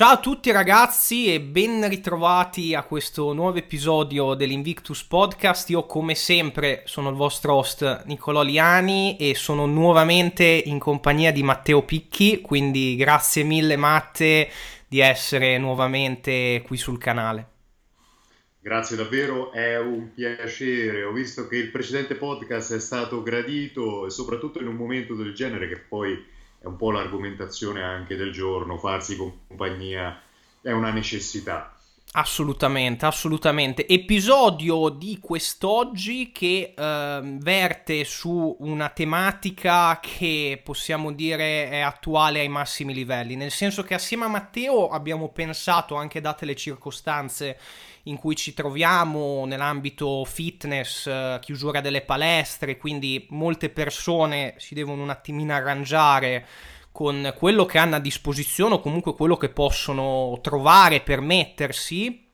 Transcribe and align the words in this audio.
Ciao 0.00 0.12
a 0.12 0.18
tutti 0.18 0.50
ragazzi 0.50 1.30
e 1.30 1.42
ben 1.42 1.86
ritrovati 1.86 2.74
a 2.74 2.84
questo 2.84 3.34
nuovo 3.34 3.58
episodio 3.58 4.32
dell'Invictus 4.32 5.04
Podcast. 5.04 5.68
Io 5.68 5.84
come 5.84 6.14
sempre 6.14 6.84
sono 6.86 7.10
il 7.10 7.16
vostro 7.16 7.56
host 7.56 8.04
Nicolò 8.06 8.40
Liani 8.40 9.18
e 9.18 9.34
sono 9.34 9.66
nuovamente 9.66 10.42
in 10.44 10.78
compagnia 10.78 11.32
di 11.32 11.42
Matteo 11.42 11.82
Picchi, 11.82 12.40
quindi 12.40 12.96
grazie 12.96 13.42
mille 13.42 13.76
Matte 13.76 14.48
di 14.88 15.00
essere 15.00 15.58
nuovamente 15.58 16.62
qui 16.64 16.78
sul 16.78 16.96
canale. 16.96 17.48
Grazie 18.58 18.96
davvero, 18.96 19.52
è 19.52 19.78
un 19.78 20.14
piacere. 20.14 21.04
Ho 21.04 21.12
visto 21.12 21.46
che 21.46 21.56
il 21.56 21.70
precedente 21.70 22.14
podcast 22.14 22.72
è 22.72 22.80
stato 22.80 23.22
gradito 23.22 24.06
e 24.06 24.10
soprattutto 24.10 24.60
in 24.60 24.66
un 24.66 24.76
momento 24.76 25.14
del 25.14 25.34
genere 25.34 25.68
che 25.68 25.76
poi 25.76 26.38
è 26.60 26.66
un 26.66 26.76
po' 26.76 26.90
l'argomentazione 26.90 27.82
anche 27.82 28.16
del 28.16 28.32
giorno, 28.32 28.76
farsi 28.76 29.16
compagnia 29.16 30.20
è 30.60 30.72
una 30.72 30.90
necessità. 30.90 31.74
Assolutamente, 32.12 33.06
assolutamente. 33.06 33.86
Episodio 33.86 34.88
di 34.88 35.20
quest'oggi 35.20 36.32
che 36.32 36.74
eh, 36.76 37.20
verte 37.22 38.04
su 38.04 38.56
una 38.58 38.88
tematica 38.88 40.00
che 40.02 40.60
possiamo 40.62 41.12
dire 41.12 41.70
è 41.70 41.78
attuale 41.78 42.40
ai 42.40 42.48
massimi 42.48 42.92
livelli, 42.92 43.36
nel 43.36 43.52
senso 43.52 43.84
che 43.84 43.94
assieme 43.94 44.24
a 44.24 44.28
Matteo 44.28 44.88
abbiamo 44.88 45.28
pensato, 45.28 45.94
anche 45.94 46.20
date 46.20 46.44
le 46.44 46.56
circostanze 46.56 47.56
in 48.04 48.16
cui 48.16 48.36
ci 48.36 48.54
troviamo 48.54 49.44
nell'ambito 49.44 50.24
fitness, 50.24 51.06
eh, 51.06 51.38
chiusura 51.40 51.80
delle 51.80 52.02
palestre, 52.02 52.76
quindi 52.76 53.26
molte 53.30 53.68
persone 53.68 54.54
si 54.58 54.74
devono 54.74 55.02
un 55.02 55.10
attimino 55.10 55.52
arrangiare 55.52 56.46
con 56.92 57.34
quello 57.36 57.66
che 57.66 57.78
hanno 57.78 57.96
a 57.96 58.00
disposizione 58.00 58.74
o 58.74 58.80
comunque 58.80 59.14
quello 59.14 59.36
che 59.36 59.48
possono 59.48 60.38
trovare, 60.42 61.00
permettersi 61.00 62.28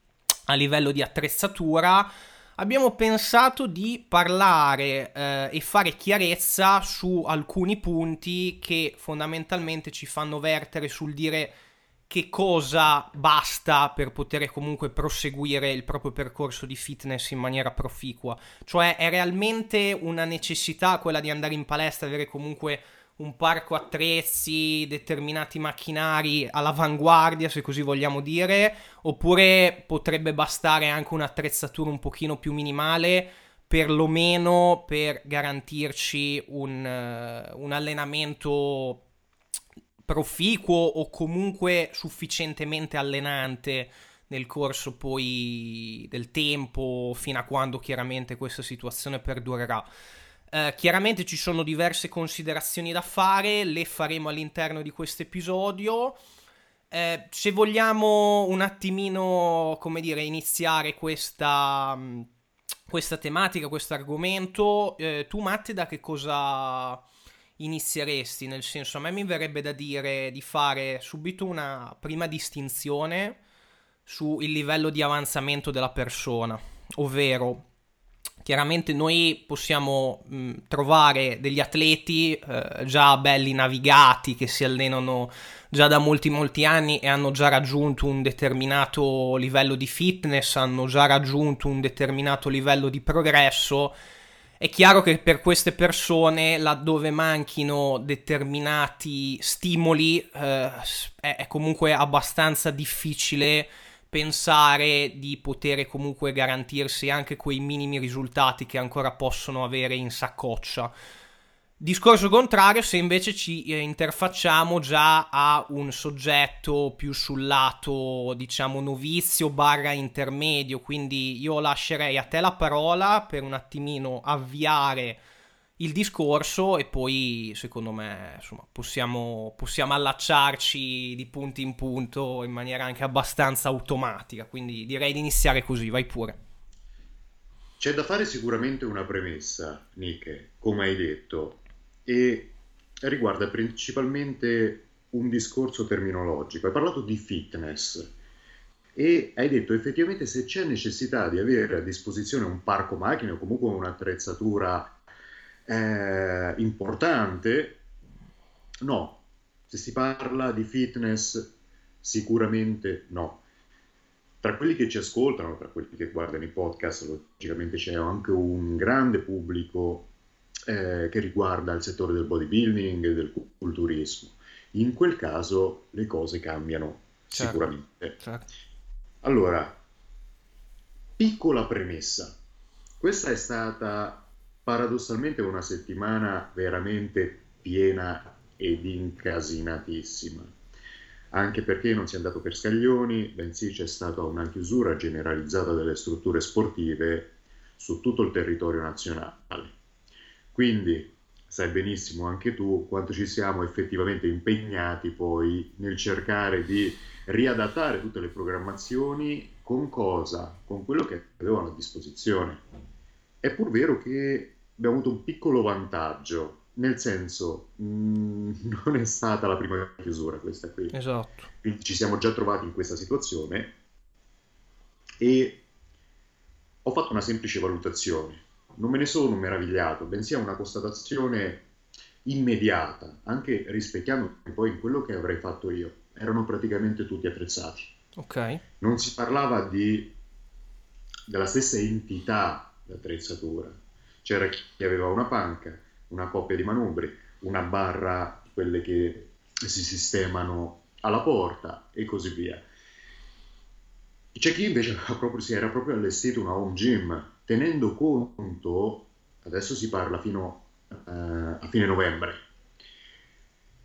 a 0.47 0.55
livello 0.55 0.93
di 0.93 1.03
attrezzatura, 1.03 2.11
abbiamo 2.57 2.93
pensato 2.93 3.67
di 3.67 4.05
parlare 4.07 5.13
eh, 5.13 5.49
e 5.53 5.61
fare 5.61 5.97
chiarezza 5.97 6.81
su 6.83 7.25
alcuni 7.27 7.77
punti 7.79 8.59
che 8.61 8.95
fondamentalmente 8.97 9.91
ci 9.91 10.07
fanno 10.07 10.41
vertere 10.41 10.89
sul 10.89 11.13
dire 11.13 11.53
che 12.07 12.29
cosa 12.29 13.11
basta 13.15 13.91
per 13.91 14.13
poter 14.13 14.51
comunque 14.51 14.91
proseguire 14.91 15.73
il 15.73 15.85
proprio 15.85 16.13
percorso 16.13 16.65
di 16.65 16.77
fitness 16.77 17.31
in 17.31 17.39
maniera 17.39 17.73
proficua. 17.73 18.39
Cioè 18.65 18.97
è 18.97 19.11
realmente 19.11 19.97
una 20.01 20.25
necessità 20.25 20.99
quella 20.99 21.21
di 21.21 21.31
andare 21.31 21.55
in 21.55 21.65
palestra, 21.65 22.07
avere 22.07 22.27
comunque 22.27 22.81
un 23.17 23.35
parco 23.35 23.75
attrezzi, 23.75 24.87
determinati 24.89 25.59
macchinari 25.59 26.47
all'avanguardia, 26.51 27.49
se 27.49 27.63
così 27.63 27.81
vogliamo 27.81 28.21
dire, 28.21 28.75
oppure 29.03 29.85
potrebbe 29.87 30.35
bastare 30.35 30.89
anche 30.89 31.15
un'attrezzatura 31.15 31.89
un 31.89 31.99
pochino 31.99 32.37
più 32.37 32.53
minimale, 32.53 33.27
perlomeno 33.67 34.85
per 34.87 35.23
garantirci 35.25 36.45
un, 36.49 36.85
uh, 36.85 37.61
un 37.61 37.73
allenamento 37.73 39.06
proficuo 40.07 40.77
o 40.77 41.11
comunque 41.11 41.91
sufficientemente 41.93 42.97
allenante 42.97 43.91
nel 44.29 44.47
corso 44.47 44.97
poi 44.97 46.07
del 46.09 46.31
tempo, 46.31 47.13
fino 47.15 47.39
a 47.39 47.45
quando 47.45 47.79
chiaramente 47.79 48.37
questa 48.37 48.63
situazione 48.63 49.19
perdurerà. 49.19 49.85
Uh, 50.49 50.73
chiaramente 50.77 51.25
ci 51.25 51.37
sono 51.37 51.65
diverse 51.65 52.09
considerazioni 52.09 52.93
da 52.93 53.03
fare, 53.03 53.65
le 53.65 53.85
faremo 53.85 54.29
all'interno 54.29 54.81
di 54.81 54.91
questo 54.91 55.23
episodio. 55.23 56.17
Uh, 56.89 57.23
se 57.31 57.51
vogliamo 57.51 58.47
un 58.47 58.61
attimino, 58.61 59.77
come 59.81 60.01
dire, 60.01 60.23
iniziare 60.23 60.95
questa, 60.95 61.99
questa 62.89 63.17
tematica, 63.17 63.69
questo 63.69 63.95
argomento, 63.95 64.97
uh, 64.99 65.27
tu 65.27 65.41
Matte 65.41 65.75
da 65.75 65.87
che 65.87 65.99
cosa 65.99 67.03
inizieresti? 67.57 68.47
Nel 68.47 68.63
senso, 68.63 68.99
a 68.99 69.01
me 69.01 69.11
mi 69.11 69.25
verrebbe 69.25 69.61
da 69.63 69.73
dire 69.73 70.31
di 70.31 70.41
fare 70.41 70.99
subito 71.01 71.47
una 71.47 71.97
prima 71.99 72.27
distinzione 72.27 73.39
sul 74.05 74.45
livello 74.45 74.91
di 74.91 75.03
avanzamento 75.03 75.71
della 75.71 75.91
persona, 75.91 76.59
ovvero 76.97 77.65
chiaramente 78.47 78.93
noi 78.93 79.43
possiamo 79.45 80.23
mh, 80.29 80.53
trovare 80.69 81.41
degli 81.41 81.59
atleti 81.59 82.35
eh, 82.35 82.85
già 82.85 83.17
belli 83.17 83.53
navigati 83.53 84.37
che 84.37 84.47
si 84.47 84.63
allenano 84.63 85.29
già 85.69 85.89
da 85.89 85.99
molti 85.99 86.31
molti 86.31 86.65
anni 86.65 87.01
e 87.01 87.09
hanno 87.09 87.33
già 87.33 87.49
raggiunto 87.49 88.07
un 88.07 88.23
determinato 88.23 89.35
livello 89.35 89.75
di 89.75 89.89
fitness, 89.89 90.55
hanno 90.55 90.87
già 90.87 91.07
raggiunto 91.07 91.67
un 91.67 91.81
determinato 91.81 92.49
livello 92.49 92.89
di 92.89 93.01
progresso 93.01 93.93
è 94.59 94.71
chiaro 94.71 95.03
che 95.03 95.19
per 95.19 95.41
queste 95.41 95.73
persone, 95.73 96.57
laddove 96.57 97.11
manchino 97.11 97.99
determinati 97.99 99.39
stimoli, 99.43 100.19
eh, 100.21 100.71
è, 101.21 101.47
comunque 101.47 101.93
abbastanza 101.93 102.71
difficile 102.71 103.69
pensare 104.09 105.13
di 105.17 105.37
poter 105.37 105.87
comunque 105.87 106.33
garantirsi 106.33 107.11
anche 107.11 107.37
quei 107.37 107.61
minimi 107.61 107.99
risultati 107.99 108.65
che 108.65 108.79
ancora 108.79 109.11
possono 109.13 109.63
avere 109.63 109.95
in 109.95 110.11
saccoccia. 110.11 110.91
Discorso 111.79 112.31
contrario, 112.31 112.81
se 112.81 112.97
invece 112.97 113.35
ci 113.35 113.65
eh, 113.65 113.81
interfacciamo 113.81 114.81
già 114.81 115.29
a 115.29 115.67
un 115.69 115.93
soggetto 115.93 116.95
più 116.97 117.13
sul 117.13 117.45
lato, 117.45 118.33
diciamo, 118.35 118.81
novizio 118.81 119.51
barra 119.51 119.93
intermedio, 119.93 120.81
quindi 120.81 121.39
io 121.39 121.61
lascerei 121.61 122.17
a 122.17 122.23
te 122.23 122.41
la 122.41 122.53
parola 122.53 123.27
per 123.29 123.43
un 123.43 123.53
attimino 123.53 124.23
avviare 124.25 125.19
il 125.77 125.93
discorso 125.93 126.79
e 126.79 126.87
poi, 126.87 127.53
secondo 127.55 127.93
me, 127.93 128.33
insomma, 128.37 128.67
possiamo, 128.73 129.53
possiamo 129.55 129.93
allacciarci 129.93 131.15
di 131.15 131.27
punto 131.27 131.61
in 131.61 131.75
punto 131.75 132.43
in 132.43 132.53
maniera 132.53 132.87
anche 132.87 133.05
abbastanza 133.05 133.69
automatica, 133.69 134.47
quindi 134.47 134.87
direi 134.87 135.13
di 135.13 135.19
iniziare 135.19 135.63
così, 135.63 135.91
vai 135.91 136.07
pure. 136.07 136.39
C'è 137.79 137.93
da 137.93 138.03
fare 138.03 138.25
sicuramente 138.25 138.87
una 138.87 139.05
premessa, 139.05 139.87
Nike, 139.97 140.53
come 140.59 140.85
hai 140.85 140.97
detto, 140.97 141.59
e 142.09 142.53
riguarda 143.01 143.49
principalmente 143.49 144.85
un 145.11 145.29
discorso 145.29 145.87
terminologico. 145.87 146.69
Hai 146.69 146.73
parlato 146.73 147.01
di 147.03 147.17
fitness 147.17 148.13
e 148.95 149.33
hai 149.35 149.49
detto 149.49 149.75
effettivamente 149.75 150.25
se 150.25 150.45
c'è 150.45 150.65
necessità 150.65 151.29
di 151.29 151.39
avere 151.39 151.77
a 151.77 151.81
disposizione 151.81 152.45
un 152.45 152.63
parco 152.63 152.95
macchine 152.95 153.33
o 153.33 153.39
comunque 153.39 153.69
un'attrezzatura 153.69 154.99
eh, 155.65 156.55
importante, 156.59 157.79
no. 158.81 159.15
Se 159.67 159.79
si 159.79 159.91
parla 159.93 160.53
di 160.53 160.63
fitness, 160.63 161.55
sicuramente 161.99 163.07
no. 163.09 163.43
Tra 164.39 164.57
quelli 164.57 164.77
che 164.77 164.89
ci 164.89 164.99
ascoltano, 164.99 165.59
tra 165.59 165.67
quelli 165.67 165.97
che 165.97 166.11
guardano 166.13 166.45
i 166.45 166.49
podcast, 166.49 167.09
logicamente 167.09 167.77
c'è 167.77 167.95
anche 167.95 168.31
un 168.31 168.77
grande 168.77 169.19
pubblico 169.19 170.11
eh, 170.65 171.09
che 171.11 171.21
riguarda 171.21 171.73
il 171.75 171.83
settore 171.83 172.13
del 172.13 172.25
bodybuilding 172.25 173.05
e 173.05 173.15
del 173.15 173.33
culturismo. 173.59 174.31
In 174.73 174.95
quel 174.95 175.17
caso 175.17 175.87
le 175.91 176.07
cose 176.07 176.41
cambiano 176.41 177.01
certo, 177.29 177.53
sicuramente. 177.53 178.17
Certo. 178.19 178.53
Allora, 179.21 179.77
piccola 181.17 181.65
premessa. 181.67 182.37
Questa 182.99 183.31
è 183.31 183.37
stata 183.37 184.25
paradossalmente 184.63 185.43
una 185.43 185.63
settimana 185.63 186.51
veramente 186.53 187.39
piena 187.63 188.35
ed 188.57 188.85
incasinatissima, 188.85 190.43
anche 191.31 191.63
perché 191.63 191.95
non 191.95 192.09
si 192.09 192.15
è 192.15 192.17
andato 192.17 192.41
per 192.41 192.57
scaglioni, 192.57 193.29
bensì 193.29 193.71
c'è 193.73 193.87
stata 193.87 194.23
una 194.23 194.49
chiusura 194.49 194.97
generalizzata 194.97 195.73
delle 195.73 195.95
strutture 195.95 196.41
sportive 196.41 197.31
su 197.77 198.01
tutto 198.01 198.23
il 198.23 198.33
territorio 198.33 198.81
nazionale. 198.81 199.76
Quindi 200.57 201.15
sai 201.47 201.69
benissimo 201.69 202.25
anche 202.25 202.55
tu 202.55 202.87
quanto 202.89 203.13
ci 203.13 203.27
siamo 203.27 203.63
effettivamente 203.63 204.27
impegnati 204.27 205.11
poi 205.11 205.71
nel 205.77 205.99
cercare 205.99 206.65
di 206.65 206.91
riadattare 207.27 208.01
tutte 208.01 208.21
le 208.21 208.29
programmazioni 208.29 209.51
con 209.61 209.91
cosa? 209.91 210.59
Con 210.65 210.87
quello 210.87 211.05
che 211.05 211.23
avevano 211.37 211.69
a 211.69 211.75
disposizione. 211.75 212.59
È 213.39 213.51
pur 213.51 213.71
vero 213.71 213.99
che 213.99 214.55
abbiamo 214.77 214.97
avuto 214.97 215.11
un 215.11 215.25
piccolo 215.25 215.61
vantaggio, 215.61 216.61
nel 216.77 216.99
senso 216.99 217.73
mh, 217.77 217.85
mm, 217.85 218.53
non 218.87 218.97
è 218.97 219.05
stata 219.05 219.47
la 219.47 219.59
prima 219.59 219.93
chiusura 220.01 220.39
questa 220.39 220.71
qui. 220.71 220.89
Esatto. 220.91 221.43
Quindi 221.61 221.85
ci 221.85 221.95
siamo 221.95 222.17
già 222.17 222.33
trovati 222.33 222.65
in 222.65 222.73
questa 222.73 222.97
situazione 222.97 223.75
e 225.19 225.61
ho 226.83 226.93
fatto 226.93 227.13
una 227.13 227.21
semplice 227.21 227.61
valutazione 227.61 228.45
non 228.77 228.91
me 228.91 228.99
ne 228.99 229.07
sono 229.07 229.37
meravigliato, 229.37 230.05
bensì 230.05 230.35
è 230.35 230.39
una 230.39 230.57
constatazione 230.57 231.63
immediata, 232.25 233.21
anche 233.25 233.65
rispecchiando 233.69 234.37
poi 234.55 234.79
quello 234.81 235.03
che 235.03 235.15
avrei 235.15 235.39
fatto 235.39 235.71
io. 235.71 236.05
erano 236.15 236.45
praticamente 236.45 237.07
tutti 237.07 237.27
attrezzati. 237.27 237.83
Ok. 238.17 238.61
Non 238.79 238.99
si 238.99 239.13
parlava 239.13 239.69
di, 239.69 240.15
della 241.27 241.45
stessa 241.45 241.79
entità 241.79 242.73
d'attrezzatura. 242.85 243.71
C'era 244.23 244.49
chi 244.49 244.83
aveva 244.83 245.09
una 245.09 245.27
panca, 245.27 245.79
una 246.09 246.29
coppia 246.29 246.57
di 246.57 246.65
manubri, 246.65 247.15
una 247.41 247.61
barra, 247.61 248.43
quelle 248.55 248.81
che 248.81 249.29
si 249.53 249.83
sistemano 249.83 250.85
alla 251.01 251.21
porta 251.21 251.89
e 251.93 252.05
così 252.07 252.31
via. 252.31 252.61
C'è 254.33 254.53
chi 254.53 254.65
invece 254.65 254.95
proprio, 255.19 255.41
si 255.41 255.53
era 255.53 255.69
proprio 255.69 255.95
allestito 255.95 256.41
una 256.41 256.55
home 256.55 256.73
gym, 256.73 257.25
tenendo 257.47 257.95
conto, 257.95 259.07
adesso 259.45 259.75
si 259.75 259.89
parla 259.89 260.21
fino 260.21 260.65
eh, 260.89 261.11
a 261.11 261.67
fine 261.71 261.87
novembre, 261.87 262.35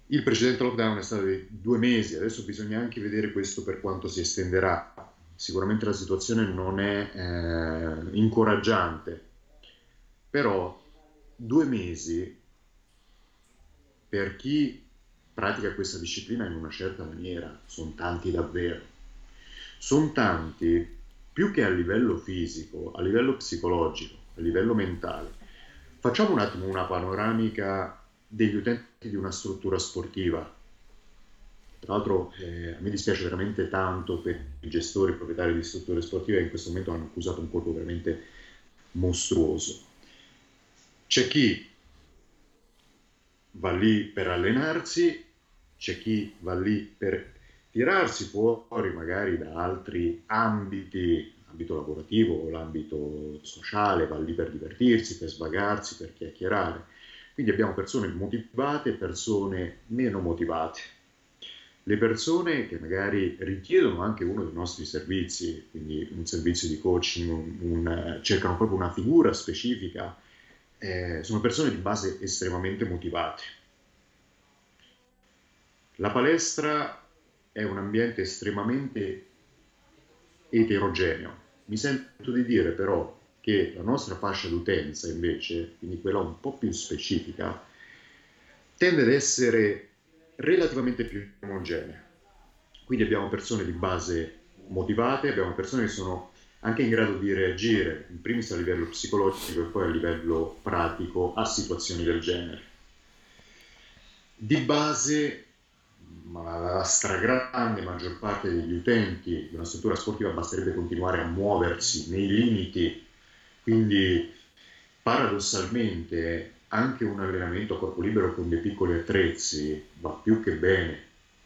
il 0.08 0.24
precedente 0.24 0.64
lockdown 0.64 0.98
è 0.98 1.04
stato 1.04 1.24
di 1.24 1.48
due 1.48 1.78
mesi, 1.78 2.16
adesso 2.16 2.44
bisogna 2.44 2.80
anche 2.80 3.00
vedere 3.00 3.32
questo 3.32 3.64
per 3.64 3.80
quanto 3.80 4.10
si 4.10 4.20
estenderà. 4.20 4.94
Sicuramente 5.36 5.86
la 5.86 5.94
situazione 5.94 6.46
non 6.46 6.82
è 6.82 7.10
eh, 7.14 8.18
incoraggiante, 8.18 9.22
però 10.30 10.78
due 11.34 11.66
mesi 11.66 12.38
per 14.10 14.36
chi 14.36 14.84
pratica 15.34 15.74
questa 15.74 15.98
disciplina 15.98 16.46
in 16.46 16.56
una 16.56 16.70
certa 16.70 17.04
maniera 17.04 17.62
sono 17.66 17.94
tanti 17.96 18.32
davvero. 18.32 18.82
Sono 19.78 20.12
tanti 20.12 21.00
più 21.34 21.52
che 21.52 21.64
a 21.64 21.70
livello 21.70 22.18
fisico, 22.18 22.92
a 22.94 23.02
livello 23.02 23.38
psicologico, 23.38 24.16
a 24.36 24.42
livello 24.42 24.74
mentale. 24.74 25.32
Facciamo 26.00 26.32
un 26.32 26.40
attimo 26.40 26.66
una 26.66 26.84
panoramica 26.84 28.04
degli 28.28 28.56
utenti 28.56 29.10
di 29.10 29.16
una 29.16 29.32
struttura 29.32 29.78
sportiva. 29.78 30.60
Tra 31.80 31.94
l'altro 31.94 32.34
eh, 32.40 32.74
a 32.74 32.80
me 32.80 32.90
dispiace 32.90 33.24
veramente 33.24 33.70
tanto 33.70 34.20
per 34.20 34.40
i 34.60 34.70
gestori, 34.70 35.14
i 35.14 35.16
proprietari 35.16 35.54
di 35.54 35.64
strutture 35.64 36.02
sportive 36.02 36.38
che 36.38 36.44
in 36.44 36.50
questo 36.50 36.70
momento 36.70 36.92
hanno 36.92 37.06
accusato 37.06 37.40
un 37.40 37.50
colpo 37.50 37.74
veramente 37.74 38.24
mostruoso. 38.92 39.80
C'è 41.08 41.28
chi 41.28 41.70
va 43.52 43.72
lì 43.72 44.04
per 44.04 44.28
allenarsi, 44.28 45.26
c'è 45.78 45.98
chi 45.98 46.36
va 46.40 46.58
lì 46.60 46.80
per 46.82 47.40
tirarsi 47.72 48.26
fuori 48.26 48.92
magari 48.94 49.38
da 49.38 49.54
altri 49.54 50.24
ambiti, 50.28 51.34
ambito 51.50 51.76
lavorativo 51.76 52.36
o 52.36 52.50
l'ambito 52.50 53.40
sociale, 53.42 54.08
va 54.08 54.20
lì 54.20 54.34
per 54.34 54.52
divertirsi, 54.52 55.18
per 55.18 55.30
svagarsi, 55.30 55.98
per 55.98 56.14
chiacchierare 56.14 57.00
quindi 57.34 57.52
abbiamo 57.52 57.74
persone 57.74 58.08
motivate 58.08 58.90
e 58.90 58.94
persone 58.94 59.80
meno 59.88 60.20
motivate. 60.20 60.80
Le 61.84 61.98
persone 61.98 62.68
che 62.68 62.78
magari 62.78 63.36
richiedono 63.40 64.04
anche 64.04 64.24
uno 64.24 64.44
dei 64.44 64.54
nostri 64.54 64.86
servizi, 64.86 65.68
quindi 65.72 66.08
un 66.16 66.26
servizio 66.26 66.68
di 66.68 66.80
coaching, 66.80 67.30
un, 67.32 67.58
un, 67.62 68.20
cercano 68.22 68.58
proprio 68.58 68.78
una 68.78 68.92
figura 68.92 69.34
specifica, 69.34 70.16
eh, 70.78 71.24
sono 71.24 71.40
persone 71.40 71.72
di 71.72 71.78
base 71.78 72.20
estremamente 72.22 72.86
motivate. 72.86 73.44
La 75.96 76.12
palestra 76.12 77.01
è 77.52 77.64
un 77.64 77.78
ambiente 77.78 78.22
estremamente 78.22 79.26
eterogeneo. 80.50 81.40
Mi 81.66 81.78
sento 81.78 82.32
di 82.32 82.46
dire 82.46 82.72
però 82.72 83.20
che 83.40 83.74
la 83.76 83.82
nostra 83.82 84.16
fascia 84.16 84.48
d'utenza 84.48 85.08
invece, 85.08 85.76
quindi 85.80 86.00
quella 86.00 86.20
un 86.20 86.40
po' 86.40 86.54
più 86.54 86.72
specifica, 86.72 87.64
tende 88.78 89.02
ad 89.02 89.10
essere 89.10 89.90
relativamente 90.36 91.06
più 91.06 91.28
omogenea. 91.42 92.02
Quindi 92.86 93.06
abbiamo 93.06 93.30
persone 93.30 93.66
di 93.66 93.72
base 93.72 94.40
motivate, 94.68 95.30
abbiamo 95.30 95.54
persone 95.54 95.84
che 95.84 95.90
sono 95.90 96.32
anche 96.60 96.84
in 96.84 96.90
grado 96.90 97.18
di 97.18 97.34
reagire, 97.34 98.08
in 98.10 98.22
primis 98.22 98.52
a 98.52 98.58
livello 98.58 98.86
psicologico 98.86 99.62
e 99.62 99.66
poi 99.66 99.88
a 99.88 99.92
livello 99.92 100.60
pratico, 100.62 101.34
a 101.34 101.46
situazioni 101.46 102.04
del 102.04 102.20
genere. 102.20 102.62
Di 104.36 104.58
base, 104.58 105.46
ma 106.32 106.58
la 106.58 106.84
stragrande 106.84 107.82
maggior 107.82 108.16
parte 108.18 108.52
degli 108.52 108.74
utenti 108.74 109.46
di 109.48 109.56
una 109.56 109.66
struttura 109.66 109.96
sportiva 109.96 110.32
basterebbe 110.32 110.74
continuare 110.74 111.20
a 111.20 111.24
muoversi 111.24 112.06
nei 112.08 112.28
limiti 112.28 112.94
quindi 113.62 114.28
paradossalmente 115.02 116.50
anche 116.70 117.04
un 117.04 117.20
allenamento 117.20 117.74
a 117.74 117.78
corpo 117.78 118.02
libero 118.02 118.32
con 118.32 118.48
dei 118.50 118.60
piccoli 118.60 118.94
attrezzi 118.94 119.80
va 120.00 120.10
più 120.10 120.40
che 120.40 120.54
bene, 120.54 121.00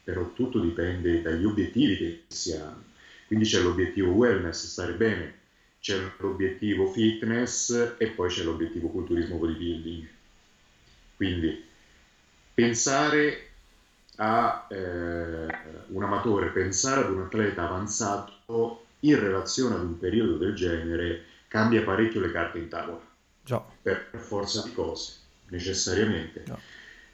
però 0.03 0.27
tutto 0.31 0.59
dipende 0.59 1.19
dagli 1.19 1.43
obiettivi 1.43 1.97
che 1.97 2.15
si 2.27 2.51
hanno. 2.53 2.83
Quindi 3.25 3.45
c'è 3.45 3.59
l'obiettivo 3.59 4.11
wellness, 4.11 4.65
stare 4.65 4.93
bene, 4.93 5.31
c'è 5.79 5.97
l'obiettivo 6.17 6.85
fitness 6.85 7.93
e 7.97 8.07
poi 8.07 8.29
c'è 8.29 8.43
l'obiettivo 8.43 8.87
culturismo 8.87 9.37
bodybuilding. 9.37 10.07
Quindi 11.15 11.57
pensare 12.53 13.44
a 14.15 14.67
eh, 14.69 15.47
un 15.87 16.03
amatore, 16.03 16.47
pensare 16.47 17.01
ad 17.01 17.11
un 17.11 17.21
atleta 17.21 17.67
avanzato 17.67 18.85
in 19.01 19.19
relazione 19.19 19.75
ad 19.75 19.81
un 19.81 19.99
periodo 19.99 20.37
del 20.37 20.55
genere 20.55 21.23
cambia 21.47 21.83
parecchio 21.83 22.21
le 22.21 22.31
carte 22.31 22.57
in 22.57 22.67
tavola. 22.67 22.99
Già. 23.43 23.63
Per 23.81 24.09
forza 24.13 24.63
di 24.63 24.73
cose, 24.73 25.13
necessariamente. 25.49 26.43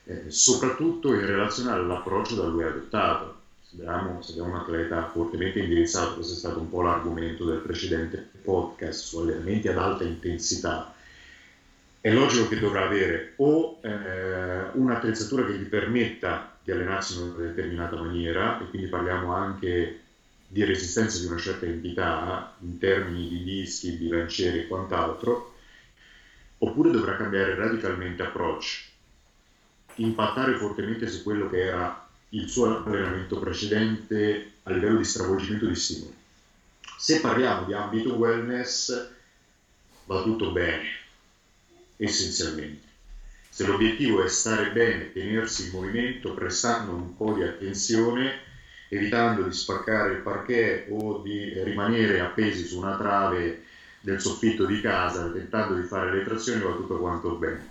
Eh, 0.04 0.24
soprattutto 0.28 1.14
in 1.14 1.26
relazione 1.26 1.72
all'approccio 1.72 2.34
da 2.36 2.46
lui 2.46 2.64
adottato. 2.64 3.40
Se 3.62 3.76
abbiamo, 3.76 4.22
se 4.22 4.32
abbiamo 4.32 4.54
un 4.54 4.60
atleta 4.60 5.08
fortemente 5.08 5.60
indirizzato, 5.60 6.14
questo 6.14 6.34
è 6.34 6.36
stato 6.36 6.58
un 6.58 6.70
po' 6.70 6.82
l'argomento 6.82 7.44
del 7.44 7.58
precedente 7.58 8.30
podcast 8.42 9.04
su 9.04 9.18
allenamenti 9.18 9.68
ad 9.68 9.78
alta 9.78 10.04
intensità, 10.04 10.94
è 12.00 12.12
logico 12.12 12.48
che 12.48 12.58
dovrà 12.58 12.82
avere 12.82 13.34
o 13.36 13.78
eh, 13.80 14.70
un'attrezzatura 14.72 15.46
che 15.46 15.56
gli 15.56 15.66
permetta 15.66 16.51
di 16.62 16.70
allenarsi 16.70 17.12
in 17.12 17.18
una 17.18 17.42
determinata 17.42 17.96
maniera, 17.96 18.56
e 18.58 18.66
quindi 18.66 18.88
parliamo 18.88 19.32
anche 19.32 19.96
di 20.46 20.64
resistenza 20.64 21.18
di 21.18 21.24
una 21.24 21.36
certa 21.36 21.64
entità 21.66 22.46
in 22.60 22.76
termini 22.76 23.26
di 23.26 23.42
dischi, 23.42 23.90
bilancieri 23.92 24.58
e 24.58 24.66
quant'altro, 24.66 25.50
oppure 26.58 26.90
dovrà 26.90 27.14
cambiare 27.16 27.54
radicalmente 27.54 28.22
approccio, 28.22 28.78
impattare 29.96 30.54
fortemente 30.54 31.06
su 31.06 31.22
quello 31.22 31.46
che 31.46 31.58
era 31.58 31.98
il 32.30 32.48
suo 32.48 32.80
allenamento 32.84 33.36
precedente 33.36 34.44
a 34.62 34.70
livello 34.70 34.96
di 34.96 35.04
stravolgimento 35.04 35.66
di 35.66 35.74
stimoli. 35.74 36.12
Se 36.96 37.18
parliamo 37.18 37.64
di 37.64 37.72
ambito 37.72 38.14
wellness, 38.14 39.04
va 40.04 40.20
tutto 40.20 40.50
bene, 40.50 40.84
essenzialmente. 41.96 42.90
Se 43.54 43.64
l'obiettivo 43.64 44.18
è 44.22 44.26
stare 44.28 44.66
bene, 44.66 45.10
tenersi 45.12 45.60
in 45.60 45.68
movimento, 45.68 46.32
prestando 46.32 46.90
un 46.90 47.14
po' 47.14 47.32
di 47.32 47.42
attenzione, 47.42 48.34
evitando 48.88 49.42
di 49.42 49.52
spaccare 49.52 50.08
il 50.08 50.16
parquet 50.16 50.84
o 50.86 51.12
di 51.12 51.50
rimanere 51.62 52.18
appesi 52.18 52.64
su 52.64 52.78
una 52.78 52.94
trave 52.94 53.58
del 54.00 54.18
soffitto 54.18 54.64
di 54.64 54.78
casa, 54.78 55.28
tentando 55.28 55.74
di 55.74 55.82
fare 55.82 56.08
le 56.08 56.22
trazioni 56.22 56.60
va 56.60 56.72
tutto 56.72 56.96
quanto 56.96 57.30
bene, 57.30 57.62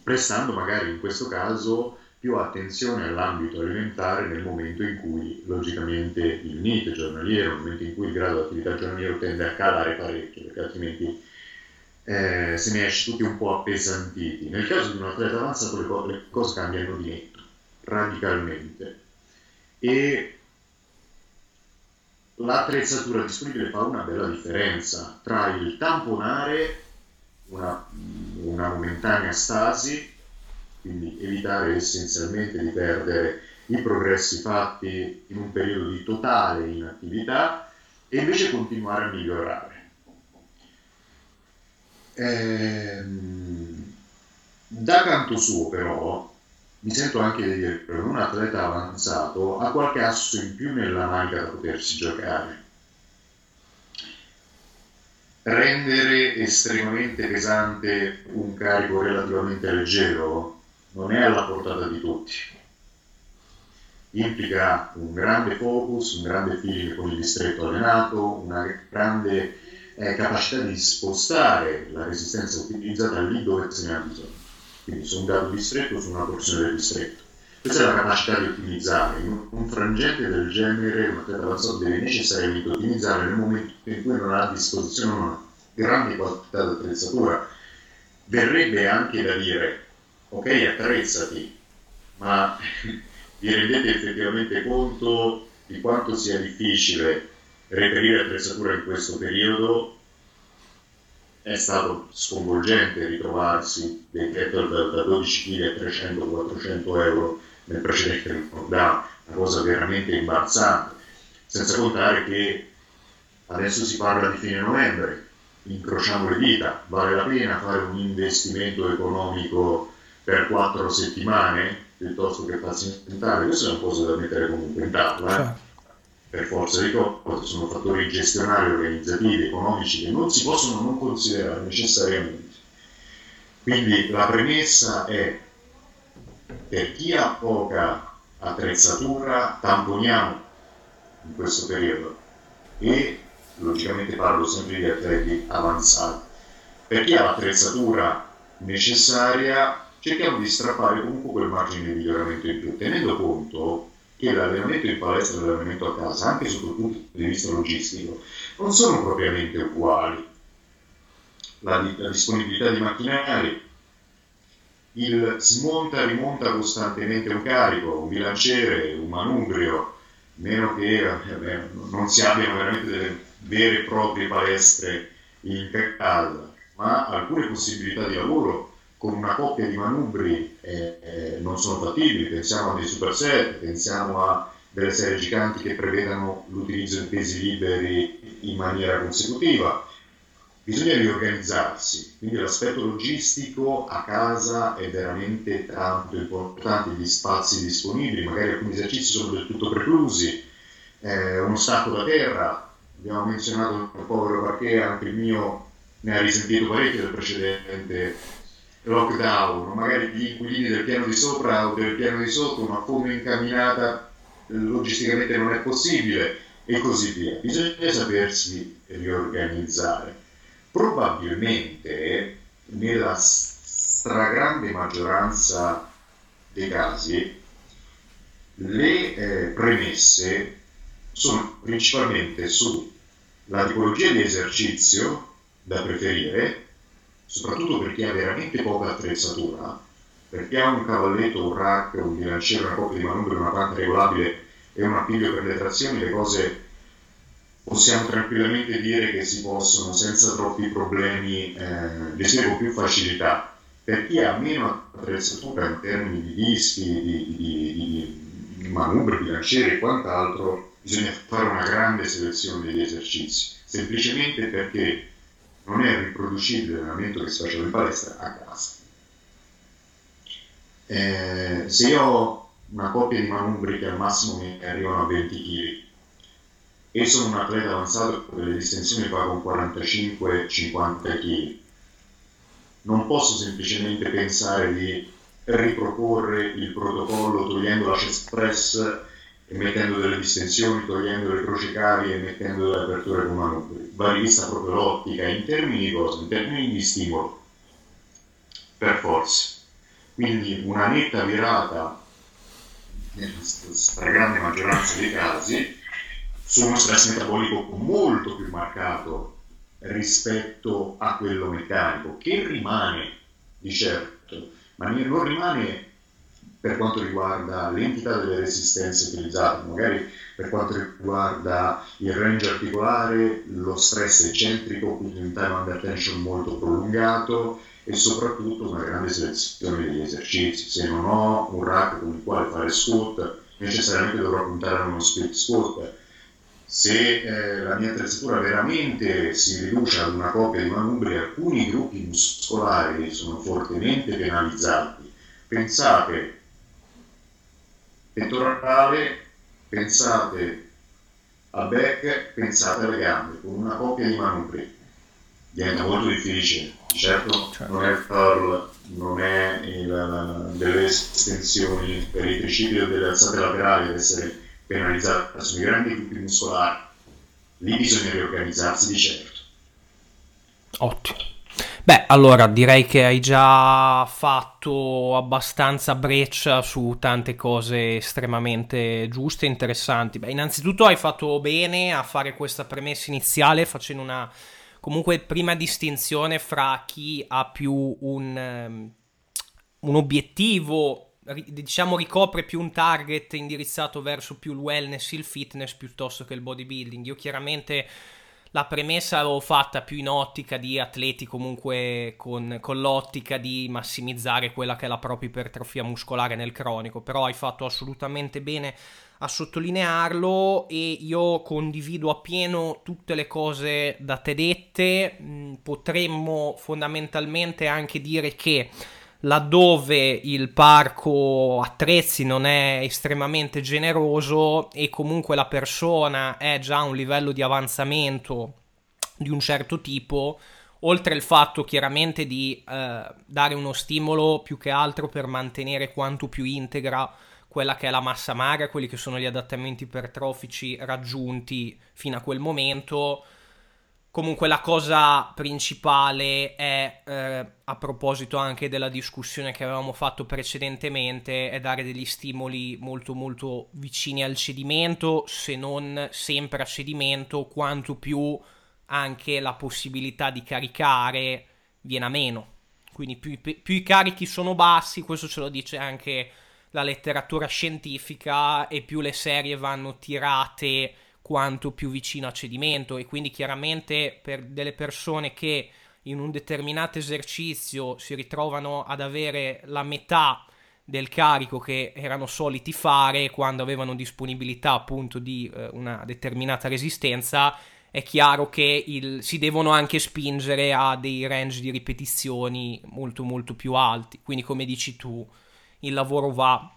prestando 0.00 0.52
magari 0.52 0.86
in 0.86 0.96
questo 0.96 1.26
caso 1.26 1.90
più 2.16 2.34
attenzione 2.34 3.02
all'ambito 3.02 3.58
alimentare 3.58 4.26
nel 4.26 4.38
momento 4.38 4.84
in 4.84 4.94
cui 4.94 5.36
logicamente 5.42 6.38
il 6.42 6.54
NIT 6.60 6.90
giornaliero, 6.90 7.48
nel 7.48 7.58
momento 7.58 7.82
in 7.82 7.92
cui 7.92 8.06
il 8.06 8.12
grado 8.12 8.34
di 8.34 8.42
attività 8.42 8.74
giornaliero 8.74 9.16
tende 9.16 9.42
a 9.42 9.48
calare 9.50 9.92
parecchio, 9.92 10.40
perché 10.42 10.60
altrimenti 10.60 11.12
eh, 12.06 12.54
se 12.56 12.70
ne 12.70 12.84
esce 12.84 13.04
tutti 13.04 13.22
un 13.22 13.36
po' 13.36 13.50
appesantiti. 13.50 14.48
Nel 14.48 14.66
caso 14.66 14.90
di 14.90 14.96
un 14.96 15.04
atleta 15.04 15.36
avanzato 15.38 15.76
le, 15.76 15.84
co- 15.84 16.02
le 16.04 16.22
cose 16.30 16.54
cambiano 16.54 16.94
di 16.94 17.04
netto, 17.04 17.42
radicalmente. 17.82 18.94
E 19.78 20.30
l'attrezzatura 22.36 23.20
disponibile 23.22 23.66
fa 23.66 23.80
una 23.80 24.02
bella 24.02 24.24
differenza 24.26 25.12
tra 25.22 25.46
il 25.46 25.76
tamponare 25.76 26.74
una, 27.46 27.76
una 28.42 28.68
momentanea 28.68 29.32
stasi, 29.32 30.04
quindi 30.80 31.14
evitare 31.18 31.74
essenzialmente 31.74 32.58
di 32.58 32.70
perdere 32.70 33.36
i 33.66 33.80
progressi 33.80 34.38
fatti 34.38 35.12
in 35.26 35.36
un 35.36 35.50
periodo 35.50 35.86
di 35.86 36.02
totale 36.02 36.64
inattività 36.66 37.60
e 38.08 38.18
invece 38.18 38.48
continuare 38.48 39.02
a 39.04 39.06
migliorare. 39.06 39.75
Ehm, 42.18 43.92
da 44.68 45.02
canto 45.02 45.36
suo 45.36 45.66
però 45.66 46.24
mi 46.80 46.90
sento 46.90 47.18
anche 47.18 47.42
di 47.44 47.54
dire 47.54 47.76
che 47.84 47.92
un 47.92 48.16
atleta 48.16 48.62
avanzato 48.62 49.58
ha 49.58 49.70
qualche 49.70 50.00
asso 50.00 50.36
in 50.38 50.54
più 50.54 50.72
nella 50.72 51.04
manica 51.04 51.38
da 51.38 51.46
potersi 51.48 51.94
giocare. 51.94 52.58
Rendere 55.44 56.34
estremamente 56.34 57.26
pesante 57.26 58.18
un 58.32 58.52
carico 58.52 59.00
relativamente 59.00 59.70
leggero 59.70 60.52
non 60.90 61.10
è 61.10 61.16
alla 61.20 61.42
portata 61.42 61.86
di 61.86 61.98
tutti. 61.98 62.32
implica 64.10 64.88
un 64.94 65.12
grande 65.12 65.54
focus, 65.54 66.12
un 66.12 66.22
grande 66.22 66.56
feeling 66.56 66.92
con 66.94 67.08
il 67.08 67.14
distretto 67.14 67.62
allenato, 67.62 68.40
una 68.42 68.64
grande 68.88 69.48
eh, 69.98 70.14
capacità 70.14 70.62
di 70.62 70.76
spostare 70.78 71.88
la 71.90 72.04
resistenza 72.04 72.60
utilizzata 72.60 73.20
lì 73.20 73.42
dove 73.42 73.70
se 73.70 73.86
ne 73.86 73.94
ha 73.94 73.98
bisogno. 74.00 74.44
Quindi 74.84 75.04
su 75.06 75.20
un 75.20 75.26
dato 75.26 75.50
distretto, 75.50 76.00
su 76.00 76.10
una 76.10 76.24
porzione 76.24 76.66
del 76.66 76.76
distretto. 76.76 77.24
Questa 77.62 77.82
è 77.82 77.86
la 77.86 77.94
capacità 77.94 78.38
di 78.38 78.46
ottimizzare. 78.46 79.22
Un 79.22 79.68
frangente 79.68 80.28
del 80.28 80.50
genere, 80.50 81.08
un 81.08 81.18
atleta 81.18 81.42
avanzato 81.42 81.78
deve 81.78 82.00
necessariamente 82.00 82.68
ottimizzare 82.68 83.24
nel 83.24 83.34
momento 83.34 83.72
in 83.84 84.02
cui 84.02 84.16
non 84.16 84.32
ha 84.32 84.48
a 84.48 84.52
disposizione 84.52 85.12
una 85.12 85.44
grande 85.74 86.16
quantità 86.16 86.64
di 86.64 86.70
attrezzatura. 86.72 87.48
Verrebbe 88.26 88.88
anche 88.88 89.22
da 89.22 89.34
dire, 89.36 89.86
ok, 90.28 90.46
attrezzati, 90.46 91.56
ma 92.18 92.56
vi 93.40 93.52
rendete 93.52 93.94
effettivamente 93.96 94.62
conto 94.62 95.48
di 95.66 95.80
quanto 95.80 96.14
sia 96.14 96.38
difficile 96.38 97.34
reperire 97.68 98.22
attrezzatura 98.22 98.74
in 98.74 98.84
questo 98.84 99.18
periodo? 99.18 99.96
È 101.42 101.54
stato 101.54 102.08
sconvolgente 102.12 103.06
ritrovarsi 103.06 104.06
dei 104.10 104.32
kettle 104.32 104.68
da 104.68 105.02
12 105.02 105.50
kg 105.50 105.62
a 105.62 105.84
300-400 105.84 107.04
euro 107.04 107.40
nel 107.64 107.80
precedente 107.80 108.48
lockdown, 108.50 109.02
una 109.26 109.36
cosa 109.36 109.62
veramente 109.62 110.14
imbarazzante, 110.14 110.94
senza 111.46 111.78
contare 111.78 112.24
che 112.24 112.70
adesso 113.46 113.84
si 113.84 113.96
parla 113.96 114.30
di 114.30 114.38
fine 114.38 114.60
novembre, 114.60 115.28
incrociamo 115.64 116.30
le 116.30 116.38
dita, 116.38 116.84
vale 116.86 117.14
la 117.14 117.24
pena 117.24 117.60
fare 117.60 117.82
un 117.82 117.98
investimento 117.98 118.92
economico 118.92 119.92
per 120.24 120.48
quattro 120.48 120.88
settimane 120.88 121.84
piuttosto 121.96 122.44
che 122.44 122.58
farsi 122.58 123.02
inventare, 123.04 123.46
questa 123.46 123.68
è 123.68 123.70
una 123.70 123.78
cosa 123.78 124.06
da 124.06 124.16
mettere 124.16 124.48
comunque 124.48 124.84
in 124.84 124.90
tavola, 124.90 125.54
eh? 125.54 125.65
Per 126.36 126.44
forza 126.48 126.82
di 126.82 126.90
cose, 126.90 127.46
sono 127.46 127.66
fattori 127.66 128.10
gestionali, 128.10 128.70
organizzativi, 128.70 129.46
economici 129.46 130.04
che 130.04 130.10
non 130.10 130.30
si 130.30 130.44
possono 130.44 130.82
non 130.82 130.98
considerare 130.98 131.62
necessariamente. 131.62 132.54
Quindi 133.62 134.10
la 134.10 134.26
premessa 134.26 135.06
è 135.06 135.34
per 136.68 136.92
chi 136.92 137.14
ha 137.14 137.28
poca 137.30 138.12
attrezzatura 138.36 139.56
tamponiamo 139.58 140.38
in 141.22 141.34
questo 141.36 141.64
periodo 141.64 142.14
e 142.80 143.16
logicamente 143.56 144.14
parlo 144.14 144.44
sempre 144.44 144.76
di 144.76 144.84
atleti 144.84 145.42
avanzati. 145.46 146.20
Per 146.86 147.02
chi 147.02 147.14
ha 147.14 147.22
l'attrezzatura 147.22 148.22
necessaria 148.58 149.74
cerchiamo 150.00 150.36
di 150.36 150.46
strappare 150.46 151.00
comunque 151.00 151.30
quel 151.30 151.48
margine 151.48 151.86
di 151.86 151.94
miglioramento 151.94 152.46
in 152.46 152.58
più, 152.58 152.76
tenendo 152.76 153.16
conto 153.16 153.86
che 154.16 154.32
l'allenamento 154.32 154.86
in 154.86 154.98
palestra 154.98 155.40
e 155.40 155.44
l'allenamento 155.44 155.92
a 155.92 155.96
casa, 155.96 156.26
anche 156.30 156.48
sotto 156.48 156.68
il 156.68 156.74
punto 156.74 157.00
di 157.12 157.24
vista 157.24 157.50
logistico, 157.50 158.22
non 158.58 158.72
sono 158.72 159.02
propriamente 159.02 159.58
uguali. 159.58 160.24
La, 161.60 161.78
la 161.96 162.10
disponibilità 162.10 162.70
di 162.70 162.80
macchinari, 162.80 163.60
il 164.94 165.36
smonta 165.38 166.00
e 166.02 166.06
rimonta 166.06 166.52
costantemente 166.52 167.28
un 167.28 167.42
carico, 167.42 168.00
un 168.00 168.08
bilanciere, 168.08 168.92
un 168.94 169.08
manubrio, 169.08 169.94
meno 170.36 170.74
che 170.74 171.06
eh, 171.06 171.68
non 171.90 172.08
si 172.08 172.22
abbiano 172.22 172.56
veramente 172.56 172.86
delle 172.86 173.18
vere 173.40 173.76
e 173.76 173.84
proprie 173.84 174.26
palestre 174.26 175.08
in 175.40 175.70
casa, 175.96 176.52
ma 176.74 177.04
alcune 177.06 177.46
possibilità 177.46 178.06
di 178.06 178.14
lavoro 178.14 178.75
con 179.06 179.18
una 179.18 179.36
coppia 179.36 179.68
di 179.68 179.76
manubri 179.76 180.58
eh, 180.60 180.98
eh, 181.00 181.38
non 181.40 181.60
sono 181.60 181.78
fattibili, 181.78 182.24
pensiamo 182.24 182.72
a 182.72 182.74
dei 182.74 182.88
superset, 182.88 183.58
pensiamo 183.58 184.24
a 184.24 184.52
delle 184.68 184.90
serie 184.90 185.16
giganti 185.16 185.62
che 185.62 185.74
prevedano 185.74 186.44
l'utilizzo 186.48 186.98
di 187.00 187.06
pesi 187.06 187.40
liberi 187.40 188.38
in 188.40 188.56
maniera 188.56 188.98
consecutiva. 188.98 189.86
Bisogna 190.64 190.96
riorganizzarsi, 190.96 192.16
quindi 192.18 192.36
l'aspetto 192.36 192.84
logistico 192.84 193.86
a 193.86 194.02
casa 194.02 194.74
è 194.74 194.90
veramente 194.90 195.66
tanto 195.66 196.16
importante, 196.16 196.90
gli 196.90 197.06
spazi 197.06 197.62
disponibili, 197.62 198.26
magari 198.26 198.50
alcuni 198.50 198.72
esercizi 198.72 199.04
sono 199.04 199.34
del 199.34 199.46
tutto 199.46 199.68
preclusi, 199.68 200.42
eh, 200.98 201.38
uno 201.38 201.54
stacco 201.54 201.90
da 201.90 202.02
terra, 202.02 202.74
abbiamo 202.98 203.26
menzionato 203.26 203.92
il 203.96 204.04
povero 204.04 204.42
perché 204.42 204.82
anche 204.82 205.04
il 205.04 205.14
mio 205.14 205.66
ne 206.00 206.18
ha 206.18 206.20
risentito 206.20 206.66
parecchio 206.66 207.02
del 207.02 207.12
precedente 207.12 208.16
lockdown, 208.86 209.74
magari 209.74 210.08
gli 210.08 210.26
inquilini 210.30 210.68
del 210.68 210.84
piano 210.84 211.06
di 211.06 211.14
sopra 211.14 211.68
o 211.68 211.74
del 211.74 211.94
piano 211.94 212.22
di 212.22 212.28
sotto, 212.28 212.62
ma 212.62 212.78
come 212.78 213.14
incamminata 213.14 214.08
logisticamente 214.48 215.36
non 215.36 215.52
è 215.52 215.60
possibile 215.60 216.38
e 216.64 216.78
così 216.78 217.10
via. 217.10 217.34
Bisogna 217.34 217.90
sapersi 217.90 218.80
riorganizzare. 218.86 220.14
Probabilmente 220.70 222.36
nella 222.66 223.14
stragrande 223.16 224.70
maggioranza 224.70 225.88
dei 226.52 226.68
casi 226.68 227.34
le 228.58 229.14
eh, 229.14 229.46
premesse 229.48 230.54
sono 231.12 231.58
principalmente 231.62 232.46
sulla 232.48 233.66
tipologia 233.66 234.10
di 234.10 234.22
esercizio 234.22 235.34
da 235.62 235.82
preferire 235.82 236.65
soprattutto 237.26 237.78
per 237.78 237.92
chi 237.92 238.04
ha 238.04 238.12
veramente 238.12 238.62
poca 238.62 238.88
attrezzatura, 238.90 239.76
perché 240.28 240.58
ha 240.58 240.70
un 240.70 240.84
cavalletto, 240.84 241.44
un 241.44 241.52
rack, 241.54 241.94
un 242.02 242.16
bilanciere, 242.16 242.64
una 242.64 242.74
coppia 242.74 242.98
di 242.98 243.04
manubri, 243.04 243.34
una 243.34 243.50
panca 243.50 243.74
regolabile 243.74 244.38
e 244.72 244.84
un 244.84 244.94
appiglio 244.94 245.32
per 245.32 245.44
le 245.44 245.54
trazioni, 245.54 245.98
le 245.98 246.08
cose 246.08 246.56
possiamo 247.62 248.04
tranquillamente 248.04 248.78
dire 248.78 249.10
che 249.10 249.22
si 249.22 249.40
possono 249.40 249.92
senza 249.92 250.32
troppi 250.32 250.68
problemi 250.68 251.52
eh, 251.52 252.14
gestire 252.14 252.44
con 252.44 252.56
più 252.56 252.70
facilità. 252.70 253.50
Per 253.82 254.06
chi 254.06 254.20
ha 254.20 254.32
meno 254.32 254.66
attrezzatura 254.92 255.64
in 255.64 255.78
termini 255.80 256.20
di 256.20 256.34
dischi, 256.34 257.00
di, 257.00 257.24
di, 257.36 257.72
di 258.56 258.68
manubri, 258.68 259.16
bilanciere 259.16 259.70
e 259.70 259.78
quant'altro, 259.78 260.58
bisogna 260.80 261.12
fare 261.26 261.44
una 261.46 261.62
grande 261.62 262.04
selezione 262.04 262.60
degli 262.60 262.80
esercizi, 262.80 263.46
semplicemente 263.64 264.46
perché 264.46 264.96
non 265.66 265.82
è 265.82 265.98
riproducibile 265.98 266.78
l'allenamento 266.78 267.22
che 267.22 267.30
si 267.30 267.42
faceva 267.42 267.64
in 267.64 267.70
palestra 267.70 268.18
a 268.18 268.32
casa. 268.32 268.74
Eh, 270.86 271.64
se 271.66 271.88
io 271.88 272.02
ho 272.02 272.50
una 272.70 272.90
coppia 272.90 273.20
di 273.20 273.26
manubri 273.26 273.78
che 273.78 273.86
al 273.86 273.96
massimo 273.96 274.38
mi 274.38 274.64
arrivano 274.64 275.02
a 275.02 275.06
20 275.06 275.42
kg 275.42 275.84
e 276.92 277.06
sono 277.06 277.26
un 277.26 277.34
atleta 277.34 277.70
avanzato 277.70 278.26
che 278.28 278.42
le 278.42 278.54
distensioni 278.54 279.08
fa 279.08 279.24
con 279.24 279.42
45-50 279.44 281.18
kg, 281.18 281.58
non 282.82 283.06
posso 283.06 283.36
semplicemente 283.36 284.08
pensare 284.08 284.72
di 284.72 285.12
riproporre 285.44 286.44
il 286.46 286.72
protocollo 286.72 287.48
togliendo 287.48 287.88
la 287.88 287.96
chest 287.96 288.30
press 288.30 289.00
e 289.48 289.56
mettendo 289.56 289.98
delle 289.98 290.18
distensioni, 290.18 290.86
togliendo 290.86 291.32
le 291.32 291.42
croci 291.42 291.72
cavi 291.72 292.12
e 292.12 292.18
mettendo 292.18 292.70
delle 292.70 292.84
aperture 292.84 293.26
con 293.26 293.36
manubri. 293.36 293.92
Va 293.94 294.12
rivista 294.12 294.46
proprio 294.46 294.74
l'ottica 294.74 295.26
in 295.28 295.44
termini 295.44 295.86
di 295.86 295.92
cosa? 295.92 296.20
In 296.22 296.28
termini 296.28 296.72
di 296.72 296.80
stimolo, 296.80 297.40
per 298.76 298.96
forza. 298.96 299.54
Quindi 300.14 300.62
una 300.64 300.88
netta 300.88 301.22
virata, 301.24 302.00
nella 303.12 303.40
stragrande 303.40 304.40
maggioranza 304.40 304.98
dei 304.98 305.12
casi, 305.12 305.74
su 306.44 306.66
uno 306.66 306.76
stress 306.76 307.10
metabolico 307.10 307.66
molto 307.76 308.34
più 308.34 308.48
marcato 308.50 309.34
rispetto 309.78 310.96
a 310.98 311.16
quello 311.16 311.48
meccanico, 311.48 312.18
che 312.18 312.46
rimane 312.46 313.12
di 313.58 313.72
certo, 313.72 314.50
ma 314.76 314.88
non 314.88 315.24
rimane 315.24 315.85
per 316.66 316.78
quanto 316.78 317.00
riguarda 317.00 317.70
l'entità 317.70 318.18
delle 318.18 318.40
resistenze 318.40 319.04
utilizzate, 319.04 319.68
magari 319.68 320.04
per 320.34 320.48
quanto 320.48 320.74
riguarda 320.98 321.80
il 321.98 322.12
range 322.12 322.50
articolare, 322.50 323.42
lo 323.44 323.76
stress 323.76 324.24
eccentrico, 324.24 324.96
quindi 324.96 325.20
un 325.20 325.32
time 325.32 325.52
under 325.52 325.80
tension 325.80 326.20
molto 326.20 326.56
prolungato 326.56 327.60
e 327.84 327.94
soprattutto 327.94 328.68
una 328.68 328.82
grande 328.82 329.10
selezione 329.10 329.84
degli 329.84 330.00
esercizi. 330.00 330.68
Se 330.68 330.88
non 330.88 331.04
ho 331.04 331.46
un 331.54 331.62
rack 331.62 332.00
con 332.00 332.14
il 332.14 332.22
quale 332.24 332.48
fare 332.48 332.68
squat, 332.68 333.32
necessariamente 333.58 334.18
dovrò 334.18 334.42
puntare 334.42 334.80
a 334.80 334.86
uno 334.86 334.98
split 334.98 335.32
squat. 335.32 335.92
Se 336.64 337.20
eh, 337.20 337.62
la 337.62 337.76
mia 337.76 337.90
attrezzatura 337.90 338.40
veramente 338.40 339.32
si 339.34 339.54
riduce 339.54 340.00
ad 340.00 340.12
una 340.12 340.30
coppia 340.30 340.60
di 340.60 340.68
manubri, 340.68 341.14
alcuni 341.14 341.64
gruppi 341.64 342.00
muscolari 342.00 343.08
sono 343.12 343.36
fortemente 343.36 344.16
penalizzati. 344.16 345.08
Pensate 345.46 346.35
pettorale, 348.16 349.18
pensate 349.68 350.70
al 351.50 351.68
back, 351.68 352.32
pensate 352.32 352.86
alle 352.86 352.96
gambe, 352.96 353.40
con 353.42 353.52
una 353.52 353.76
coppia 353.76 354.06
di 354.06 354.16
manubri. 354.16 354.74
Diventa 355.50 355.82
molto 355.82 356.08
difficile, 356.08 356.72
certo, 356.94 357.50
certo. 357.52 357.72
non 357.72 357.84
è 357.84 357.90
il 357.90 358.06
curl 358.06 358.70
non 358.88 359.20
è 359.20 359.60
il, 359.64 360.52
delle 360.54 360.84
estensioni 360.84 362.06
per 362.10 362.24
i 362.26 362.40
tricipiti 362.40 362.86
delle 362.86 363.08
alzate 363.08 363.38
laterali 363.38 363.88
ad 363.88 363.94
essere 363.94 364.38
penalizzate, 364.66 365.42
sono 365.42 365.62
i 365.62 365.64
grandi 365.64 365.94
gruppi 365.94 366.18
muscolari. 366.18 366.84
Lì 367.58 367.76
bisogna 367.76 368.12
riorganizzarsi 368.12 368.88
di 368.88 368.98
certo. 368.98 369.40
Ottimo. 370.78 371.35
Beh, 371.86 372.06
allora 372.08 372.48
direi 372.48 372.84
che 372.84 373.04
hai 373.04 373.20
già 373.20 374.04
fatto 374.06 375.16
abbastanza 375.16 375.94
breccia 375.94 376.60
su 376.60 376.96
tante 376.98 377.36
cose 377.36 377.98
estremamente 377.98 379.06
giuste 379.08 379.46
e 379.46 379.50
interessanti. 379.50 380.18
Beh, 380.18 380.32
innanzitutto 380.32 380.84
hai 380.84 380.96
fatto 380.96 381.38
bene 381.38 381.92
a 381.92 382.02
fare 382.02 382.34
questa 382.34 382.64
premessa 382.64 383.12
iniziale 383.12 383.66
facendo 383.66 384.02
una 384.02 384.28
comunque 384.80 385.20
prima 385.20 385.54
distinzione 385.54 386.40
fra 386.40 386.82
chi 386.84 387.24
ha 387.28 387.48
più 387.52 387.96
un, 388.00 388.36
um, 388.36 388.92
un 389.88 389.94
obiettivo 389.94 391.06
diciamo 391.46 391.96
ricopre 391.96 392.42
più 392.42 392.60
un 392.60 392.72
target 392.72 393.32
indirizzato 393.34 394.02
verso 394.02 394.38
più 394.38 394.52
il 394.52 394.58
wellness, 394.58 395.12
il 395.12 395.24
fitness 395.24 395.74
piuttosto 395.74 396.24
che 396.24 396.34
il 396.34 396.40
bodybuilding. 396.40 397.06
Io 397.06 397.14
chiaramente 397.14 397.86
la 398.50 398.64
premessa 398.64 399.16
l'avevo 399.16 399.40
fatta 399.40 399.82
più 399.82 399.98
in 399.98 400.08
ottica 400.08 400.56
di 400.56 400.78
atleti 400.78 401.26
comunque 401.26 402.14
con, 402.16 402.58
con, 402.60 402.80
l'ottica 402.80 403.36
di 403.36 403.66
massimizzare 403.68 404.52
quella 404.52 404.76
che 404.76 404.86
è 404.86 404.88
la 404.88 404.98
propria 404.98 405.28
ipertrofia 405.28 405.82
muscolare 405.82 406.36
nel 406.36 406.52
cronico, 406.52 407.00
però 407.00 407.26
hai 407.26 407.34
fatto 407.34 407.64
assolutamente 407.64 408.40
bene 408.40 408.74
a 409.18 409.28
sottolinearlo 409.28 410.68
e 410.68 410.92
io 410.92 411.40
condivido 411.42 412.10
appieno 412.10 412.80
tutte 412.82 413.14
le 413.14 413.26
cose 413.26 413.96
da 413.98 414.18
te 414.18 414.34
dette, 414.34 415.16
mm, 415.20 415.54
potremmo 415.62 416.54
fondamentalmente 416.58 417.66
anche 417.66 418.00
dire 418.00 418.34
che 418.34 418.68
laddove 419.20 420.20
il 420.22 420.50
parco 420.50 421.60
attrezzi 421.62 422.24
non 422.24 422.44
è 422.44 422.80
estremamente 422.82 423.60
generoso 423.60 424.70
e 424.72 424.88
comunque 424.88 425.34
la 425.34 425.46
persona 425.46 426.36
è 426.36 426.58
già 426.58 426.78
a 426.78 426.82
un 426.84 426.94
livello 426.94 427.32
di 427.32 427.42
avanzamento 427.42 428.54
di 429.16 429.30
un 429.30 429.40
certo 429.40 429.80
tipo, 429.80 430.38
oltre 430.80 431.14
al 431.14 431.22
fatto 431.22 431.64
chiaramente 431.64 432.26
di 432.26 432.62
eh, 432.68 433.14
dare 433.24 433.54
uno 433.54 433.72
stimolo 433.72 434.40
più 434.40 434.58
che 434.58 434.70
altro 434.70 435.08
per 435.08 435.26
mantenere 435.26 435.92
quanto 435.92 436.28
più 436.28 436.44
integra 436.44 437.10
quella 437.48 437.76
che 437.76 437.86
è 437.86 437.90
la 437.90 438.00
massa 438.00 438.34
magra, 438.34 438.68
quelli 438.68 438.86
che 438.86 438.98
sono 438.98 439.18
gli 439.18 439.24
adattamenti 439.24 439.84
ipertrofici 439.84 440.76
raggiunti 440.78 441.78
fino 441.94 442.18
a 442.18 442.20
quel 442.20 442.38
momento, 442.38 443.24
Comunque 444.16 444.48
la 444.48 444.60
cosa 444.60 445.30
principale 445.34 446.54
è, 446.54 447.02
eh, 447.04 447.46
a 447.64 447.76
proposito 447.76 448.38
anche 448.38 448.70
della 448.70 448.88
discussione 448.88 449.52
che 449.52 449.62
avevamo 449.62 449.92
fatto 449.92 450.24
precedentemente, 450.24 451.50
è 451.50 451.60
dare 451.60 451.82
degli 451.84 452.06
stimoli 452.06 452.78
molto 452.80 453.12
molto 453.12 453.68
vicini 453.72 454.24
al 454.24 454.34
cedimento, 454.34 455.24
se 455.26 455.54
non 455.54 456.08
sempre 456.12 456.62
a 456.62 456.64
cedimento, 456.64 457.44
quanto 457.44 457.96
più 457.96 458.40
anche 458.86 459.38
la 459.38 459.52
possibilità 459.52 460.30
di 460.30 460.42
caricare 460.42 461.46
viene 461.82 462.06
a 462.06 462.08
meno. 462.08 462.54
Quindi 462.94 463.16
più, 463.16 463.38
più 463.38 463.74
i 463.74 463.82
carichi 463.82 464.24
sono 464.24 464.54
bassi, 464.54 465.02
questo 465.02 465.28
ce 465.28 465.40
lo 465.40 465.50
dice 465.50 465.76
anche 465.76 466.30
la 466.70 466.82
letteratura 466.82 467.46
scientifica, 467.48 468.66
e 468.68 468.80
più 468.80 469.02
le 469.02 469.12
serie 469.12 469.58
vanno 469.58 469.98
tirate 469.98 470.94
quanto 471.26 471.72
più 471.72 471.90
vicino 471.90 472.28
a 472.28 472.32
cedimento 472.32 472.98
e 472.98 473.04
quindi 473.04 473.30
chiaramente 473.30 474.16
per 474.22 474.44
delle 474.44 474.72
persone 474.72 475.32
che 475.32 475.68
in 476.02 476.20
un 476.20 476.30
determinato 476.30 476.98
esercizio 476.98 477.98
si 477.98 478.14
ritrovano 478.14 478.84
ad 478.84 479.00
avere 479.00 479.60
la 479.64 479.82
metà 479.82 480.46
del 480.84 481.08
carico 481.08 481.58
che 481.58 481.92
erano 481.96 482.26
soliti 482.26 482.72
fare 482.72 483.30
quando 483.30 483.64
avevano 483.64 483.96
disponibilità 483.96 484.74
appunto 484.74 485.18
di 485.18 485.50
eh, 485.52 485.68
una 485.72 486.04
determinata 486.06 486.68
resistenza 486.68 487.58
è 487.90 488.04
chiaro 488.04 488.48
che 488.48 488.84
il, 488.86 489.24
si 489.24 489.40
devono 489.40 489.70
anche 489.70 489.98
spingere 489.98 490.72
a 490.72 490.94
dei 490.94 491.26
range 491.26 491.60
di 491.60 491.72
ripetizioni 491.72 492.80
molto 492.84 493.24
molto 493.24 493.54
più 493.54 493.72
alti. 493.72 494.20
Quindi 494.22 494.44
come 494.44 494.64
dici 494.64 494.94
tu 494.94 495.26
il 495.80 495.92
lavoro 495.92 496.30
va 496.30 496.72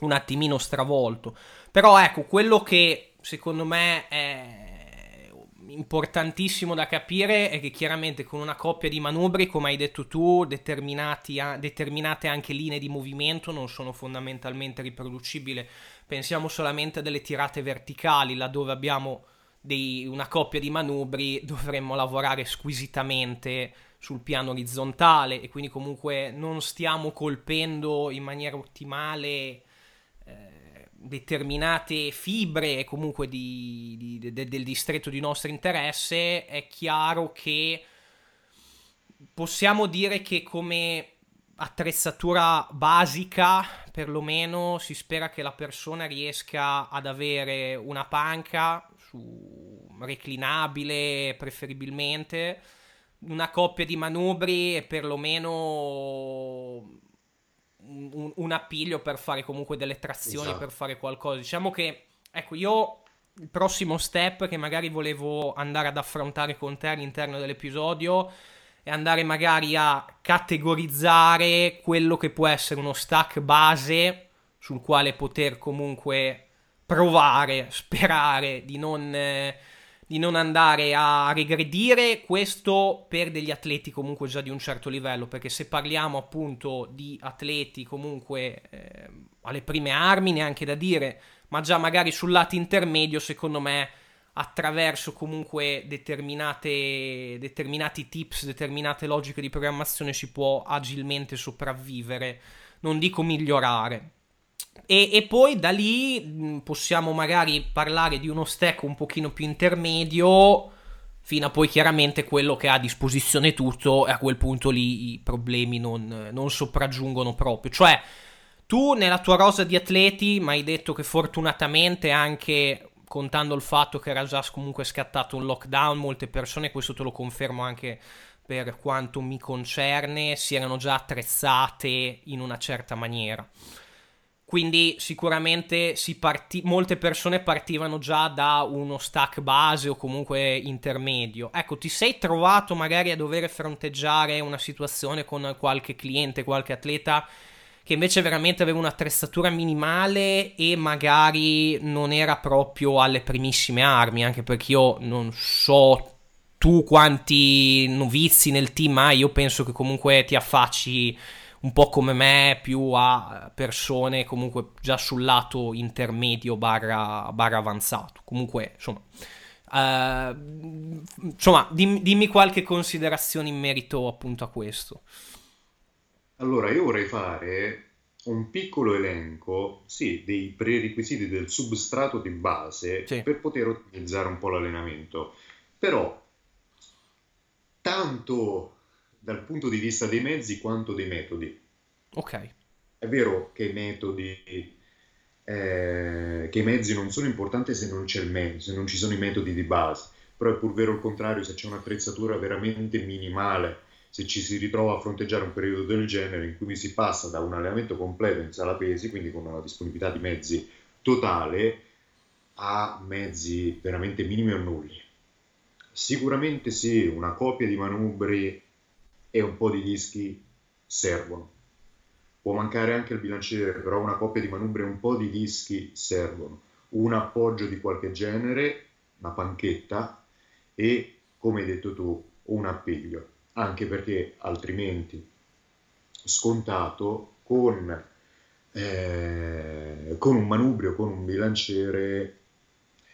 un 0.00 0.10
attimino 0.10 0.58
stravolto. 0.58 1.36
Però 1.70 1.96
ecco 2.00 2.22
quello 2.22 2.60
che 2.60 3.13
secondo 3.24 3.64
me 3.64 4.06
è 4.08 5.30
importantissimo 5.68 6.74
da 6.74 6.86
capire 6.86 7.48
è 7.48 7.58
che 7.58 7.70
chiaramente 7.70 8.22
con 8.22 8.40
una 8.40 8.54
coppia 8.54 8.90
di 8.90 9.00
manubri, 9.00 9.46
come 9.46 9.70
hai 9.70 9.78
detto 9.78 10.06
tu, 10.06 10.44
determinate 10.44 12.28
anche 12.28 12.52
linee 12.52 12.78
di 12.78 12.90
movimento 12.90 13.50
non 13.50 13.68
sono 13.68 13.92
fondamentalmente 13.92 14.82
riproducibili. 14.82 15.66
Pensiamo 16.06 16.48
solamente 16.48 16.98
a 16.98 17.02
delle 17.02 17.22
tirate 17.22 17.62
verticali, 17.62 18.36
laddove 18.36 18.72
abbiamo 18.72 19.24
dei, 19.58 20.06
una 20.06 20.28
coppia 20.28 20.60
di 20.60 20.68
manubri, 20.68 21.40
dovremmo 21.48 21.94
lavorare 21.94 22.44
squisitamente 22.44 23.72
sul 23.98 24.20
piano 24.20 24.50
orizzontale 24.50 25.40
e 25.40 25.48
quindi 25.48 25.70
comunque 25.70 26.30
non 26.30 26.60
stiamo 26.60 27.10
colpendo 27.10 28.10
in 28.10 28.22
maniera 28.22 28.54
ottimale 28.54 29.62
determinate 31.04 32.10
fibre 32.10 32.84
comunque 32.84 33.28
di, 33.28 33.94
di, 33.98 34.32
de, 34.32 34.46
del 34.46 34.64
distretto 34.64 35.10
di 35.10 35.20
nostro 35.20 35.50
interesse, 35.50 36.46
è 36.46 36.66
chiaro 36.66 37.32
che 37.32 37.84
possiamo 39.32 39.86
dire 39.86 40.22
che 40.22 40.42
come 40.42 41.08
attrezzatura 41.56 42.66
basica, 42.70 43.64
perlomeno 43.92 44.78
si 44.78 44.94
spera 44.94 45.30
che 45.30 45.42
la 45.42 45.52
persona 45.52 46.06
riesca 46.06 46.88
ad 46.88 47.06
avere 47.06 47.76
una 47.76 48.04
panca 48.06 48.88
su, 48.96 49.86
reclinabile 50.00 51.36
preferibilmente, 51.38 52.60
una 53.20 53.50
coppia 53.50 53.84
di 53.84 53.96
manubri 53.96 54.76
e 54.76 54.82
perlomeno 54.82 55.52
un, 57.86 58.32
un, 58.34 58.52
appiglio 58.52 59.00
per 59.00 59.18
fare 59.18 59.42
comunque 59.42 59.76
delle 59.76 59.98
trazioni, 59.98 60.48
esatto. 60.48 60.58
per 60.58 60.70
fare 60.70 60.98
qualcosa. 60.98 61.38
Diciamo 61.38 61.70
che, 61.70 62.06
ecco, 62.30 62.54
io 62.54 63.02
il 63.38 63.48
prossimo 63.48 63.98
step 63.98 64.46
che 64.48 64.56
magari 64.56 64.88
volevo 64.88 65.54
andare 65.54 65.88
ad 65.88 65.96
affrontare 65.96 66.56
con 66.56 66.76
te 66.78 66.88
all'interno 66.88 67.38
dell'episodio 67.38 68.30
è 68.82 68.90
andare 68.90 69.24
magari 69.24 69.76
a 69.76 70.04
categorizzare 70.20 71.80
quello 71.82 72.16
che 72.16 72.30
può 72.30 72.46
essere 72.46 72.80
uno 72.80 72.92
stack 72.92 73.40
base 73.40 74.28
sul 74.58 74.80
quale 74.80 75.14
poter 75.14 75.58
comunque 75.58 76.48
provare, 76.86 77.68
sperare 77.72 78.64
di 78.64 78.78
non... 78.78 79.14
Eh, 79.14 79.58
di 80.14 80.20
non 80.20 80.36
andare 80.36 80.94
a 80.94 81.32
regredire 81.32 82.20
questo 82.20 83.04
per 83.08 83.32
degli 83.32 83.50
atleti 83.50 83.90
comunque 83.90 84.28
già 84.28 84.42
di 84.42 84.48
un 84.48 84.60
certo 84.60 84.88
livello 84.88 85.26
perché 85.26 85.48
se 85.48 85.66
parliamo 85.66 86.16
appunto 86.16 86.88
di 86.88 87.18
atleti 87.20 87.82
comunque 87.82 88.62
eh, 88.70 89.10
alle 89.40 89.62
prime 89.62 89.90
armi 89.90 90.30
neanche 90.30 90.64
da 90.64 90.76
dire 90.76 91.20
ma 91.48 91.60
già 91.62 91.78
magari 91.78 92.12
sul 92.12 92.30
lato 92.30 92.54
intermedio 92.54 93.18
secondo 93.18 93.58
me 93.58 93.88
attraverso 94.34 95.12
comunque 95.12 95.84
determinati 95.88 97.40
tips 98.08 98.44
determinate 98.44 99.08
logiche 99.08 99.40
di 99.40 99.50
programmazione 99.50 100.12
si 100.12 100.30
può 100.30 100.62
agilmente 100.62 101.34
sopravvivere. 101.34 102.40
Non 102.80 103.00
dico 103.00 103.24
migliorare 103.24 104.13
e, 104.86 105.10
e, 105.12 105.26
poi 105.26 105.58
da 105.58 105.70
lì 105.70 106.60
possiamo 106.62 107.12
magari 107.12 107.64
parlare 107.72 108.18
di 108.18 108.28
uno 108.28 108.44
stack 108.44 108.82
un 108.82 108.94
pochino 108.94 109.30
più 109.30 109.46
intermedio 109.46 110.70
fino 111.20 111.46
a 111.46 111.50
poi 111.50 111.68
chiaramente 111.68 112.24
quello 112.24 112.54
che 112.56 112.68
ha 112.68 112.74
a 112.74 112.78
disposizione 112.78 113.54
tutto 113.54 114.06
e 114.06 114.12
a 114.12 114.18
quel 114.18 114.36
punto 114.36 114.68
lì 114.68 115.12
i 115.12 115.20
problemi 115.20 115.78
non, 115.78 116.28
non 116.32 116.50
sopraggiungono 116.50 117.34
proprio. 117.34 117.72
Cioè, 117.72 117.98
tu 118.66 118.92
nella 118.92 119.20
tua 119.20 119.36
rosa 119.36 119.64
di 119.64 119.74
atleti 119.74 120.38
mi 120.40 120.50
hai 120.50 120.64
detto 120.64 120.92
che 120.92 121.02
fortunatamente 121.02 122.10
anche 122.10 122.90
contando 123.08 123.54
il 123.54 123.62
fatto 123.62 123.98
che 123.98 124.10
era 124.10 124.24
già 124.24 124.44
comunque 124.52 124.84
scattato 124.84 125.36
un 125.36 125.44
lockdown, 125.44 125.96
molte 125.96 126.26
persone, 126.26 126.70
questo 126.70 126.92
te 126.92 127.02
lo 127.02 127.12
confermo 127.12 127.62
anche 127.62 127.98
per 128.44 128.76
quanto 128.76 129.22
mi 129.22 129.38
concerne, 129.38 130.36
si 130.36 130.54
erano 130.54 130.76
già 130.76 130.94
attrezzate 130.94 132.20
in 132.24 132.40
una 132.40 132.58
certa 132.58 132.94
maniera. 132.94 133.48
Quindi 134.54 134.94
sicuramente 135.00 135.96
parti- 136.20 136.60
molte 136.62 136.96
persone 136.96 137.40
partivano 137.40 137.98
già 137.98 138.28
da 138.28 138.62
uno 138.62 138.98
stack 138.98 139.40
base 139.40 139.88
o 139.88 139.96
comunque 139.96 140.54
intermedio. 140.54 141.50
Ecco, 141.52 141.76
ti 141.76 141.88
sei 141.88 142.18
trovato 142.18 142.76
magari 142.76 143.10
a 143.10 143.16
dover 143.16 143.50
fronteggiare 143.50 144.38
una 144.38 144.56
situazione 144.56 145.24
con 145.24 145.56
qualche 145.58 145.96
cliente, 145.96 146.44
qualche 146.44 146.72
atleta 146.72 147.26
che 147.82 147.94
invece 147.94 148.22
veramente 148.22 148.62
aveva 148.62 148.78
un'attrezzatura 148.78 149.50
minimale 149.50 150.54
e 150.54 150.76
magari 150.76 151.80
non 151.80 152.12
era 152.12 152.36
proprio 152.36 153.00
alle 153.00 153.22
primissime 153.22 153.82
armi, 153.82 154.24
anche 154.24 154.44
perché 154.44 154.70
io 154.70 154.98
non 155.00 155.32
so 155.32 156.18
tu 156.58 156.84
quanti 156.84 157.88
novizi 157.88 158.52
nel 158.52 158.72
team 158.72 158.96
hai, 158.98 159.18
io 159.18 159.30
penso 159.30 159.64
che 159.64 159.72
comunque 159.72 160.22
ti 160.22 160.36
affacci 160.36 161.18
un 161.64 161.72
po' 161.72 161.88
come 161.88 162.12
me, 162.12 162.60
più 162.62 162.92
a 162.92 163.50
persone 163.54 164.24
comunque 164.24 164.72
già 164.82 164.98
sul 164.98 165.24
lato 165.24 165.72
intermedio 165.72 166.56
barra, 166.56 167.30
barra 167.32 167.56
avanzato. 167.56 168.20
Comunque, 168.22 168.74
insomma, 168.74 169.00
uh, 169.70 171.02
insomma 171.22 171.66
dimmi, 171.70 172.02
dimmi 172.02 172.26
qualche 172.26 172.62
considerazione 172.62 173.48
in 173.48 173.58
merito 173.58 174.06
appunto 174.06 174.44
a 174.44 174.48
questo. 174.48 175.02
Allora, 176.36 176.70
io 176.70 176.84
vorrei 176.84 177.06
fare 177.06 177.88
un 178.24 178.50
piccolo 178.50 178.94
elenco, 178.94 179.84
sì, 179.86 180.22
dei 180.24 180.48
prerequisiti 180.48 181.28
del 181.28 181.48
substrato 181.48 182.18
di 182.18 182.30
base 182.30 183.06
sì. 183.06 183.22
per 183.22 183.40
poter 183.40 183.68
ottimizzare 183.68 184.28
un 184.28 184.36
po' 184.38 184.50
l'allenamento. 184.50 185.34
Però, 185.78 186.22
tanto 187.80 188.74
dal 189.24 189.42
punto 189.42 189.70
di 189.70 189.78
vista 189.78 190.06
dei 190.06 190.20
mezzi 190.20 190.60
quanto 190.60 190.92
dei 190.92 191.06
metodi. 191.06 191.58
Ok. 192.10 192.50
È 192.98 193.08
vero 193.08 193.52
che 193.52 193.64
i 193.64 193.72
metodi, 193.72 194.76
eh, 195.44 196.48
che 196.50 196.58
i 196.58 196.62
mezzi 196.62 196.92
non 196.94 197.10
sono 197.10 197.26
importanti 197.26 197.74
se 197.74 197.88
non 197.88 198.04
c'è 198.04 198.20
il 198.20 198.30
mezzo, 198.30 198.70
se 198.70 198.76
non 198.76 198.86
ci 198.86 198.98
sono 198.98 199.14
i 199.14 199.18
metodi 199.18 199.54
di 199.54 199.62
base, 199.62 200.10
però 200.36 200.52
è 200.52 200.58
pur 200.58 200.74
vero 200.74 200.92
il 200.92 201.00
contrario, 201.00 201.42
se 201.42 201.54
c'è 201.54 201.66
un'attrezzatura 201.66 202.36
veramente 202.36 202.98
minimale 202.98 203.92
se 204.10 204.26
ci 204.26 204.42
si 204.42 204.58
ritrova 204.58 204.96
a 204.96 205.00
fronteggiare 205.00 205.42
un 205.42 205.52
periodo 205.52 205.84
del 205.84 206.06
genere 206.06 206.44
in 206.46 206.56
cui 206.56 206.76
si 206.76 206.94
passa 206.94 207.30
da 207.30 207.40
un 207.40 207.52
allenamento 207.52 207.96
completo 207.96 208.42
in 208.42 208.52
sala 208.52 208.74
pesi, 208.74 209.10
quindi 209.10 209.32
con 209.32 209.44
una 209.44 209.60
disponibilità 209.60 210.10
di 210.10 210.20
mezzi 210.20 210.68
totale, 211.02 211.80
a 212.54 213.02
mezzi 213.04 213.76
veramente 213.82 214.22
minimi 214.22 214.52
o 214.52 214.58
nulli. 214.58 215.02
Sicuramente 215.90 216.70
sì, 216.70 217.06
una 217.06 217.32
coppia 217.32 217.66
di 217.66 217.74
manubri 217.74 218.63
e 219.34 219.40
un 219.40 219.56
po' 219.56 219.68
di 219.68 219.82
dischi 219.82 220.40
servono. 220.86 221.50
Può 222.40 222.52
mancare 222.52 222.94
anche 222.94 223.14
il 223.14 223.18
bilanciere, 223.18 223.72
però 223.80 224.00
una 224.00 224.14
coppia 224.14 224.40
di 224.40 224.46
manubri 224.46 224.82
e 224.82 224.86
un 224.86 225.00
po' 225.00 225.16
di 225.16 225.28
dischi 225.28 225.90
servono. 225.92 226.62
Un 226.90 227.14
appoggio 227.14 227.66
di 227.66 227.80
qualche 227.80 228.12
genere, 228.12 228.86
una 229.18 229.30
panchetta 229.30 230.24
e, 230.72 231.18
come 231.36 231.62
hai 231.62 231.66
detto 231.66 231.94
tu, 231.94 232.24
un 232.44 232.64
appiglio 232.64 233.26
anche 233.54 233.86
perché 233.86 234.34
altrimenti 234.38 235.28
scontato 236.12 237.38
con, 237.42 238.04
eh, 238.70 240.14
con 240.16 240.36
un 240.36 240.46
manubrio, 240.46 240.94
con 240.94 241.10
un 241.10 241.24
bilanciere, 241.24 242.38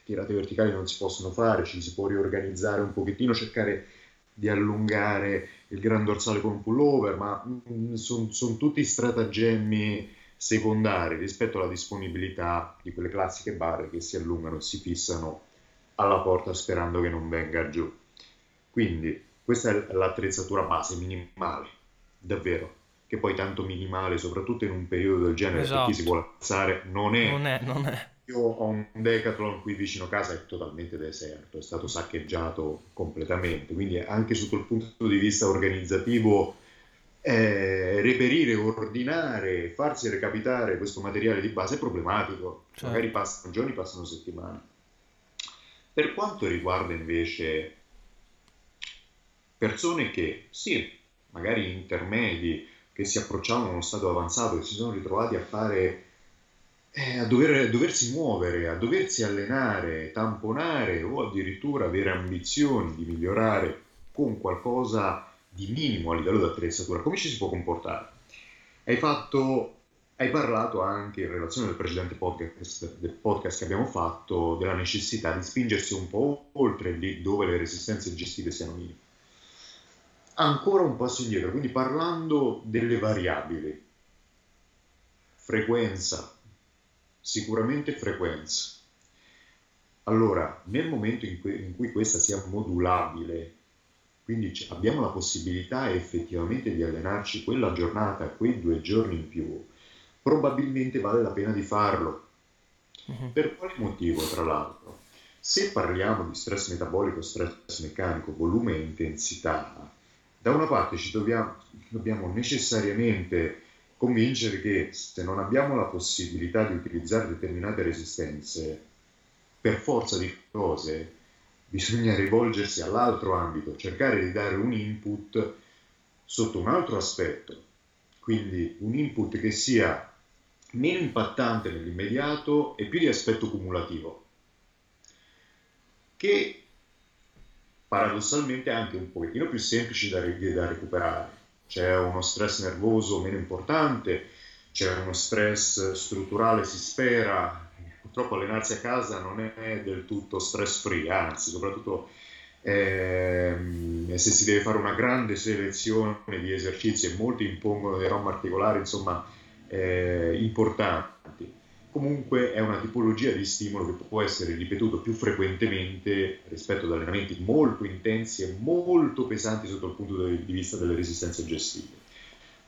tirate 0.04 0.34
verticali 0.34 0.70
non 0.70 0.86
si 0.86 0.98
possono 0.98 1.32
fare, 1.32 1.64
ci 1.64 1.80
si 1.80 1.94
può 1.94 2.08
riorganizzare 2.08 2.82
un 2.82 2.92
pochettino, 2.92 3.32
cercare 3.32 3.86
di 4.34 4.48
allungare 4.48 5.48
il 5.72 5.80
gran 5.80 6.04
dorsale 6.04 6.40
con 6.40 6.52
un 6.52 6.62
pullover, 6.62 7.16
ma 7.16 7.44
mm, 7.46 7.94
sono 7.94 8.30
son 8.30 8.56
tutti 8.56 8.84
stratagemmi 8.84 10.08
secondari 10.36 11.16
rispetto 11.16 11.58
alla 11.58 11.68
disponibilità 11.68 12.76
di 12.82 12.92
quelle 12.92 13.10
classiche 13.10 13.52
barre 13.52 13.90
che 13.90 14.00
si 14.00 14.16
allungano 14.16 14.56
e 14.56 14.60
si 14.62 14.78
fissano 14.78 15.42
alla 15.96 16.20
porta 16.20 16.54
sperando 16.54 17.00
che 17.00 17.10
non 17.10 17.28
venga 17.28 17.68
giù. 17.68 17.92
Quindi 18.70 19.22
questa 19.44 19.70
è 19.70 19.92
l'attrezzatura 19.92 20.62
base 20.62 20.96
minimale, 20.96 21.68
davvero, 22.18 22.74
che 23.06 23.18
poi 23.18 23.34
tanto 23.34 23.64
minimale, 23.64 24.16
soprattutto 24.16 24.64
in 24.64 24.70
un 24.70 24.88
periodo 24.88 25.26
del 25.26 25.34
genere, 25.34 25.62
esatto. 25.62 25.86
per 25.86 25.94
chi 25.94 26.00
si 26.00 26.06
vuole 26.06 26.26
alzare, 26.38 26.82
non 26.90 27.14
è. 27.14 27.30
Non 27.30 27.46
è, 27.46 27.60
non 27.62 27.86
è. 27.86 28.08
Io 28.30 28.38
ho 28.38 28.66
un 28.68 28.86
Decathlon 28.92 29.60
qui 29.62 29.74
vicino 29.74 30.04
a 30.04 30.08
casa, 30.08 30.34
è 30.34 30.46
totalmente 30.46 30.96
deserto, 30.96 31.58
è 31.58 31.62
stato 31.62 31.88
saccheggiato 31.88 32.82
completamente, 32.92 33.74
quindi 33.74 33.98
anche 33.98 34.36
sotto 34.36 34.54
il 34.54 34.66
punto 34.66 35.08
di 35.08 35.16
vista 35.16 35.48
organizzativo 35.48 36.54
eh, 37.22 38.00
reperire, 38.00 38.54
ordinare, 38.54 39.70
farsi 39.70 40.08
recapitare 40.08 40.78
questo 40.78 41.00
materiale 41.00 41.40
di 41.40 41.48
base 41.48 41.74
è 41.74 41.78
problematico. 41.78 42.62
Certo. 42.70 42.86
Magari 42.86 43.10
passano 43.10 43.52
giorni, 43.52 43.72
passano 43.72 44.04
settimane. 44.04 44.60
Per 45.92 46.14
quanto 46.14 46.46
riguarda 46.46 46.92
invece 46.92 47.74
persone 49.58 50.10
che, 50.10 50.44
sì, 50.50 50.88
magari 51.30 51.72
intermedi, 51.72 52.64
che 52.92 53.04
si 53.04 53.18
approcciavano 53.18 53.66
a 53.66 53.72
uno 53.72 53.82
stato 53.82 54.08
avanzato 54.08 54.56
e 54.56 54.62
si 54.62 54.74
sono 54.74 54.92
ritrovati 54.92 55.34
a 55.34 55.40
fare, 55.40 56.04
eh, 56.92 57.18
a, 57.18 57.24
dover, 57.24 57.66
a 57.66 57.70
doversi 57.70 58.12
muovere, 58.12 58.68
a 58.68 58.74
doversi 58.74 59.22
allenare, 59.22 60.10
tamponare 60.12 61.02
o 61.02 61.28
addirittura 61.28 61.86
avere 61.86 62.10
ambizioni 62.10 62.94
di 62.94 63.04
migliorare 63.04 63.82
con 64.12 64.40
qualcosa 64.40 65.26
di 65.48 65.68
minimo 65.68 66.12
a 66.12 66.16
livello 66.16 66.38
di 66.38 66.44
attrezzatura, 66.44 67.00
come 67.00 67.16
ci 67.16 67.28
si 67.28 67.36
può 67.36 67.48
comportare? 67.48 68.08
Hai 68.84 68.96
fatto 68.96 69.74
hai 70.16 70.28
parlato 70.30 70.82
anche 70.82 71.22
in 71.22 71.30
relazione 71.30 71.68
al 71.68 71.76
precedente 71.76 72.14
podcast, 72.14 72.98
del 72.98 73.12
podcast 73.12 73.58
che 73.58 73.64
abbiamo 73.64 73.86
fatto 73.86 74.56
della 74.56 74.74
necessità 74.74 75.32
di 75.32 75.42
spingersi 75.42 75.94
un 75.94 76.08
po' 76.10 76.48
oltre 76.52 76.92
lì 76.92 77.22
dove 77.22 77.46
le 77.46 77.56
resistenze 77.56 78.14
gestive 78.14 78.50
siano 78.50 78.74
minime 78.74 78.98
ancora 80.40 80.82
un 80.82 80.96
passo 80.96 81.22
indietro, 81.22 81.50
quindi 81.50 81.68
parlando 81.68 82.62
delle 82.64 82.98
variabili, 82.98 83.86
frequenza, 85.34 86.34
sicuramente 87.20 87.92
frequenza. 87.92 88.78
Allora, 90.04 90.62
nel 90.64 90.88
momento 90.88 91.26
in 91.26 91.40
cui, 91.40 91.62
in 91.64 91.76
cui 91.76 91.92
questa 91.92 92.18
sia 92.18 92.42
modulabile, 92.46 93.54
quindi 94.24 94.52
abbiamo 94.70 95.00
la 95.00 95.08
possibilità 95.08 95.90
effettivamente 95.92 96.74
di 96.74 96.82
allenarci 96.82 97.44
quella 97.44 97.72
giornata, 97.72 98.28
quei 98.28 98.60
due 98.60 98.80
giorni 98.80 99.16
in 99.16 99.28
più, 99.28 99.66
probabilmente 100.22 101.00
vale 101.00 101.22
la 101.22 101.30
pena 101.30 101.52
di 101.52 101.62
farlo. 101.62 102.26
Uh-huh. 103.06 103.32
Per 103.32 103.56
quale 103.56 103.74
motivo, 103.76 104.22
tra 104.22 104.42
l'altro? 104.42 104.98
Se 105.38 105.70
parliamo 105.72 106.28
di 106.28 106.34
stress 106.34 106.68
metabolico, 106.70 107.22
stress 107.22 107.80
meccanico, 107.80 108.34
volume 108.36 108.74
e 108.74 108.80
intensità, 108.80 109.90
da 110.38 110.50
una 110.52 110.66
parte 110.66 110.96
ci 110.96 111.10
dobbiamo, 111.10 111.56
dobbiamo 111.88 112.32
necessariamente 112.32 113.62
convincere 114.00 114.58
che 114.60 114.88
se 114.92 115.22
non 115.22 115.38
abbiamo 115.38 115.74
la 115.74 115.84
possibilità 115.84 116.64
di 116.64 116.72
utilizzare 116.72 117.26
determinate 117.26 117.82
resistenze, 117.82 118.80
per 119.60 119.76
forza 119.76 120.16
di 120.16 120.32
cose, 120.50 121.06
bisogna 121.68 122.14
rivolgersi 122.14 122.80
all'altro 122.80 123.34
ambito, 123.34 123.76
cercare 123.76 124.18
di 124.24 124.32
dare 124.32 124.54
un 124.54 124.72
input 124.72 125.50
sotto 126.24 126.58
un 126.58 126.68
altro 126.68 126.96
aspetto, 126.96 127.62
quindi 128.20 128.72
un 128.78 128.94
input 128.94 129.36
che 129.36 129.50
sia 129.50 130.02
meno 130.72 131.00
impattante 131.00 131.68
nell'immediato 131.70 132.74
e 132.78 132.86
più 132.86 133.00
di 133.00 133.06
aspetto 133.06 133.50
cumulativo, 133.50 134.18
che 136.16 136.54
paradossalmente 137.86 138.70
anche 138.70 138.96
un 138.96 139.12
pochettino 139.12 139.46
più 139.46 139.58
semplici 139.58 140.08
da, 140.08 140.20
da 140.20 140.64
recuperare. 140.64 141.39
C'è 141.70 141.96
uno 141.96 142.20
stress 142.20 142.64
nervoso 142.64 143.20
meno 143.20 143.36
importante, 143.36 144.26
c'è 144.72 144.92
uno 145.02 145.12
stress 145.12 145.92
strutturale, 145.92 146.64
si 146.64 146.76
spera. 146.76 147.68
Purtroppo 148.02 148.34
allenarsi 148.34 148.72
a 148.72 148.80
casa 148.80 149.20
non 149.20 149.38
è 149.38 149.80
del 149.84 150.04
tutto 150.04 150.40
stress 150.40 150.80
free, 150.82 151.08
anzi, 151.08 151.50
soprattutto 151.50 152.08
eh, 152.62 153.54
se 154.16 154.30
si 154.32 154.44
deve 154.44 154.62
fare 154.62 154.78
una 154.78 154.94
grande 154.94 155.36
selezione 155.36 156.18
di 156.26 156.52
esercizi 156.52 157.06
e 157.06 157.14
molti 157.16 157.44
impongono 157.44 157.98
dei 157.98 158.08
ROM 158.08 158.26
articolari, 158.26 158.80
insomma, 158.80 159.24
eh, 159.68 160.36
importanti 160.42 161.09
comunque 161.90 162.52
è 162.52 162.60
una 162.60 162.78
tipologia 162.80 163.32
di 163.32 163.44
stimolo 163.44 163.86
che 163.86 164.04
può 164.04 164.22
essere 164.22 164.54
ripetuto 164.54 165.00
più 165.00 165.12
frequentemente 165.12 166.40
rispetto 166.48 166.86
ad 166.86 166.92
allenamenti 166.92 167.38
molto 167.40 167.84
intensi 167.84 168.42
e 168.42 168.56
molto 168.58 169.26
pesanti 169.26 169.68
sotto 169.68 169.88
il 169.88 169.94
punto 169.94 170.26
di 170.26 170.52
vista 170.52 170.76
delle 170.76 170.94
resistenze 170.94 171.44
gestive. 171.44 171.96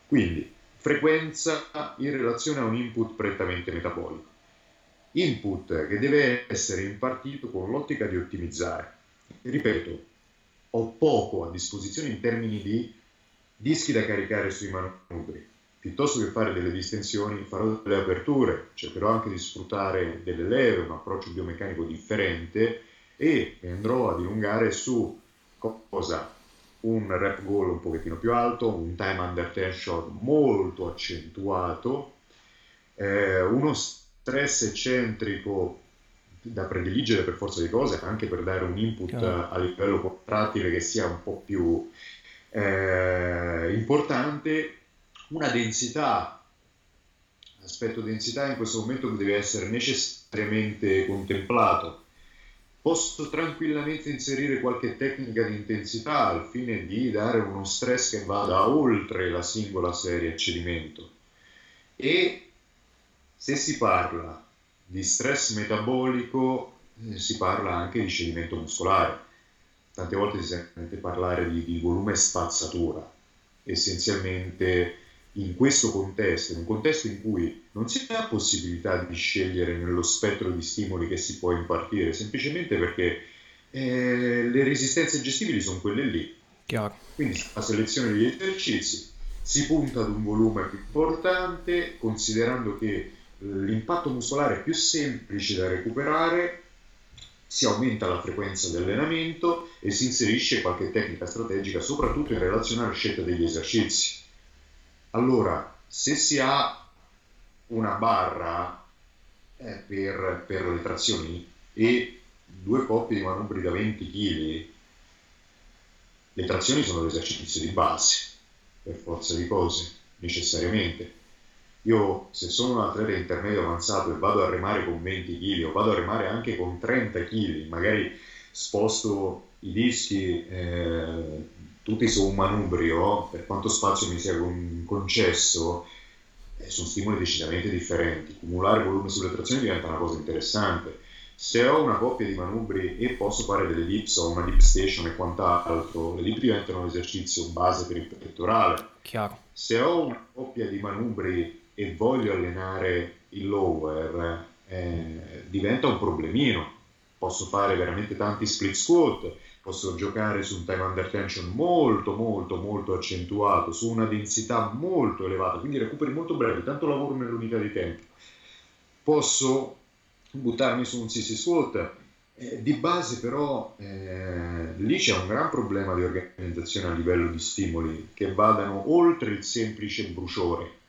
Quindi 0.06 0.50
frequenza 0.76 1.94
in 1.98 2.10
relazione 2.10 2.60
a 2.60 2.64
un 2.64 2.74
input 2.74 3.14
prettamente 3.14 3.70
metabolico. 3.70 4.30
Input 5.12 5.86
che 5.86 5.98
deve 5.98 6.44
essere 6.48 6.82
impartito 6.82 7.48
con 7.48 7.70
l'ottica 7.70 8.06
di 8.06 8.16
ottimizzare. 8.16 8.90
Ripeto, 9.42 10.02
ho 10.70 10.86
poco 10.98 11.44
a 11.44 11.50
disposizione 11.50 12.08
in 12.08 12.20
termini 12.20 12.60
di 12.60 12.92
dischi 13.56 13.92
da 13.92 14.04
caricare 14.04 14.50
sui 14.50 14.70
manubri 14.70 15.50
piuttosto 15.82 16.20
che 16.20 16.30
fare 16.30 16.52
delle 16.52 16.70
distensioni 16.70 17.42
farò 17.42 17.80
delle 17.82 17.96
aperture, 17.96 18.68
cercherò 18.74 19.08
anche 19.08 19.30
di 19.30 19.36
sfruttare 19.36 20.20
delle 20.22 20.44
leve, 20.44 20.82
un 20.82 20.92
approccio 20.92 21.30
biomeccanico 21.30 21.82
differente 21.82 22.82
e 23.16 23.56
andrò 23.64 24.10
ad 24.10 24.18
dilungare 24.18 24.70
su 24.70 25.18
cosa? 25.58 26.32
Un 26.82 27.18
rep 27.18 27.42
goal 27.42 27.70
un 27.70 27.80
pochettino 27.80 28.16
più 28.16 28.32
alto, 28.32 28.68
un 28.68 28.94
time 28.94 29.18
under 29.18 29.48
tension 29.48 30.18
molto 30.20 30.88
accentuato, 30.88 32.12
eh, 32.94 33.40
uno 33.40 33.74
stress 33.74 34.62
eccentrico 34.62 35.80
da 36.42 36.62
prediligere 36.62 37.24
per 37.24 37.34
forza 37.34 37.60
di 37.60 37.68
cose, 37.68 37.98
anche 38.04 38.28
per 38.28 38.44
dare 38.44 38.62
un 38.62 38.78
input 38.78 39.14
a 39.14 39.58
livello 39.58 40.00
contrattile 40.00 40.70
che 40.70 40.80
sia 40.80 41.06
un 41.06 41.20
po' 41.20 41.42
più 41.44 41.90
eh, 42.50 43.74
importante 43.74 44.76
una 45.32 45.48
densità, 45.48 46.44
l'aspetto 47.60 48.00
densità 48.00 48.46
in 48.46 48.56
questo 48.56 48.80
momento 48.80 49.08
deve 49.10 49.36
essere 49.36 49.68
necessariamente 49.68 51.06
contemplato. 51.06 52.00
Posso 52.82 53.30
tranquillamente 53.30 54.10
inserire 54.10 54.60
qualche 54.60 54.96
tecnica 54.96 55.44
di 55.44 55.54
intensità 55.54 56.26
al 56.26 56.48
fine 56.50 56.84
di 56.84 57.10
dare 57.10 57.38
uno 57.38 57.64
stress 57.64 58.10
che 58.10 58.24
vada 58.24 58.68
oltre 58.68 59.30
la 59.30 59.42
singola 59.42 59.92
serie 59.92 60.32
a 60.32 60.36
cedimento. 60.36 61.10
E 61.96 62.50
se 63.36 63.56
si 63.56 63.78
parla 63.78 64.44
di 64.84 65.02
stress 65.02 65.54
metabolico, 65.54 66.78
eh, 67.08 67.18
si 67.18 67.36
parla 67.36 67.74
anche 67.74 68.02
di 68.02 68.10
cedimento 68.10 68.56
muscolare. 68.56 69.30
Tante 69.94 70.16
volte 70.16 70.42
si 70.42 70.48
sente 70.48 70.96
parlare 70.96 71.48
di, 71.48 71.64
di 71.64 71.78
volume 71.78 72.16
spazzatura. 72.16 73.08
Essenzialmente 73.62 75.01
in 75.32 75.54
questo 75.54 75.90
contesto, 75.90 76.52
in 76.52 76.58
un 76.58 76.66
contesto 76.66 77.06
in 77.06 77.22
cui 77.22 77.64
non 77.72 77.88
si 77.88 78.06
ha 78.08 78.24
possibilità 78.24 79.04
di 79.04 79.14
scegliere 79.14 79.76
nello 79.76 80.02
spettro 80.02 80.50
di 80.50 80.62
stimoli 80.62 81.08
che 81.08 81.16
si 81.16 81.38
può 81.38 81.52
impartire, 81.52 82.12
semplicemente 82.12 82.76
perché 82.76 83.22
eh, 83.70 84.48
le 84.50 84.64
resistenze 84.64 85.22
gestibili 85.22 85.60
sono 85.60 85.80
quelle 85.80 86.04
lì. 86.04 86.34
Chiaro. 86.66 86.96
Quindi 87.14 87.38
fa 87.38 87.62
selezione 87.62 88.12
degli 88.12 88.26
esercizi, 88.26 89.10
si 89.40 89.66
punta 89.66 90.00
ad 90.00 90.10
un 90.10 90.22
volume 90.22 90.68
più 90.68 90.78
importante, 90.78 91.96
considerando 91.98 92.78
che 92.78 93.12
l'impatto 93.38 94.10
muscolare 94.10 94.56
è 94.56 94.62
più 94.62 94.74
semplice 94.74 95.56
da 95.56 95.68
recuperare, 95.68 96.62
si 97.46 97.66
aumenta 97.66 98.06
la 98.06 98.20
frequenza 98.20 98.68
di 98.68 98.76
allenamento 98.76 99.70
e 99.80 99.90
si 99.90 100.06
inserisce 100.06 100.62
qualche 100.62 100.90
tecnica 100.90 101.26
strategica, 101.26 101.80
soprattutto 101.80 102.32
in 102.32 102.38
relazione 102.38 102.84
alla 102.84 102.94
scelta 102.94 103.22
degli 103.22 103.44
esercizi. 103.44 104.20
Allora, 105.14 105.74
se 105.86 106.14
si 106.14 106.38
ha 106.38 106.88
una 107.68 107.94
barra 107.96 108.82
eh, 109.58 109.82
per, 109.86 110.44
per, 110.46 110.66
le 110.66 110.82
trazioni 110.82 111.46
e 111.74 112.20
due 112.46 112.86
coppie 112.86 113.18
di 113.18 113.22
manubri 113.22 113.60
da 113.60 113.70
20 113.70 114.10
kg, 114.10 114.66
le 116.34 116.46
trazioni 116.46 116.82
sono 116.82 117.04
l'esercizio 117.04 117.60
di 117.60 117.72
base, 117.72 118.24
per 118.82 118.94
forza 118.94 119.34
di 119.34 119.46
cose, 119.46 119.90
necessariamente. 120.16 121.20
Io 121.82 122.28
se 122.30 122.48
sono 122.48 122.74
un 122.74 122.80
atleta 122.80 123.12
intermedio 123.12 123.64
avanzato 123.64 124.12
e 124.12 124.18
vado 124.18 124.42
a 124.42 124.48
remare 124.48 124.84
con 124.84 125.02
20 125.02 125.38
kg 125.38 125.64
o 125.64 125.72
vado 125.72 125.90
a 125.90 125.94
remare 125.94 126.28
anche 126.28 126.56
con 126.56 126.78
30 126.78 127.24
kg, 127.24 127.68
magari 127.68 128.18
sposto 128.50 129.48
i 129.60 129.72
dischi 129.72 130.46
eh, 130.46 131.44
tutti 131.82 132.08
su 132.08 132.26
un 132.26 132.34
manubrio, 132.34 133.28
per 133.30 133.46
quanto 133.46 133.68
spazio 133.68 134.08
mi 134.08 134.18
sia 134.18 134.36
concesso, 134.84 135.86
eh, 136.58 136.70
sono 136.70 136.86
stimoli 136.86 137.18
decisamente 137.18 137.70
differenti. 137.70 138.36
Cumulare 138.38 138.84
volume 138.84 139.08
sulle 139.08 139.32
trazioni 139.32 139.62
diventa 139.62 139.88
una 139.88 139.98
cosa 139.98 140.18
interessante. 140.18 141.00
Se 141.34 141.66
ho 141.66 141.82
una 141.82 141.96
coppia 141.96 142.26
di 142.26 142.34
manubri 142.34 142.98
e 142.98 143.14
posso 143.14 143.42
fare 143.42 143.66
delle 143.66 143.84
dips 143.84 144.16
o 144.18 144.30
una 144.30 144.44
dip 144.44 144.60
station 144.60 145.06
e 145.06 145.16
quant'altro, 145.16 146.14
le 146.14 146.22
dip 146.22 146.38
diventano 146.38 146.80
un 146.80 146.86
esercizio 146.86 147.46
base 147.46 147.86
per 147.86 147.96
il 147.96 148.06
pettorale. 148.06 148.86
Chiaro. 149.02 149.38
Se 149.52 149.80
ho 149.80 150.06
una 150.06 150.24
coppia 150.32 150.68
di 150.68 150.78
manubri 150.78 151.60
e 151.74 151.94
voglio 151.96 152.32
allenare 152.32 153.16
il 153.30 153.48
lower, 153.48 154.46
eh, 154.68 155.44
diventa 155.48 155.88
un 155.88 155.98
problemino. 155.98 156.80
Posso 157.18 157.46
fare 157.46 157.76
veramente 157.76 158.16
tanti 158.16 158.46
split 158.46 158.74
squat, 158.74 159.32
posso 159.62 159.94
giocare 159.94 160.42
su 160.42 160.56
un 160.56 160.64
time 160.64 160.82
under 160.82 161.08
tension 161.08 161.52
molto 161.54 162.14
molto 162.14 162.56
molto 162.56 162.94
accentuato, 162.94 163.72
su 163.72 163.90
una 163.90 164.06
densità 164.06 164.72
molto 164.74 165.24
elevata, 165.24 165.58
quindi 165.58 165.78
recuperi 165.78 166.12
molto 166.12 166.34
brevi, 166.34 166.64
tanto 166.64 166.86
lavoro 166.86 167.14
nell'unità 167.14 167.56
di 167.58 167.72
tempo. 167.72 168.02
Posso 169.04 169.76
buttarmi 170.32 170.84
su 170.84 171.00
un 171.00 171.08
sissy 171.08 171.36
squat, 171.36 171.94
eh, 172.34 172.62
di 172.62 172.74
base 172.74 173.20
però 173.20 173.74
eh, 173.78 174.74
lì 174.76 174.98
c'è 174.98 175.16
un 175.16 175.28
gran 175.28 175.48
problema 175.50 175.94
di 175.94 176.02
organizzazione 176.02 176.88
a 176.88 176.96
livello 176.96 177.30
di 177.30 177.38
stimoli 177.38 178.08
che 178.14 178.32
vadano 178.32 178.90
oltre 178.92 179.30
il 179.30 179.44
semplice 179.44 180.08
bruciore 180.08 180.80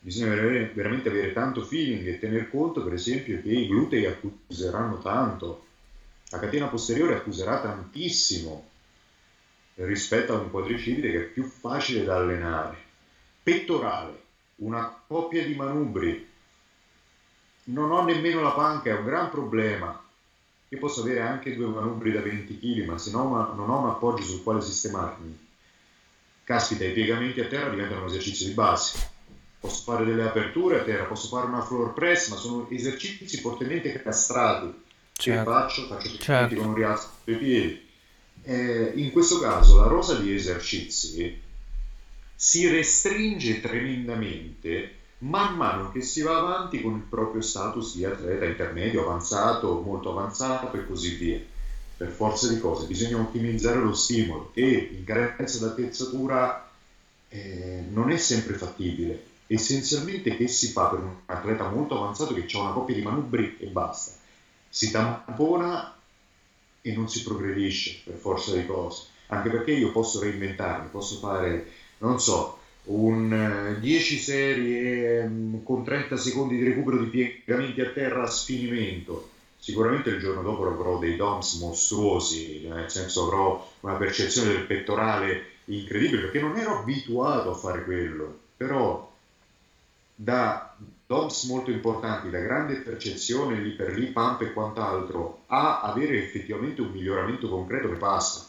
bisogna 0.00 0.34
veramente 0.72 1.08
avere 1.08 1.32
tanto 1.32 1.62
feeling 1.62 2.06
e 2.06 2.18
tener 2.18 2.48
conto 2.48 2.82
per 2.82 2.92
esempio 2.92 3.40
che 3.42 3.50
i 3.50 3.66
glutei 3.66 4.06
accuseranno 4.06 4.98
tanto, 5.00 5.66
la 6.30 6.38
catena 6.38 6.66
posteriore 6.66 7.14
accuserà 7.14 7.60
tantissimo 7.60 8.68
rispetto 9.76 10.34
a 10.34 10.38
un 10.38 10.50
quadricipite 10.50 11.10
che 11.10 11.18
è 11.18 11.26
più 11.26 11.44
facile 11.44 12.04
da 12.04 12.16
allenare. 12.16 12.76
Pettorale, 13.42 14.22
una 14.56 15.02
coppia 15.06 15.44
di 15.44 15.54
manubri, 15.54 16.28
non 17.64 17.90
ho 17.90 18.04
nemmeno 18.04 18.42
la 18.42 18.52
panca, 18.52 18.90
è 18.90 18.98
un 18.98 19.04
gran 19.04 19.30
problema. 19.30 20.02
Io 20.70 20.78
posso 20.78 21.00
avere 21.00 21.20
anche 21.20 21.54
due 21.54 21.68
manubri 21.68 22.12
da 22.12 22.20
20 22.20 22.58
kg, 22.58 22.84
ma 22.86 22.98
se 22.98 23.10
no 23.10 23.54
non 23.54 23.70
ho 23.70 23.78
un 23.78 23.88
appoggio 23.88 24.22
sul 24.22 24.42
quale 24.42 24.60
sistemarmi. 24.60 25.46
Caspita, 26.44 26.84
i 26.84 26.92
piegamenti 26.92 27.40
a 27.40 27.46
terra 27.46 27.70
diventano 27.70 28.02
un 28.02 28.08
esercizio 28.08 28.46
di 28.46 28.52
base 28.52 29.16
posso 29.60 29.82
fare 29.82 30.04
delle 30.04 30.22
aperture 30.22 30.80
a 30.80 30.84
terra, 30.84 31.04
posso 31.04 31.28
fare 31.28 31.46
una 31.46 31.62
floor 31.62 31.92
press, 31.92 32.28
ma 32.28 32.36
sono 32.36 32.68
esercizi 32.70 33.38
fortemente 33.38 34.00
castrati. 34.00 34.86
Certo. 35.20 35.50
Che 35.50 35.56
faccio? 35.56 35.86
Faccio 35.88 36.18
certo. 36.18 36.54
con 36.54 36.66
un 36.68 36.74
rialzo 36.74 37.08
dei 37.24 37.36
piedi. 37.36 37.86
Eh, 38.44 38.92
in 38.94 39.10
questo 39.10 39.40
caso 39.40 39.76
la 39.76 39.88
rosa 39.88 40.14
di 40.14 40.32
esercizi 40.32 41.42
si 42.34 42.68
restringe 42.68 43.60
tremendamente 43.60 44.94
man 45.18 45.56
mano 45.56 45.90
che 45.90 46.02
si 46.02 46.22
va 46.22 46.38
avanti 46.38 46.80
con 46.80 46.94
il 46.94 47.02
proprio 47.02 47.42
status 47.42 47.96
di 47.96 48.04
atleta 48.04 48.44
intermedio, 48.44 49.02
avanzato, 49.02 49.80
molto 49.80 50.12
avanzato 50.12 50.76
e 50.76 50.86
così 50.86 51.16
via. 51.16 51.40
Per 51.96 52.08
forza 52.10 52.46
di 52.46 52.60
cose 52.60 52.86
bisogna 52.86 53.18
ottimizzare 53.18 53.80
lo 53.80 53.92
stimolo 53.92 54.52
e 54.54 54.94
in 54.96 55.02
carenza 55.02 55.58
d'attrezzatura 55.58 56.70
eh, 57.28 57.82
non 57.90 58.12
è 58.12 58.16
sempre 58.16 58.54
fattibile 58.54 59.24
essenzialmente 59.48 60.36
che 60.36 60.46
si 60.46 60.68
fa 60.68 60.88
per 60.88 61.00
un 61.00 61.14
atleta 61.26 61.68
molto 61.70 61.96
avanzato 61.98 62.34
che 62.34 62.46
ha 62.52 62.60
una 62.60 62.72
coppia 62.72 62.94
di 62.94 63.02
manubri 63.02 63.56
e 63.58 63.66
basta. 63.66 64.12
Si 64.68 64.90
tampona 64.90 65.94
e 66.80 66.92
non 66.92 67.08
si 67.08 67.22
progredisce 67.22 68.00
per 68.04 68.16
forza 68.16 68.54
di 68.54 68.66
cose, 68.66 69.04
anche 69.28 69.50
perché 69.50 69.72
io 69.72 69.92
posso 69.92 70.20
reinventarmi, 70.20 70.88
posso 70.90 71.18
fare, 71.18 71.66
non 71.98 72.20
so, 72.20 72.58
un 72.84 73.76
10 73.80 74.14
eh, 74.14 74.18
serie 74.18 75.20
um, 75.20 75.62
con 75.62 75.84
30 75.84 76.16
secondi 76.16 76.56
di 76.56 76.64
recupero 76.64 76.98
di 76.98 77.06
piegamenti 77.06 77.80
a 77.80 77.90
terra 77.90 78.22
a 78.22 78.30
sfinimento. 78.30 79.28
Sicuramente 79.58 80.10
il 80.10 80.20
giorno 80.20 80.42
dopo 80.42 80.66
avrò 80.66 80.98
dei 80.98 81.16
DOMS 81.16 81.54
mostruosi, 81.54 82.66
nel 82.66 82.88
senso 82.88 83.24
avrò 83.24 83.68
una 83.80 83.96
percezione 83.96 84.52
del 84.52 84.64
pettorale 84.64 85.56
incredibile 85.66 86.22
perché 86.22 86.40
non 86.40 86.56
ero 86.56 86.78
abituato 86.78 87.50
a 87.50 87.54
fare 87.54 87.82
quello, 87.82 88.34
però 88.56 89.06
da 90.20 90.74
DOMS 91.06 91.44
molto 91.44 91.70
importanti, 91.70 92.28
da 92.28 92.40
grande 92.40 92.80
percezione 92.80 93.60
lì 93.60 93.70
per 93.70 93.96
lì, 93.96 94.06
pump 94.06 94.42
e 94.42 94.52
quant'altro, 94.52 95.44
a 95.46 95.80
avere 95.82 96.18
effettivamente 96.18 96.80
un 96.80 96.90
miglioramento 96.90 97.48
concreto 97.48 97.88
che 97.88 97.94
passa. 97.94 98.48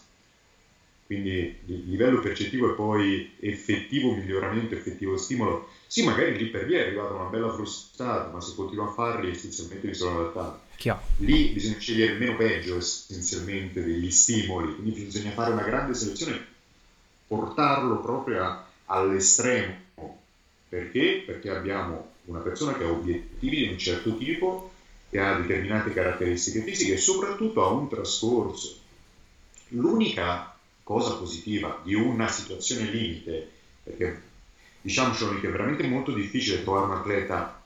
Quindi 1.05 1.59
il 1.65 1.83
livello 1.85 2.19
percettivo 2.21 2.71
e 2.71 2.73
poi 2.73 3.35
effettivo 3.39 4.13
miglioramento, 4.13 4.73
effettivo 4.73 5.15
stimolo. 5.15 5.69
Sì, 5.85 6.03
magari 6.03 6.37
lì 6.37 6.47
per 6.47 6.65
lì 6.65 6.73
è 6.73 6.81
arrivata 6.81 7.13
una 7.13 7.29
bella 7.29 7.53
frustata, 7.53 8.29
ma 8.31 8.41
se 8.41 8.55
continuo 8.55 8.89
a 8.89 8.93
farli 8.93 9.29
essenzialmente 9.29 9.87
mi 9.87 9.93
sono 9.93 10.19
adattato. 10.19 10.61
Chiaro. 10.75 11.01
Lì 11.17 11.49
bisogna 11.49 11.77
scegliere 11.77 12.17
meno 12.17 12.35
peggio 12.35 12.77
essenzialmente 12.77 13.83
degli 13.83 14.09
stimoli, 14.09 14.73
quindi 14.75 15.01
bisogna 15.01 15.31
fare 15.31 15.51
una 15.51 15.63
grande 15.63 15.93
selezione, 15.93 16.45
portarlo 17.27 17.99
proprio 17.99 18.43
a, 18.43 18.65
all'estremo 18.85 19.87
perché? 20.69 21.23
Perché 21.25 21.49
abbiamo 21.49 22.11
una 22.25 22.39
persona 22.39 22.77
che 22.77 22.83
ha 22.83 22.89
obiettivi 22.89 23.57
di 23.57 23.71
un 23.71 23.77
certo 23.77 24.15
tipo, 24.15 24.71
che 25.09 25.19
ha 25.19 25.39
determinate 25.39 25.91
caratteristiche 25.91 26.61
fisiche 26.61 26.93
e 26.93 26.97
soprattutto 26.97 27.63
ha 27.63 27.69
un 27.69 27.89
trascorso. 27.89 28.77
L'unica 29.69 30.55
cosa 30.83 31.15
positiva 31.15 31.81
di 31.83 31.95
una 31.95 32.27
situazione 32.27 32.89
limite, 32.89 33.49
perché 33.83 34.21
diciamocelo 34.81 35.39
che 35.39 35.47
è 35.47 35.51
veramente 35.51 35.87
molto 35.87 36.13
difficile 36.13 36.63
trovare 36.63 36.85
un 36.85 36.91
atleta 36.97 37.63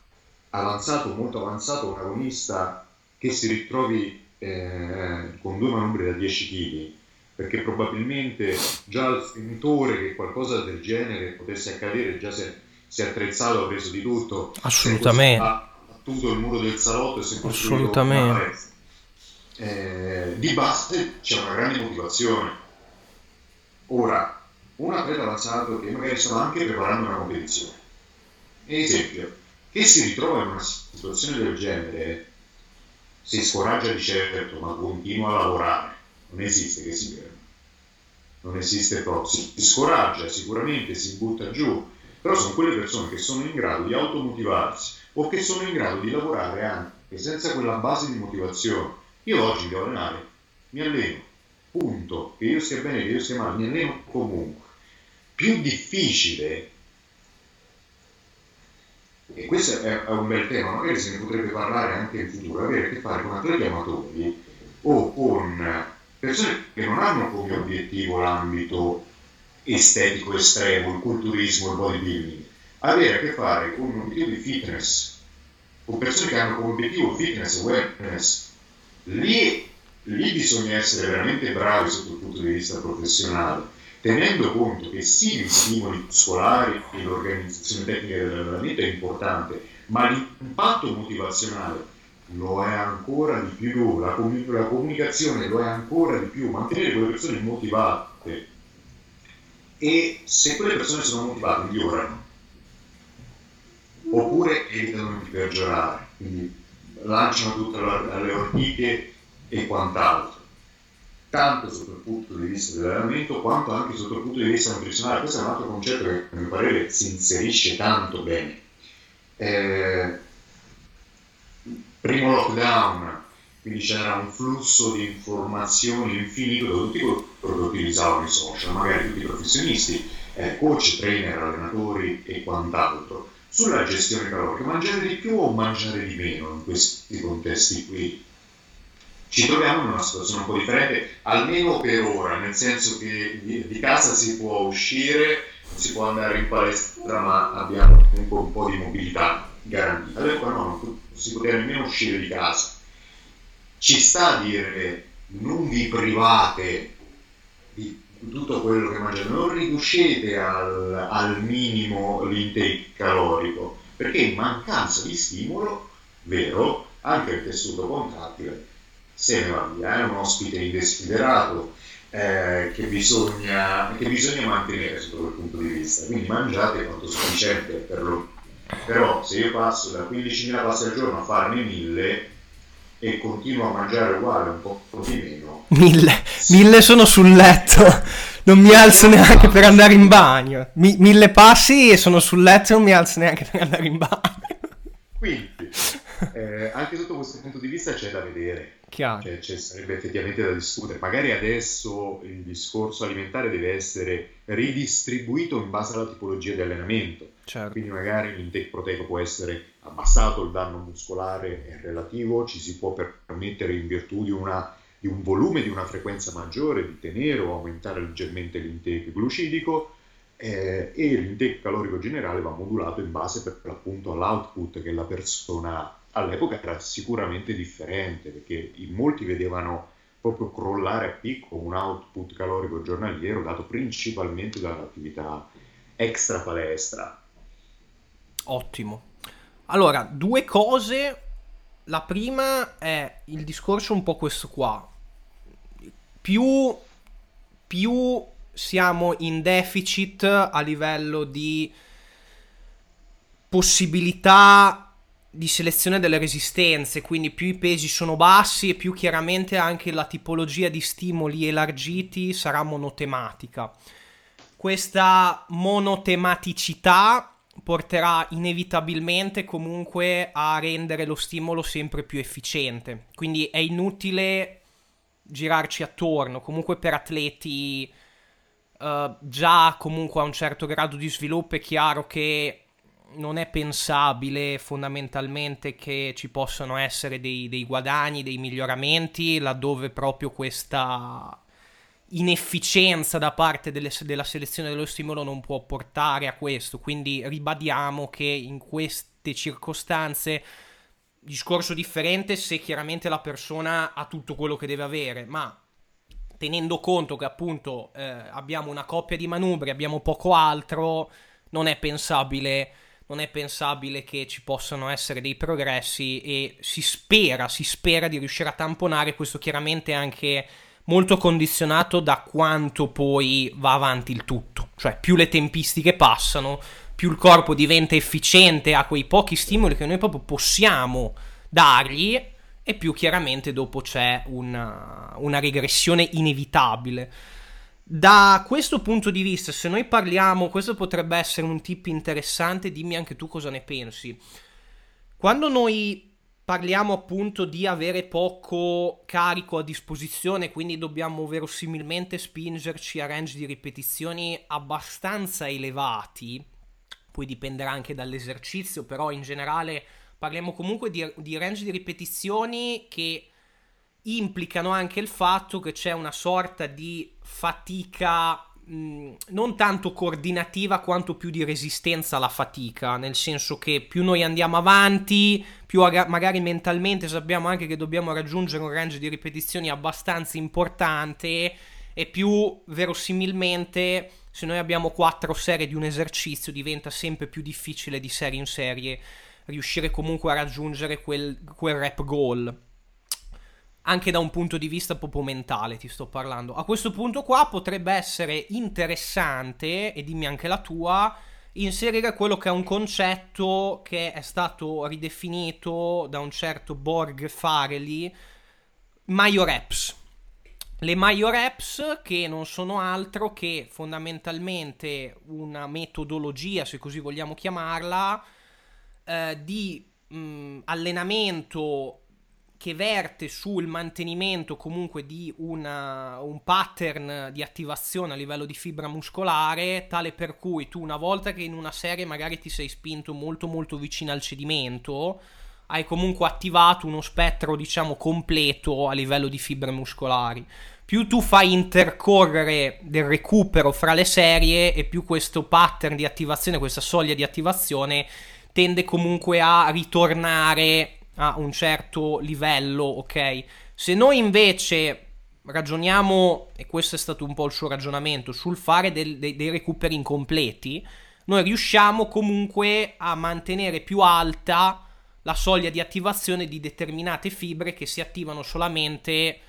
avanzato, 0.52 1.14
molto 1.14 1.42
avanzato, 1.42 1.94
un 1.94 2.00
agonista 2.00 2.88
che 3.18 3.32
si 3.32 3.48
ritrovi 3.48 4.22
eh, 4.38 5.38
con 5.42 5.58
due 5.60 5.72
manubri 5.72 6.06
da 6.06 6.12
10 6.14 6.50
kg, 6.50 6.92
perché 7.36 7.62
probabilmente 7.62 8.56
già 8.86 9.08
il 9.08 9.24
sentore 9.24 9.98
che 9.98 10.16
qualcosa 10.16 10.62
del 10.62 10.82
genere 10.82 11.32
potesse 11.32 11.74
accadere 11.74 12.18
già 12.18 12.30
è 12.30 12.56
si 12.94 13.02
è 13.02 13.06
attrezzato, 13.06 13.64
ha 13.64 13.68
preso 13.68 13.90
di 13.90 14.04
tutto. 14.04 14.54
Assolutamente. 14.62 15.44
Ha 15.44 15.68
battuto 15.88 16.32
il 16.32 16.38
muro 16.38 16.60
del 16.60 16.78
salotto 16.78 17.22
e 17.22 17.24
si 17.24 17.38
è 17.38 17.40
costruito 17.40 17.90
Assolutamente. 17.90 18.58
Eh, 19.56 20.36
di 20.38 20.54
base 20.54 21.14
c'è 21.22 21.42
una 21.42 21.56
grande 21.56 21.80
motivazione. 21.80 22.52
Ora, 23.88 24.40
un 24.76 24.94
atleta 24.94 25.24
avanzato 25.24 25.80
che 25.80 25.90
magari 25.90 26.20
sta 26.20 26.40
anche 26.40 26.66
preparando 26.66 27.08
una 27.08 27.18
competizione. 27.18 27.74
Esempio, 28.68 29.38
che 29.72 29.84
si 29.86 30.04
ritrova 30.04 30.44
in 30.44 30.50
una 30.50 30.62
situazione 30.62 31.38
del 31.38 31.58
genere, 31.58 32.32
si 33.24 33.44
scoraggia 33.44 33.92
di 33.92 34.02
certo, 34.04 34.60
ma 34.60 34.76
continua 34.76 35.30
a 35.30 35.44
lavorare. 35.46 35.96
Non 36.30 36.42
esiste 36.42 36.84
che 36.84 36.94
si 36.94 37.14
ferma. 37.14 37.42
Non 38.42 38.58
esiste 38.58 39.02
proprio. 39.02 39.32
Si 39.32 39.52
scoraggia 39.58 40.30
sicuramente, 40.30 40.94
si 40.94 41.16
butta 41.16 41.50
giù, 41.50 41.90
però 42.24 42.36
sono 42.36 42.54
quelle 42.54 42.78
persone 42.78 43.10
che 43.10 43.18
sono 43.18 43.44
in 43.44 43.54
grado 43.54 43.84
di 43.84 43.94
automotivarsi 43.94 44.94
o 45.16 45.28
che 45.28 45.42
sono 45.42 45.68
in 45.68 45.74
grado 45.74 46.00
di 46.00 46.10
lavorare 46.10 46.64
anche 46.64 47.18
senza 47.18 47.52
quella 47.52 47.80
base 47.80 48.14
di 48.14 48.18
motivazione. 48.18 48.94
Io 49.24 49.44
oggi 49.44 49.68
devo 49.68 49.84
allenare, 49.84 50.26
mi 50.70 50.80
alleno, 50.80 51.22
punto, 51.70 52.36
che 52.38 52.46
io 52.46 52.62
stia 52.62 52.80
bene, 52.80 53.04
che 53.04 53.10
io 53.10 53.20
stia 53.20 53.36
male, 53.36 53.58
mi 53.58 53.66
alleno 53.68 54.00
comunque. 54.10 54.66
Più 55.36 55.60
difficile, 55.60 56.70
e 59.34 59.46
questo 59.46 59.82
è, 59.82 60.06
un 60.08 60.26
bel 60.26 60.48
tema, 60.48 60.76
magari 60.76 60.98
se 60.98 61.12
ne 61.12 61.18
potrebbe 61.18 61.50
parlare 61.50 61.94
anche 61.94 62.22
in 62.22 62.30
futuro, 62.30 62.64
avere 62.64 62.86
a 62.86 62.90
che 62.90 63.02
fare 63.02 63.22
con 63.22 63.36
atleti 63.36 63.64
amatori 63.64 64.42
o 64.84 65.14
con 65.14 65.86
persone 66.20 66.64
che 66.74 66.86
non 66.86 67.00
hanno 67.00 67.30
come 67.30 67.54
obiettivo 67.54 68.22
l'ambito 68.22 69.12
estetico 69.64 70.36
estremo, 70.36 70.96
il 70.96 71.02
culturismo, 71.02 71.72
il 71.72 71.78
bodybuilding, 71.78 72.44
avere 72.80 73.16
a 73.16 73.20
che 73.20 73.32
fare 73.32 73.76
con 73.76 73.90
un 73.90 74.02
obiettivo 74.02 74.30
di 74.30 74.36
fitness, 74.38 75.18
con 75.86 75.98
persone 75.98 76.30
che 76.30 76.40
hanno 76.40 76.56
come 76.56 76.74
obiettivo 76.74 77.16
fitness 77.16 77.60
e 77.60 77.62
wellness, 77.62 78.50
lì, 79.06 79.68
lì 80.04 80.32
bisogna 80.32 80.76
essere 80.76 81.08
veramente 81.08 81.52
bravi 81.52 81.90
sotto 81.90 82.14
il 82.14 82.20
punto 82.20 82.42
di 82.42 82.54
vista 82.54 82.80
professionale, 82.80 83.64
tenendo 84.02 84.52
conto 84.52 84.90
che 84.90 85.02
sì, 85.02 85.40
gli 85.40 85.48
stimoli 85.48 86.00
muscolari 86.00 86.82
e 86.92 87.04
l'organizzazione 87.04 87.86
tecnica 87.86 88.18
dell'allenamento 88.18 88.82
è 88.82 88.86
importante, 88.86 89.62
ma 89.88 90.10
l'impatto 90.10 90.92
motivazionale 90.92 91.92
lo 92.36 92.64
è 92.66 92.72
ancora 92.72 93.40
di 93.40 93.52
più, 93.56 94.00
la, 94.00 94.14
com- 94.14 94.52
la 94.52 94.64
comunicazione 94.64 95.48
lo 95.48 95.60
è 95.60 95.68
ancora 95.68 96.18
di 96.18 96.26
più, 96.26 96.50
mantenere 96.50 96.94
quelle 96.94 97.10
persone 97.10 97.40
motivate 97.40 98.48
e 99.84 100.22
se 100.24 100.56
quelle 100.56 100.78
persone 100.78 101.04
sono 101.04 101.24
motivate 101.24 101.68
migliorano 101.68 102.24
oppure 104.12 104.66
evitano 104.70 105.22
di 105.22 105.30
peggiorare, 105.30 106.08
quindi 106.16 106.50
lanciano 107.02 107.54
tutte 107.54 107.82
le 107.82 108.32
ortiche 108.32 109.12
e 109.50 109.68
quant'altro, 109.68 110.40
tanto 111.30 111.70
sotto 111.70 111.92
il 111.92 111.98
punto 111.98 112.34
di 112.36 112.46
vista 112.46 112.76
dell'allenamento 112.76 113.42
quanto 113.42 113.74
anche 113.74 113.94
sotto 113.98 114.14
il 114.14 114.22
punto 114.22 114.40
di 114.40 114.50
vista 114.50 114.72
nutrizionale. 114.72 115.20
Questo 115.20 115.40
è 115.40 115.42
un 115.42 115.50
altro 115.50 115.66
concetto 115.66 116.04
che 116.06 116.24
a 116.30 116.36
mio 116.38 116.48
parere 116.48 116.90
si 116.90 117.10
inserisce 117.10 117.76
tanto 117.76 118.22
bene. 118.22 118.58
Eh, 119.36 120.14
primo 122.00 122.32
lockdown, 122.32 123.20
quindi 123.62 123.82
c'era 123.82 124.14
un 124.14 124.30
flusso 124.30 124.92
di 124.92 125.04
informazioni 125.04 126.16
infinito 126.16 126.68
da 126.68 126.74
tutti 126.74 127.00
utilizzavano 127.52 128.26
i 128.26 128.30
social, 128.30 128.74
magari 128.74 129.08
tutti 129.08 129.20
i 129.20 129.28
professionisti, 129.28 130.10
eh, 130.36 130.58
coach, 130.58 130.98
trainer, 130.98 131.38
allenatori 131.38 132.24
e 132.26 132.44
quant'altro, 132.44 133.30
sulla 133.50 133.84
gestione 133.84 134.30
calorica, 134.30 134.70
mangiare 134.70 135.08
di 135.08 135.16
più 135.16 135.40
o 135.40 135.52
mangiare 135.52 136.06
di 136.06 136.16
meno 136.16 136.50
in 136.50 136.64
questi 136.64 137.20
contesti 137.20 137.86
qui. 137.86 138.24
Ci 139.30 139.48
troviamo 139.48 139.82
in 139.82 139.88
una 139.90 140.02
situazione 140.02 140.42
un 140.42 140.48
po' 140.48 140.58
differente, 140.58 141.10
almeno 141.24 141.80
per 141.80 142.02
ora, 142.04 142.38
nel 142.38 142.56
senso 142.56 142.98
che 142.98 143.40
di, 143.42 143.68
di 143.68 143.80
casa 143.80 144.14
si 144.14 144.38
può 144.38 144.60
uscire, 144.60 145.46
si 145.74 145.92
può 145.92 146.08
andare 146.08 146.38
in 146.38 146.48
palestra, 146.48 147.20
ma 147.20 147.52
abbiamo 147.52 148.08
comunque 148.12 148.38
un 148.40 148.52
po' 148.52 148.70
di 148.70 148.78
mobilità 148.78 149.50
garantita. 149.64 150.20
Adesso 150.20 150.50
no, 150.50 150.80
non 150.82 151.00
si 151.14 151.34
poteva 151.34 151.58
nemmeno 151.58 151.86
uscire 151.86 152.20
di 152.20 152.28
casa 152.28 152.74
ci 153.84 154.00
sta 154.00 154.38
a 154.38 154.40
dire 154.40 155.04
non 155.28 155.68
vi 155.68 155.90
private 155.90 156.92
di 157.74 158.02
tutto 158.30 158.62
quello 158.62 158.90
che 158.92 159.00
mangiate, 159.00 159.30
non 159.30 159.54
riducete 159.54 160.38
al, 160.38 161.08
al 161.10 161.44
minimo 161.44 162.24
l'intake 162.24 162.94
calorico, 162.96 163.78
perché 163.96 164.20
in 164.20 164.36
mancanza 164.36 165.06
di 165.06 165.16
stimolo, 165.16 165.90
vero, 166.24 166.88
anche 167.02 167.32
il 167.34 167.44
tessuto 167.44 167.88
contrattile 167.88 168.68
se 169.14 169.42
ne 169.42 169.52
va 169.52 169.72
via, 169.76 170.00
è 170.00 170.04
un 170.04 170.16
ospite 170.16 170.58
indesiderato 170.58 171.74
eh, 172.10 172.72
che, 172.74 172.84
bisogna, 172.84 173.96
che 173.98 174.08
bisogna 174.08 174.48
mantenere 174.48 175.00
sotto 175.00 175.18
quel 175.18 175.32
punto 175.34 175.58
di 175.58 175.68
vista, 175.68 176.06
quindi 176.06 176.28
mangiate 176.28 176.86
quanto 176.86 177.08
sufficiente 177.08 177.74
per 177.74 178.02
lo 178.02 178.32
però 178.86 179.24
se 179.24 179.40
io 179.40 179.52
passo 179.52 179.90
da 179.90 180.08
15.000 180.10 180.64
passi 180.64 180.86
al 180.86 180.96
giorno 180.96 181.20
a 181.20 181.24
farne 181.24 181.64
1000 181.64 182.30
e 183.00 183.18
continuo 183.20 183.70
a 183.70 183.78
mangiare 183.78 184.14
uguale, 184.14 184.50
un 184.50 184.62
po' 184.62 184.82
di 185.06 185.16
meno. 185.16 185.66
Mille, 185.70 186.23
mille 186.50 186.82
sono 186.82 187.06
sul 187.06 187.34
letto, 187.34 187.84
non 188.44 188.60
mi 188.60 188.74
alzo 188.74 189.08
neanche 189.08 189.48
per 189.48 189.64
andare 189.64 189.94
in 189.94 190.08
bagno. 190.08 190.70
Mi, 190.74 190.96
mille 191.00 191.30
passi 191.30 191.90
e 191.90 191.98
sono 191.98 192.20
sul 192.20 192.44
letto 192.44 192.74
e 192.74 192.76
non 192.76 192.84
mi 192.84 192.94
alzo 192.94 193.20
neanche 193.20 193.48
per 193.50 193.62
andare 193.62 193.86
in 193.86 193.98
bagno. 193.98 194.42
Quindi, 195.18 195.70
eh, 196.34 196.72
anche 196.74 196.98
sotto 196.98 197.16
questo 197.16 197.40
punto 197.40 197.58
di 197.60 197.68
vista 197.68 197.94
c'è 197.94 198.12
da 198.12 198.20
vedere. 198.20 198.80
Chiaro. 198.90 199.24
Cioè, 199.24 199.40
c'è, 199.40 199.58
sarebbe 199.58 199.96
effettivamente 199.96 200.44
da 200.44 200.52
discutere. 200.52 201.00
Magari 201.00 201.32
adesso 201.32 202.22
il 202.26 202.42
discorso 202.44 203.06
alimentare 203.06 203.50
deve 203.50 203.74
essere 203.74 204.30
ridistribuito 204.46 205.62
in 205.62 205.70
base 205.70 205.96
alla 205.96 206.08
tipologia 206.08 206.54
di 206.54 206.62
allenamento. 206.62 207.32
Certo. 207.46 207.72
Quindi 207.72 207.90
magari 207.90 208.36
l'intake 208.36 208.68
proteico 208.68 209.06
può 209.06 209.20
essere 209.20 209.74
abbassato, 209.82 210.44
il 210.44 210.52
danno 210.52 210.78
muscolare 210.78 211.68
è 211.68 211.80
relativo, 211.82 212.46
ci 212.46 212.60
si 212.60 212.78
può 212.78 212.94
permettere 212.94 213.74
in 213.74 213.88
virtù 213.88 214.24
di, 214.24 214.32
una, 214.32 214.76
di 215.04 215.10
un 215.10 215.22
volume, 215.22 215.62
di 215.62 215.68
una 215.68 215.84
frequenza 215.84 216.32
maggiore, 216.32 216.88
di 216.88 216.98
tenere 216.98 217.40
o 217.40 217.52
aumentare 217.52 218.00
leggermente 218.00 218.58
l'intake 218.60 219.12
glucidico 219.12 219.96
eh, 220.38 220.94
e 220.96 221.16
l'intake 221.18 221.60
calorico 221.60 222.00
generale 222.00 222.40
va 222.40 222.52
modulato 222.52 223.02
in 223.02 223.12
base 223.12 223.44
per 223.44 223.60
l'appunto 223.64 224.14
all'output 224.14 224.82
che 224.82 224.94
la 224.94 225.04
persona 225.04 225.94
all'epoca 226.12 226.62
era 226.62 226.80
sicuramente 226.80 227.54
differente 227.54 228.30
perché 228.30 228.72
in 228.76 228.94
molti 228.94 229.26
vedevano 229.26 229.90
proprio 230.22 230.52
crollare 230.52 231.08
a 231.08 231.10
picco 231.10 231.58
un 231.58 231.74
output 231.74 232.34
calorico 232.34 232.82
giornaliero 232.82 233.44
dato 233.44 233.66
principalmente 233.66 234.62
dall'attività 234.62 235.50
extra 235.98 236.40
palestra 236.40 237.22
Ottimo. 238.46 239.02
Allora, 239.66 240.08
due 240.10 240.46
cose. 240.46 241.20
La 241.88 242.02
prima 242.02 242.78
è 242.78 243.22
il 243.26 243.44
discorso 243.44 243.92
un 243.92 244.04
po' 244.04 244.16
questo 244.16 244.48
qua. 244.48 244.93
Più, 246.24 246.74
più 247.68 248.24
siamo 248.54 249.14
in 249.20 249.42
deficit 249.42 250.24
a 250.24 250.62
livello 250.62 251.26
di 251.26 251.70
possibilità 253.50 254.96
di 255.30 255.48
selezione 255.50 256.00
delle 256.00 256.20
resistenze, 256.20 257.02
quindi 257.02 257.30
più 257.30 257.48
i 257.48 257.58
pesi 257.58 257.90
sono 257.90 258.16
bassi 258.16 258.70
e 258.70 258.76
più 258.76 258.94
chiaramente 258.94 259.58
anche 259.58 259.92
la 259.92 260.06
tipologia 260.06 260.70
di 260.70 260.80
stimoli 260.80 261.46
elargiti 261.46 262.32
sarà 262.32 262.64
monotematica. 262.64 263.70
Questa 264.56 265.44
monotematicità 265.50 267.36
porterà 267.62 268.26
inevitabilmente 268.30 269.44
comunque 269.44 270.30
a 270.32 270.58
rendere 270.60 271.06
lo 271.06 271.16
stimolo 271.16 271.62
sempre 271.64 272.04
più 272.04 272.18
efficiente. 272.18 273.08
Quindi 273.14 273.48
è 273.48 273.58
inutile 273.58 274.63
girarci 275.34 275.84
attorno, 275.84 276.40
comunque 276.40 276.78
per 276.78 276.94
atleti 276.94 277.92
uh, 278.80 279.18
già 279.20 279.76
comunque 279.78 280.22
a 280.22 280.24
un 280.24 280.32
certo 280.32 280.66
grado 280.66 280.96
di 280.96 281.10
sviluppo 281.10 281.56
è 281.56 281.60
chiaro 281.60 282.08
che 282.08 282.60
non 283.16 283.38
è 283.38 283.48
pensabile 283.48 284.58
fondamentalmente 284.58 285.76
che 285.76 286.14
ci 286.16 286.30
possano 286.30 286.78
essere 286.78 287.20
dei, 287.20 287.50
dei 287.50 287.66
guadagni, 287.66 288.24
dei 288.24 288.38
miglioramenti 288.38 289.40
laddove 289.40 289.90
proprio 289.90 290.32
questa 290.32 291.38
inefficienza 292.14 293.18
da 293.18 293.32
parte 293.32 293.72
delle, 293.72 293.92
della 294.02 294.24
selezione 294.24 294.70
dello 294.70 294.86
stimolo 294.86 295.24
non 295.24 295.42
può 295.42 295.62
portare 295.62 296.28
a 296.28 296.36
questo. 296.36 296.80
Quindi 296.80 297.28
ribadiamo 297.28 298.10
che 298.10 298.24
in 298.24 298.60
queste 298.60 299.34
circostanze 299.34 300.44
discorso 301.24 301.74
differente 301.74 302.36
se 302.36 302.60
chiaramente 302.60 303.10
la 303.10 303.20
persona 303.20 303.94
ha 303.94 304.06
tutto 304.06 304.36
quello 304.36 304.56
che 304.56 304.68
deve 304.68 304.84
avere, 304.84 305.26
ma 305.26 305.58
tenendo 306.38 306.80
conto 306.80 307.16
che 307.16 307.26
appunto 307.26 307.92
eh, 307.94 308.04
abbiamo 308.04 308.70
una 308.70 308.86
coppia 308.86 309.18
di 309.18 309.28
manubri, 309.28 309.70
abbiamo 309.70 310.02
poco 310.02 310.34
altro, 310.34 311.12
non 311.50 311.68
è 311.68 311.78
pensabile 311.78 312.74
non 313.06 313.20
è 313.20 313.28
pensabile 313.28 314.04
che 314.04 314.28
ci 314.28 314.44
possano 314.44 314.90
essere 314.90 315.22
dei 315.22 315.36
progressi 315.36 316.22
e 316.22 316.58
si 316.62 316.82
spera, 316.82 317.48
si 317.48 317.64
spera 317.64 318.08
di 318.08 318.18
riuscire 318.18 318.50
a 318.50 318.54
tamponare 318.54 319.14
questo 319.14 319.38
chiaramente 319.38 319.94
anche 319.94 320.48
molto 320.86 321.18
condizionato 321.18 322.00
da 322.00 322.22
quanto 322.22 322.90
poi 322.90 323.52
va 323.56 323.74
avanti 323.74 324.12
il 324.12 324.26
tutto. 324.26 324.70
Cioè, 324.76 324.98
più 325.00 325.16
le 325.16 325.28
tempistiche 325.28 325.94
passano, 325.94 326.60
più 327.04 327.12
il 327.12 327.18
corpo 327.18 327.54
diventa 327.54 327.96
efficiente 327.96 328.74
a 328.74 328.86
quei 328.86 329.04
pochi 329.04 329.36
stimoli 329.36 329.76
che 329.76 329.86
noi 329.86 329.98
proprio 329.98 330.22
possiamo 330.22 331.14
dargli 331.50 332.18
e 332.64 332.74
più 332.76 332.94
chiaramente 332.94 333.52
dopo 333.52 333.82
c'è 333.82 334.24
una, 334.28 335.14
una 335.18 335.40
regressione 335.40 336.08
inevitabile. 336.14 337.12
Da 337.84 338.46
questo 338.48 338.82
punto 338.82 339.12
di 339.12 339.22
vista, 339.22 339.52
se 339.52 339.68
noi 339.68 339.84
parliamo, 339.84 340.48
questo 340.48 340.76
potrebbe 340.76 341.18
essere 341.18 341.46
un 341.46 341.60
tip 341.60 341.88
interessante, 341.88 342.72
dimmi 342.72 342.96
anche 342.96 343.18
tu 343.18 343.28
cosa 343.28 343.50
ne 343.50 343.60
pensi. 343.60 344.18
Quando 345.18 345.50
noi 345.50 346.10
parliamo 346.46 346.94
appunto 346.94 347.44
di 347.44 347.68
avere 347.68 348.04
poco 348.04 349.04
carico 349.06 349.58
a 349.58 349.64
disposizione, 349.64 350.54
quindi 350.54 350.78
dobbiamo 350.78 351.28
verosimilmente 351.28 352.18
spingerci 352.18 353.02
a 353.02 353.08
range 353.08 353.38
di 353.38 353.46
ripetizioni 353.46 354.42
abbastanza 354.48 355.50
elevati, 355.50 356.52
poi 357.14 357.28
dipenderà 357.28 357.70
anche 357.70 357.94
dall'esercizio, 357.94 358.86
però 358.86 359.12
in 359.12 359.22
generale 359.22 359.84
parliamo 360.18 360.52
comunque 360.52 360.90
di, 360.90 361.14
di 361.18 361.38
range 361.38 361.64
di 361.64 361.70
ripetizioni 361.70 362.88
che 362.90 363.28
implicano 364.02 364.72
anche 364.72 365.00
il 365.00 365.08
fatto 365.08 365.60
che 365.60 365.74
c'è 365.74 365.92
una 365.92 366.12
sorta 366.12 366.66
di 366.66 367.16
fatica 367.22 368.44
mh, 368.66 369.14
non 369.28 369.56
tanto 369.56 369.94
coordinativa 369.94 370.80
quanto 370.80 371.16
più 371.16 371.30
di 371.30 371.44
resistenza 371.44 372.18
alla 372.18 372.30
fatica, 372.30 372.98
nel 372.98 373.14
senso 373.14 373.60
che 373.60 373.82
più 373.82 374.04
noi 374.04 374.24
andiamo 374.24 374.58
avanti, 374.58 375.46
più 375.68 375.84
aga- 375.84 376.08
magari 376.08 376.40
mentalmente 376.40 377.08
sappiamo 377.08 377.48
anche 377.48 377.68
che 377.68 377.78
dobbiamo 377.78 378.12
raggiungere 378.12 378.64
un 378.64 378.72
range 378.72 378.98
di 378.98 379.08
ripetizioni 379.08 379.70
abbastanza 379.70 380.38
importante 380.38 381.56
e 381.94 382.06
più 382.08 382.60
verosimilmente 382.66 384.10
se 384.36 384.48
noi 384.48 384.58
abbiamo 384.58 384.90
quattro 384.90 385.36
serie 385.36 385.68
di 385.68 385.76
un 385.76 385.84
esercizio 385.84 386.52
diventa 386.52 386.90
sempre 386.90 387.28
più 387.28 387.44
difficile 387.44 388.00
di 388.00 388.10
serie 388.10 388.40
in 388.40 388.48
serie 388.48 389.00
riuscire 389.46 389.92
comunque 389.92 390.32
a 390.32 390.34
raggiungere 390.34 391.04
quel, 391.04 391.44
quel 391.56 391.76
rap 391.76 392.04
goal. 392.04 392.62
Anche 393.84 394.10
da 394.10 394.18
un 394.18 394.32
punto 394.32 394.58
di 394.58 394.68
vista 394.68 394.96
proprio 394.96 395.22
mentale 395.22 395.78
ti 395.78 395.88
sto 395.88 396.08
parlando. 396.08 396.56
A 396.56 396.64
questo 396.64 396.90
punto 396.90 397.22
qua 397.22 397.46
potrebbe 397.46 397.92
essere 397.92 398.48
interessante, 398.50 399.94
e 399.94 400.04
dimmi 400.04 400.26
anche 400.26 400.48
la 400.48 400.62
tua, 400.62 401.16
inserire 401.52 402.16
quello 402.16 402.36
che 402.36 402.50
è 402.50 402.52
un 402.52 402.64
concetto 402.64 403.82
che 403.84 404.14
è 404.14 404.22
stato 404.22 404.88
ridefinito 404.88 406.08
da 406.10 406.18
un 406.18 406.32
certo 406.32 406.74
Borg 406.74 407.28
Farley, 407.28 408.12
Major 409.06 409.46
Reps. 409.46 410.02
Le 410.80 410.96
Major 410.96 411.32
Reps 411.32 412.02
che 412.04 412.28
non 412.28 412.46
sono 412.46 412.80
altro 412.80 413.32
che 413.32 413.68
fondamentalmente 413.70 415.16
una 415.28 415.66
metodologia, 415.68 416.66
se 416.66 416.78
così 416.78 417.00
vogliamo 417.00 417.34
chiamarla, 417.36 418.24
eh, 419.06 419.40
di 419.44 419.86
mh, 420.08 420.18
mm, 420.18 420.60
allenamento 420.66 422.00
che 422.64 422.74
verte 422.74 423.28
sul 423.28 423.68
mantenimento 423.68 424.56
comunque 424.56 425.06
di 425.06 425.34
una, 425.40 426.22
un 426.22 426.46
pattern 426.46 427.30
di 427.34 427.44
attivazione 427.44 428.14
a 428.14 428.16
livello 428.16 428.46
di 428.46 428.54
fibra 428.54 428.88
muscolare, 428.88 429.88
tale 429.90 430.14
per 430.14 430.38
cui 430.38 430.70
tu 430.70 430.82
una 430.82 430.96
volta 430.96 431.34
che 431.34 431.44
in 431.44 431.54
una 431.54 431.74
serie 431.74 432.06
magari 432.06 432.40
ti 432.40 432.48
sei 432.48 432.70
spinto 432.70 433.14
molto 433.14 433.48
molto 433.48 433.78
vicino 433.78 434.14
al 434.14 434.22
cedimento, 434.22 435.20
hai 435.68 435.86
comunque 435.86 436.28
attivato 436.28 436.88
uno 436.88 437.02
spettro 437.02 437.56
diciamo 437.56 437.96
completo 437.96 438.90
a 438.90 438.94
livello 438.94 439.28
di 439.28 439.38
fibre 439.38 439.72
muscolari. 439.72 440.46
Più 440.86 441.08
tu 441.08 441.22
fai 441.22 441.54
intercorrere 441.54 442.80
del 442.82 443.06
recupero 443.06 443.72
fra 443.72 443.94
le 443.94 444.06
serie 444.06 444.74
e 444.74 444.84
più 444.84 445.06
questo 445.06 445.44
pattern 445.44 445.96
di 445.96 446.06
attivazione, 446.06 446.58
questa 446.58 446.82
soglia 446.82 447.14
di 447.14 447.24
attivazione 447.24 448.06
tende 448.52 448.84
comunque 448.84 449.42
a 449.42 449.70
ritornare 449.70 450.98
a 451.16 451.36
un 451.38 451.52
certo 451.52 452.20
livello, 452.20 452.84
ok? 452.84 453.44
Se 453.74 453.94
noi 453.94 454.18
invece 454.18 455.06
ragioniamo, 455.46 456.50
e 456.56 456.66
questo 456.68 456.96
è 456.96 457.00
stato 457.00 457.26
un 457.26 457.34
po' 457.34 457.46
il 457.46 457.52
suo 457.52 457.68
ragionamento, 457.68 458.32
sul 458.32 458.56
fare 458.56 458.92
del, 458.92 459.18
dei, 459.18 459.36
dei 459.36 459.50
recuperi 459.50 459.96
incompleti, 459.96 460.86
noi 461.26 461.44
riusciamo 461.44 462.08
comunque 462.08 462.96
a 462.98 463.16
mantenere 463.16 463.80
più 463.80 464.00
alta 464.00 464.86
la 465.24 465.34
soglia 465.34 465.70
di 465.70 465.80
attivazione 465.80 466.48
di 466.48 466.60
determinate 466.60 467.30
fibre 467.30 467.74
che 467.74 467.86
si 467.86 468.02
attivano 468.02 468.44
solamente 468.44 469.40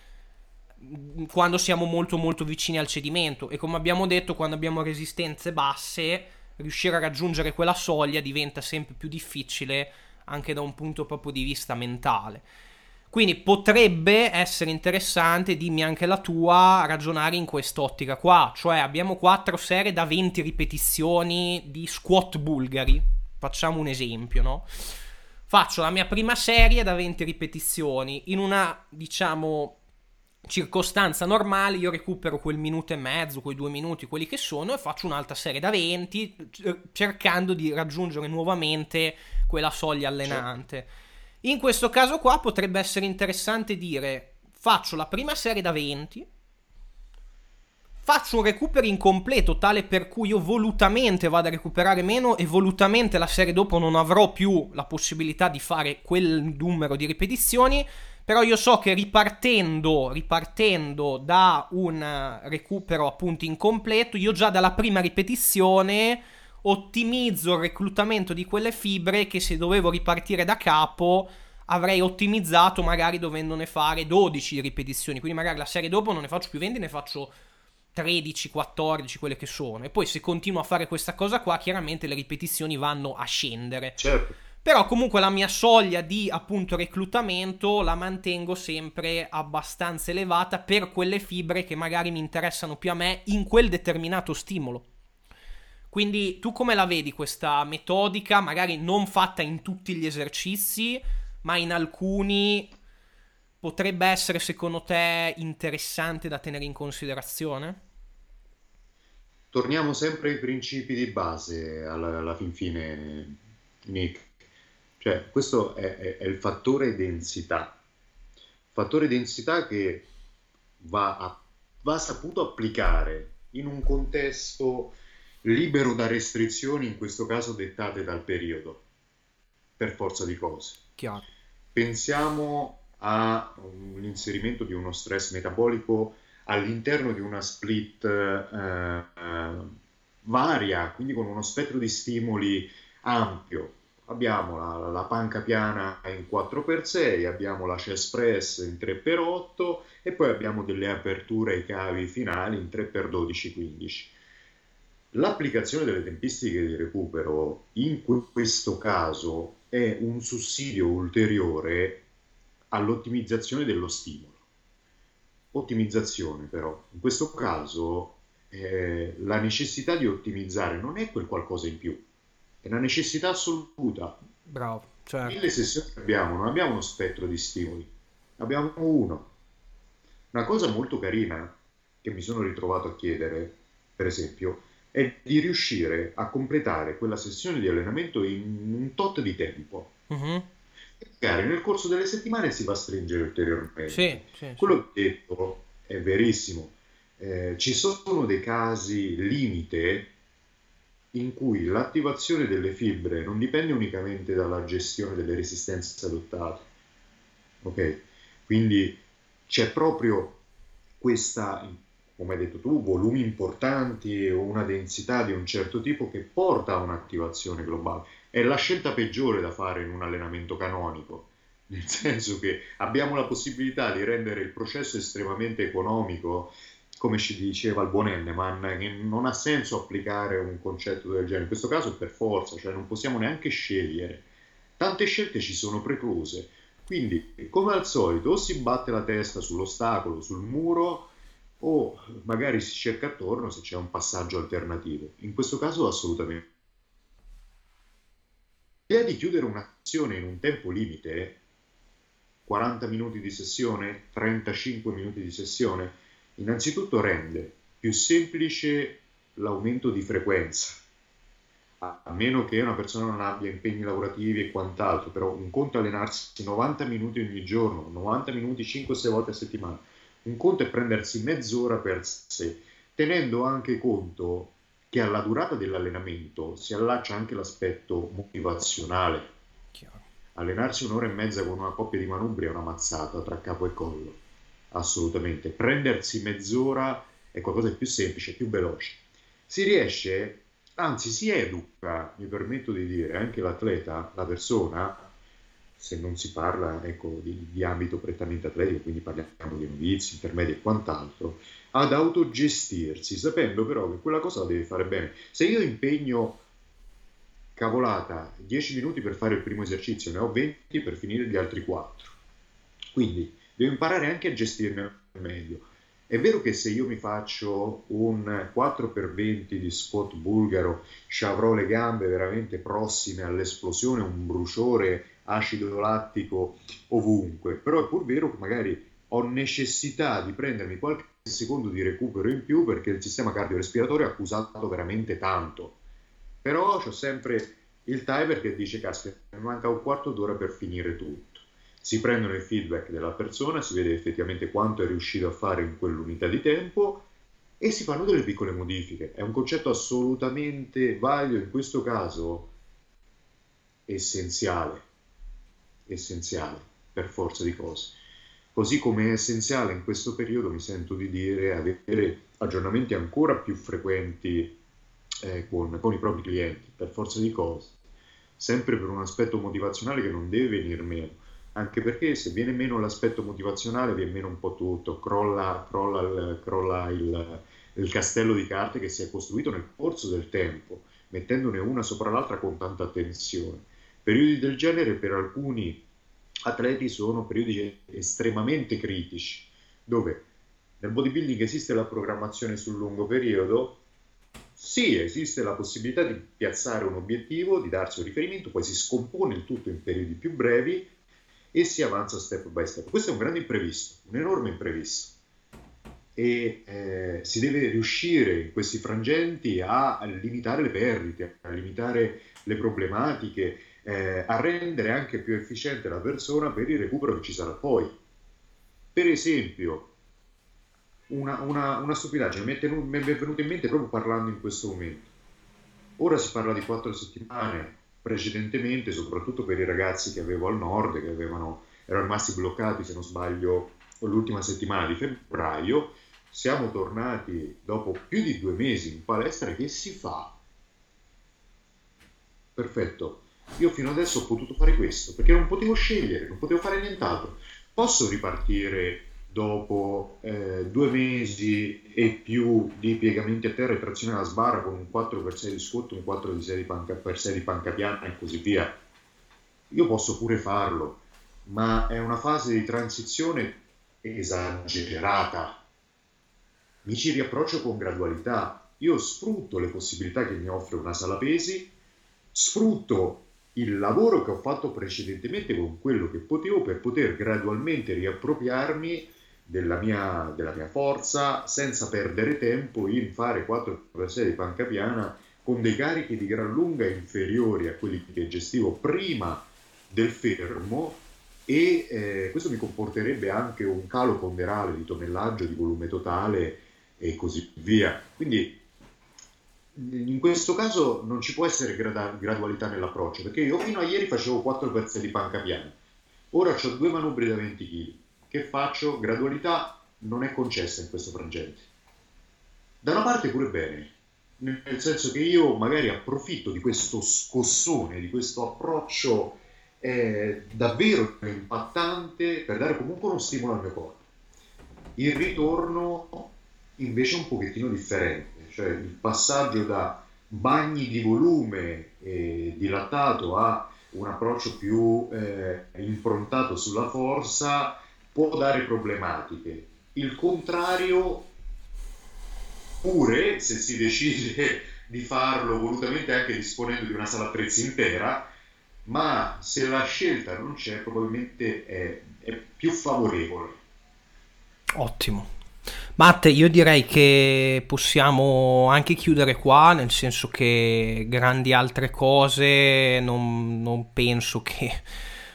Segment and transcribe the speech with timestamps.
[1.31, 6.27] quando siamo molto molto vicini al cedimento e come abbiamo detto quando abbiamo resistenze basse
[6.57, 9.93] riuscire a raggiungere quella soglia diventa sempre più difficile
[10.25, 12.43] anche da un punto proprio di vista mentale.
[13.11, 19.57] Quindi potrebbe essere interessante, dimmi anche la tua, ragionare in quest'ottica qua, cioè abbiamo quattro
[19.57, 23.01] serie da 20 ripetizioni di squat bulgari,
[23.39, 24.64] facciamo un esempio, no?
[25.55, 29.77] Faccio la mia prima serie da 20 ripetizioni in una, diciamo,
[30.49, 34.79] circostanza normale io recupero quel minuto e mezzo, quei due minuti, quelli che sono, e
[34.79, 36.51] faccio un'altra serie da 20,
[36.91, 39.15] cercando di raggiungere nuovamente
[39.47, 40.89] quella soglia allenante.
[41.43, 46.27] In questo caso qua potrebbe essere interessante dire, faccio la prima serie da 20,
[48.05, 53.17] faccio un recupero incompleto tale per cui io volutamente vado a recuperare meno e volutamente
[53.17, 57.87] la serie dopo non avrò più la possibilità di fare quel numero di ripetizioni
[58.23, 65.01] però io so che ripartendo, ripartendo da un recupero appunto incompleto, io già dalla prima
[65.01, 66.21] ripetizione
[66.63, 71.29] ottimizzo il reclutamento di quelle fibre che se dovevo ripartire da capo
[71.67, 75.21] avrei ottimizzato magari dovendone fare 12 ripetizioni.
[75.21, 77.33] Quindi magari la serie dopo non ne faccio più 20, ne faccio
[77.95, 79.84] 13, 14, quelle che sono.
[79.84, 83.95] E poi se continuo a fare questa cosa qua, chiaramente le ripetizioni vanno a scendere.
[83.97, 84.34] Certo.
[84.61, 91.18] Però comunque la mia soglia di appunto reclutamento la mantengo sempre abbastanza elevata per quelle
[91.18, 94.86] fibre che magari mi interessano più a me in quel determinato stimolo.
[95.90, 101.01] Quindi tu come la vedi questa metodica, magari non fatta in tutti gli esercizi,
[101.42, 102.68] ma in alcuni
[103.65, 107.81] potrebbe essere secondo te interessante da tenere in considerazione?
[109.49, 113.37] Torniamo sempre ai principi di base alla, alla fin fine,
[113.85, 114.21] Nick.
[114.99, 117.83] Cioè, questo è, è, è il fattore densità.
[118.71, 120.09] Fattore densità che
[120.81, 121.43] va, a,
[121.81, 124.93] va saputo applicare in un contesto
[125.41, 128.83] libero da restrizioni, in questo caso dettate dal periodo,
[129.75, 130.77] per forza di cose.
[130.95, 131.25] Chiaro.
[131.73, 139.57] Pensiamo all'inserimento di uno stress metabolico all'interno di una split eh, eh,
[140.23, 142.69] varia, quindi con uno spettro di stimoli
[143.03, 143.73] ampio
[144.07, 150.31] abbiamo la, la, panca piana in 4x6, abbiamo la chest press in 3x8 e poi
[150.31, 154.13] abbiamo delle aperture ai cavi finali in 3x12-15.
[155.17, 158.03] L'applicazione delle tempistiche di recupero in
[158.33, 162.04] questo caso è un sussidio ulteriore
[162.75, 164.33] all'ottimizzazione dello stimolo.
[165.53, 168.16] Ottimizzazione però, in questo caso
[168.49, 172.05] eh, la necessità di ottimizzare non è quel qualcosa in più,
[172.61, 174.18] è una necessità assoluta.
[174.43, 174.93] Bravo.
[175.05, 175.35] Certo.
[175.35, 177.87] Mille sessioni che abbiamo, non abbiamo uno spettro di stimoli,
[178.39, 179.33] abbiamo uno.
[180.31, 181.55] Una cosa molto carina
[182.01, 183.55] che mi sono ritrovato a chiedere,
[183.95, 189.37] per esempio, è di riuscire a completare quella sessione di allenamento in un tot di
[189.37, 189.93] tempo.
[190.09, 190.43] Uh-huh.
[191.25, 193.89] Magari nel corso delle settimane si va a stringere ulteriormente.
[193.89, 195.03] Sì, sì, Quello sì.
[195.03, 196.72] detto è verissimo.
[197.18, 200.09] Eh, ci sono dei casi limite
[201.12, 206.62] in cui l'attivazione delle fibre non dipende unicamente dalla gestione delle resistenze adottate.
[207.62, 208.01] Ok?
[208.45, 208.99] Quindi
[209.47, 210.41] c'è proprio
[210.99, 211.70] questa,
[212.17, 216.75] come hai detto tu, volumi importanti o una densità di un certo tipo che porta
[216.75, 218.05] a un'attivazione globale.
[218.31, 221.27] È la scelta peggiore da fare in un allenamento canonico,
[221.69, 226.53] nel senso che abbiamo la possibilità di rendere il processo estremamente economico
[227.05, 231.43] come ci diceva il buon Enneman, che non ha senso applicare un concetto del genere.
[231.43, 234.23] In questo caso per forza, cioè non possiamo neanche scegliere.
[234.77, 236.49] Tante scelte ci sono precluse.
[236.87, 241.09] Quindi, come al solito, o si batte la testa sull'ostacolo, sul muro,
[241.67, 245.12] o magari si cerca attorno se c'è un passaggio alternativo.
[245.19, 246.53] In questo caso assolutamente.
[248.87, 251.41] L'idea di chiudere un'azione in un tempo limite,
[252.45, 256.03] 40 minuti di sessione, 35 minuti di sessione,
[256.37, 258.99] Innanzitutto rende più semplice
[259.35, 260.73] l'aumento di frequenza,
[261.79, 266.43] a meno che una persona non abbia impegni lavorativi e quant'altro, però un conto allenarsi
[266.43, 269.79] 90 minuti ogni giorno, 90 minuti 5-6 volte a settimana,
[270.25, 272.62] un conto è prendersi mezz'ora per sé,
[272.95, 274.53] tenendo anche conto
[274.89, 279.33] che alla durata dell'allenamento si allaccia anche l'aspetto motivazionale.
[280.37, 283.75] Allenarsi un'ora e mezza con una coppia di manubri è una mazzata tra capo e
[283.75, 284.22] collo
[284.70, 285.51] assolutamente.
[285.51, 288.93] Prendersi mezz'ora è qualcosa di più semplice, più veloce.
[289.47, 290.43] Si riesce,
[290.75, 294.97] anzi si educa, mi permetto di dire, anche l'atleta, la persona,
[295.77, 300.53] se non si parla ecco, di, di, ambito prettamente atletico, quindi parliamo di novizi, intermedi
[300.53, 301.39] e quant'altro,
[301.72, 305.12] ad autogestirsi, sapendo però che quella cosa la devi fare bene.
[305.31, 306.39] Se io impegno
[307.55, 311.64] cavolata 10 minuti per fare il primo esercizio, ne ho 20 per finire gli altri
[311.64, 312.11] 4.
[312.93, 315.72] Quindi devo imparare anche a gestirne meglio.
[316.07, 321.66] È vero che se io mi faccio un 4x20 di squat bulgaro, ci avrò le
[321.66, 326.59] gambe veramente prossime all'esplosione, un bruciore acido lattico
[326.89, 332.29] ovunque, però è pur vero che magari ho necessità di prendermi qualche secondo di recupero
[332.31, 335.77] in più perché il sistema cardiorespiratorio è accusato veramente tanto.
[336.43, 340.97] Però ho sempre il timer che dice, caspita, mi manca un quarto d'ora per finire
[340.97, 341.35] tutto
[341.85, 345.77] si prendono il feedback della persona, si vede effettivamente quanto è riuscito a fare in
[345.79, 347.05] quell'unità di tempo
[347.59, 349.12] e si fanno delle piccole modifiche.
[349.12, 352.49] È un concetto assolutamente valido, in questo caso
[353.85, 354.81] essenziale,
[355.87, 356.59] essenziale
[356.93, 357.93] per forza di cose.
[358.53, 363.55] Così come è essenziale in questo periodo, mi sento di dire, avere aggiornamenti ancora più
[363.57, 364.57] frequenti
[365.22, 367.68] eh, con, con i propri clienti, per forza di cose,
[368.37, 371.22] sempre per un aspetto motivazionale che non deve venire meno
[371.57, 376.89] anche perché se viene meno l'aspetto motivazionale viene meno un po' tutto, crolla, crolla, crolla
[376.89, 377.41] il,
[377.74, 382.11] il, castello di carte che si è costruito nel corso del tempo, mettendone una sopra
[382.11, 383.72] l'altra con tanta tensione.
[384.05, 385.83] Periodi del genere per alcuni
[386.43, 389.47] atleti sono periodi estremamente critici,
[389.83, 390.25] dove
[390.79, 393.79] nel bodybuilding esiste la programmazione sul lungo periodo,
[394.53, 399.35] sì, esiste la possibilità di piazzare un obiettivo, di darsi un riferimento, poi si scompone
[399.35, 400.87] il tutto in periodi più brevi
[401.51, 402.91] e si avanza step by step.
[402.91, 405.13] Questo è un grande imprevisto, un enorme imprevisto
[406.15, 412.57] e eh, si deve riuscire in questi frangenti a limitare le perdite, a limitare le
[412.57, 417.53] problematiche, eh, a rendere anche più efficiente la persona per il recupero che ci sarà
[417.53, 417.89] poi.
[418.93, 419.93] Per esempio,
[421.09, 425.12] una, una, una stupidaggine mi è venuta in mente proprio parlando in questo momento.
[425.99, 431.01] Ora si parla di quattro settimane, precedentemente, soprattutto per i ragazzi che avevo al nord,
[431.01, 435.93] che avevano, erano rimasti bloccati, se non sbaglio, l'ultima settimana di febbraio,
[436.30, 440.37] siamo tornati dopo più di due mesi in palestra, che si fa?
[442.55, 443.24] Perfetto.
[443.59, 447.38] Io fino adesso ho potuto fare questo perché non potevo scegliere, non potevo fare nient'altro.
[447.72, 454.22] Posso ripartire dopo eh, due mesi e più di piegamenti a terra e trazione alla
[454.22, 457.01] sbarra con un 4x6 di scotto, un 4x6 di panca,
[457.32, 458.72] di panca piana e così via.
[459.68, 461.01] Io posso pure farlo,
[461.45, 463.62] ma è una fase di transizione
[464.01, 465.64] esagerata.
[466.82, 468.68] Mi ci riapproccio con gradualità.
[468.78, 471.70] Io sfrutto le possibilità che mi offre una sala pesi,
[472.30, 473.24] sfrutto
[473.55, 479.09] il lavoro che ho fatto precedentemente con quello che potevo per poter gradualmente riappropriarmi
[479.45, 485.61] della mia, della mia forza senza perdere tempo in fare 4x6 di panca piana con
[485.61, 489.45] dei carichi di gran lunga inferiori a quelli che gestivo prima
[489.89, 491.03] del fermo
[491.45, 496.59] e eh, questo mi comporterebbe anche un calo ponderale di tonnellaggio, di volume totale
[496.97, 498.01] e così via.
[498.17, 498.63] Quindi
[499.77, 504.07] in questo caso non ci può essere grada- gradualità nell'approccio perché io fino a ieri
[504.07, 505.72] facevo 4 pezzi di panca piana,
[506.31, 507.93] ora ho due manubri da 20 kg
[508.29, 511.61] che faccio, gradualità non è concessa in questo frangente.
[512.81, 513.91] Da una parte pure bene,
[514.39, 519.39] nel senso che io magari approfitto di questo scossone, di questo approccio
[519.79, 524.03] eh, davvero impattante per dare comunque uno stimolo al mio corpo.
[524.95, 526.31] Il ritorno
[526.77, 533.69] invece è un pochettino differente, cioè il passaggio da bagni di volume eh, dilatato a
[533.91, 537.79] un approccio più eh, improntato sulla forza
[538.13, 539.67] può dare problematiche.
[539.95, 541.25] Il contrario,
[542.81, 548.31] pure se si decide di farlo volutamente anche disponendo di una sala attrezzi intera,
[548.85, 553.63] ma se la scelta non c'è probabilmente è, è più favorevole.
[554.75, 555.43] Ottimo.
[555.97, 563.62] Matte, io direi che possiamo anche chiudere qua, nel senso che grandi altre cose non,
[563.62, 564.83] non penso che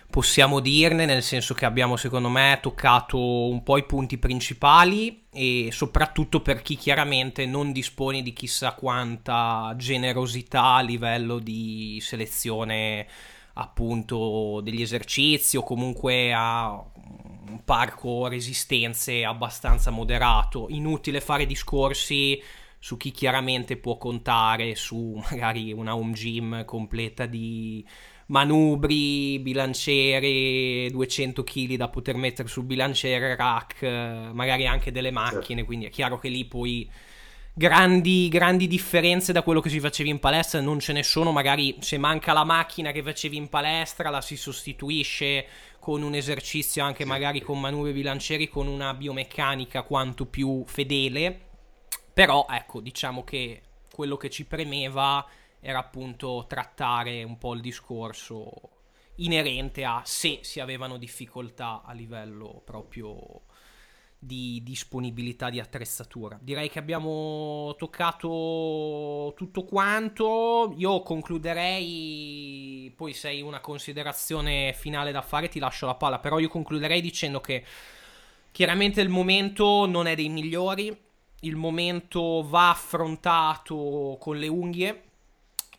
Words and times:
possiamo 0.09 0.59
dirne, 0.59 1.05
nel 1.05 1.23
senso 1.23 1.53
che 1.53 1.65
abbiamo 1.65 1.95
secondo 1.95 2.29
me 2.29 2.57
toccato 2.61 3.47
un 3.47 3.63
po' 3.63 3.77
i 3.77 3.85
punti 3.85 4.17
principali 4.17 5.27
e 5.31 5.69
soprattutto 5.71 6.41
per 6.41 6.61
chi 6.61 6.75
chiaramente 6.75 7.45
non 7.45 7.71
dispone 7.71 8.21
di 8.21 8.33
chissà 8.33 8.73
quanta 8.73 9.73
generosità 9.77 10.73
a 10.73 10.81
livello 10.81 11.37
di 11.39 11.99
selezione 12.01 13.07
appunto 13.53 14.61
degli 14.61 14.81
esercizi 14.81 15.57
o 15.57 15.63
comunque 15.63 16.31
ha 16.33 16.71
un 16.71 17.63
parco 17.63 18.27
resistenze 18.27 19.25
abbastanza 19.25 19.89
moderato. 19.91 20.67
Inutile 20.69 21.21
fare 21.21 21.45
discorsi 21.45 22.41
su 22.77 22.95
chi 22.95 23.11
chiaramente 23.11 23.75
può 23.75 23.97
contare 23.97 24.75
su 24.75 25.21
magari 25.29 25.73
una 25.73 25.95
home 25.95 26.13
gym 26.13 26.65
completa 26.65 27.25
di 27.25 27.85
manubri, 28.27 29.39
bilanciere, 29.39 30.89
200 30.91 31.43
kg 31.43 31.75
da 31.75 31.89
poter 31.89 32.15
mettere 32.15 32.47
sul 32.47 32.63
bilanciere, 32.63 33.35
rack, 33.35 33.83
magari 34.33 34.67
anche 34.67 34.91
delle 34.91 35.11
macchine, 35.11 35.41
certo. 35.41 35.65
quindi 35.65 35.85
è 35.85 35.89
chiaro 35.89 36.19
che 36.19 36.29
lì 36.29 36.45
poi 36.45 36.89
grandi, 37.53 38.29
grandi 38.29 38.67
differenze 38.67 39.33
da 39.33 39.41
quello 39.41 39.59
che 39.59 39.69
si 39.69 39.79
faceva 39.79 40.09
in 40.09 40.19
palestra 40.19 40.61
non 40.61 40.79
ce 40.79 40.93
ne 40.93 41.03
sono, 41.03 41.31
magari 41.31 41.75
se 41.79 41.97
manca 41.97 42.33
la 42.33 42.43
macchina 42.43 42.91
che 42.91 43.03
facevi 43.03 43.35
in 43.35 43.49
palestra 43.49 44.09
la 44.09 44.21
si 44.21 44.37
sostituisce 44.37 45.45
con 45.79 46.01
un 46.01 46.13
esercizio 46.13 46.83
anche 46.83 47.05
magari 47.05 47.41
con 47.41 47.59
manubri 47.59 47.91
bilancieri 47.91 48.47
con 48.47 48.67
una 48.67 48.93
biomeccanica 48.93 49.83
quanto 49.83 50.25
più 50.25 50.63
fedele, 50.65 51.47
però 52.13 52.45
ecco 52.49 52.79
diciamo 52.81 53.23
che 53.23 53.61
quello 53.93 54.17
che 54.17 54.29
ci 54.29 54.45
premeva 54.45 55.25
era 55.59 55.79
appunto 55.79 56.45
trattare 56.47 57.23
un 57.23 57.37
po' 57.37 57.53
il 57.53 57.61
discorso 57.61 58.51
inerente 59.15 59.83
a 59.83 60.01
se 60.05 60.39
si 60.43 60.59
avevano 60.59 60.97
difficoltà 60.97 61.81
a 61.85 61.91
livello 61.91 62.61
proprio 62.63 63.41
di 64.19 64.61
disponibilità 64.63 65.49
di 65.49 65.61
attrezzatura. 65.61 66.37
Direi 66.41 66.69
che 66.69 66.77
abbiamo 66.77 67.73
toccato 67.77 69.33
tutto 69.35 69.63
quanto. 69.63 70.73
Io 70.77 71.01
concluderei, 71.01 72.93
poi 72.95 73.13
se 73.13 73.29
hai 73.29 73.41
una 73.41 73.61
considerazione 73.61 74.73
finale 74.73 75.13
da 75.13 75.21
fare 75.21 75.47
ti 75.47 75.59
lascio 75.59 75.85
la 75.85 75.95
palla, 75.95 76.19
però 76.19 76.37
io 76.37 76.49
concluderei 76.49 76.99
dicendo 77.01 77.39
che 77.39 77.63
chiaramente 78.51 78.99
il 78.99 79.09
momento 79.09 79.85
non 79.85 80.05
è 80.05 80.15
dei 80.15 80.29
migliori, 80.29 80.95
il 81.41 81.55
momento 81.55 82.45
va 82.45 82.71
affrontato 82.71 84.17
con 84.19 84.37
le 84.37 84.49
unghie 84.49 85.03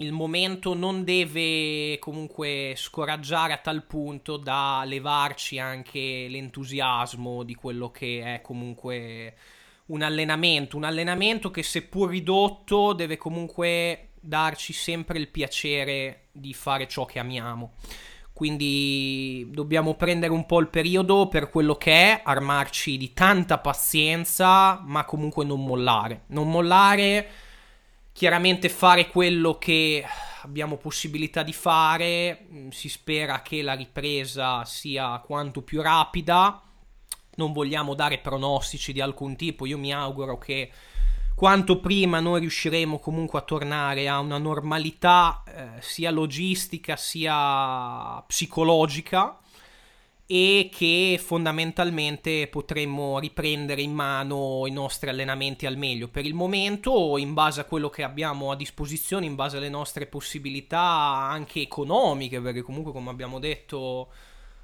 il 0.00 0.12
momento 0.12 0.74
non 0.74 1.04
deve 1.04 1.98
comunque 1.98 2.72
scoraggiare 2.76 3.52
a 3.52 3.58
tal 3.58 3.84
punto 3.84 4.38
da 4.38 4.82
levarci 4.86 5.58
anche 5.58 6.26
l'entusiasmo 6.28 7.42
di 7.42 7.54
quello 7.54 7.90
che 7.90 8.22
è 8.22 8.40
comunque 8.40 9.34
un 9.86 10.02
allenamento, 10.02 10.76
un 10.76 10.84
allenamento 10.84 11.50
che 11.50 11.62
seppur 11.62 12.10
ridotto 12.10 12.94
deve 12.94 13.18
comunque 13.18 14.12
darci 14.18 14.72
sempre 14.72 15.18
il 15.18 15.28
piacere 15.28 16.28
di 16.32 16.54
fare 16.54 16.88
ciò 16.88 17.04
che 17.04 17.18
amiamo. 17.18 17.72
Quindi 18.32 19.46
dobbiamo 19.50 19.96
prendere 19.96 20.32
un 20.32 20.46
po' 20.46 20.60
il 20.60 20.68
periodo 20.68 21.28
per 21.28 21.50
quello 21.50 21.74
che 21.74 21.92
è, 21.92 22.20
armarci 22.24 22.96
di 22.96 23.12
tanta 23.12 23.58
pazienza, 23.58 24.80
ma 24.82 25.04
comunque 25.04 25.44
non 25.44 25.62
mollare. 25.62 26.22
Non 26.28 26.48
mollare 26.48 27.28
chiaramente 28.20 28.68
fare 28.68 29.08
quello 29.08 29.56
che 29.56 30.04
abbiamo 30.42 30.76
possibilità 30.76 31.42
di 31.42 31.54
fare, 31.54 32.48
mm, 32.52 32.68
si 32.68 32.90
spera 32.90 33.40
che 33.40 33.62
la 33.62 33.72
ripresa 33.72 34.62
sia 34.66 35.18
quanto 35.20 35.62
più 35.62 35.80
rapida, 35.80 36.60
non 37.36 37.54
vogliamo 37.54 37.94
dare 37.94 38.18
pronostici 38.18 38.92
di 38.92 39.00
alcun 39.00 39.36
tipo, 39.36 39.64
io 39.64 39.78
mi 39.78 39.90
auguro 39.90 40.36
che 40.36 40.70
quanto 41.34 41.80
prima 41.80 42.20
noi 42.20 42.40
riusciremo 42.40 42.98
comunque 42.98 43.38
a 43.38 43.42
tornare 43.42 44.06
a 44.06 44.18
una 44.18 44.36
normalità 44.36 45.42
eh, 45.46 45.68
sia 45.80 46.10
logistica 46.10 46.96
sia 46.96 48.22
psicologica 48.26 49.38
e 50.32 50.70
che 50.72 51.20
fondamentalmente 51.20 52.46
potremmo 52.46 53.18
riprendere 53.18 53.82
in 53.82 53.92
mano 53.92 54.64
i 54.64 54.70
nostri 54.70 55.10
allenamenti 55.10 55.66
al 55.66 55.76
meglio. 55.76 56.06
Per 56.06 56.24
il 56.24 56.34
momento, 56.34 57.18
in 57.18 57.34
base 57.34 57.60
a 57.60 57.64
quello 57.64 57.90
che 57.90 58.04
abbiamo 58.04 58.52
a 58.52 58.56
disposizione, 58.56 59.26
in 59.26 59.34
base 59.34 59.56
alle 59.56 59.68
nostre 59.68 60.06
possibilità 60.06 60.78
anche 60.78 61.60
economiche, 61.62 62.40
perché 62.40 62.62
comunque 62.62 62.92
come 62.92 63.10
abbiamo 63.10 63.40
detto 63.40 64.06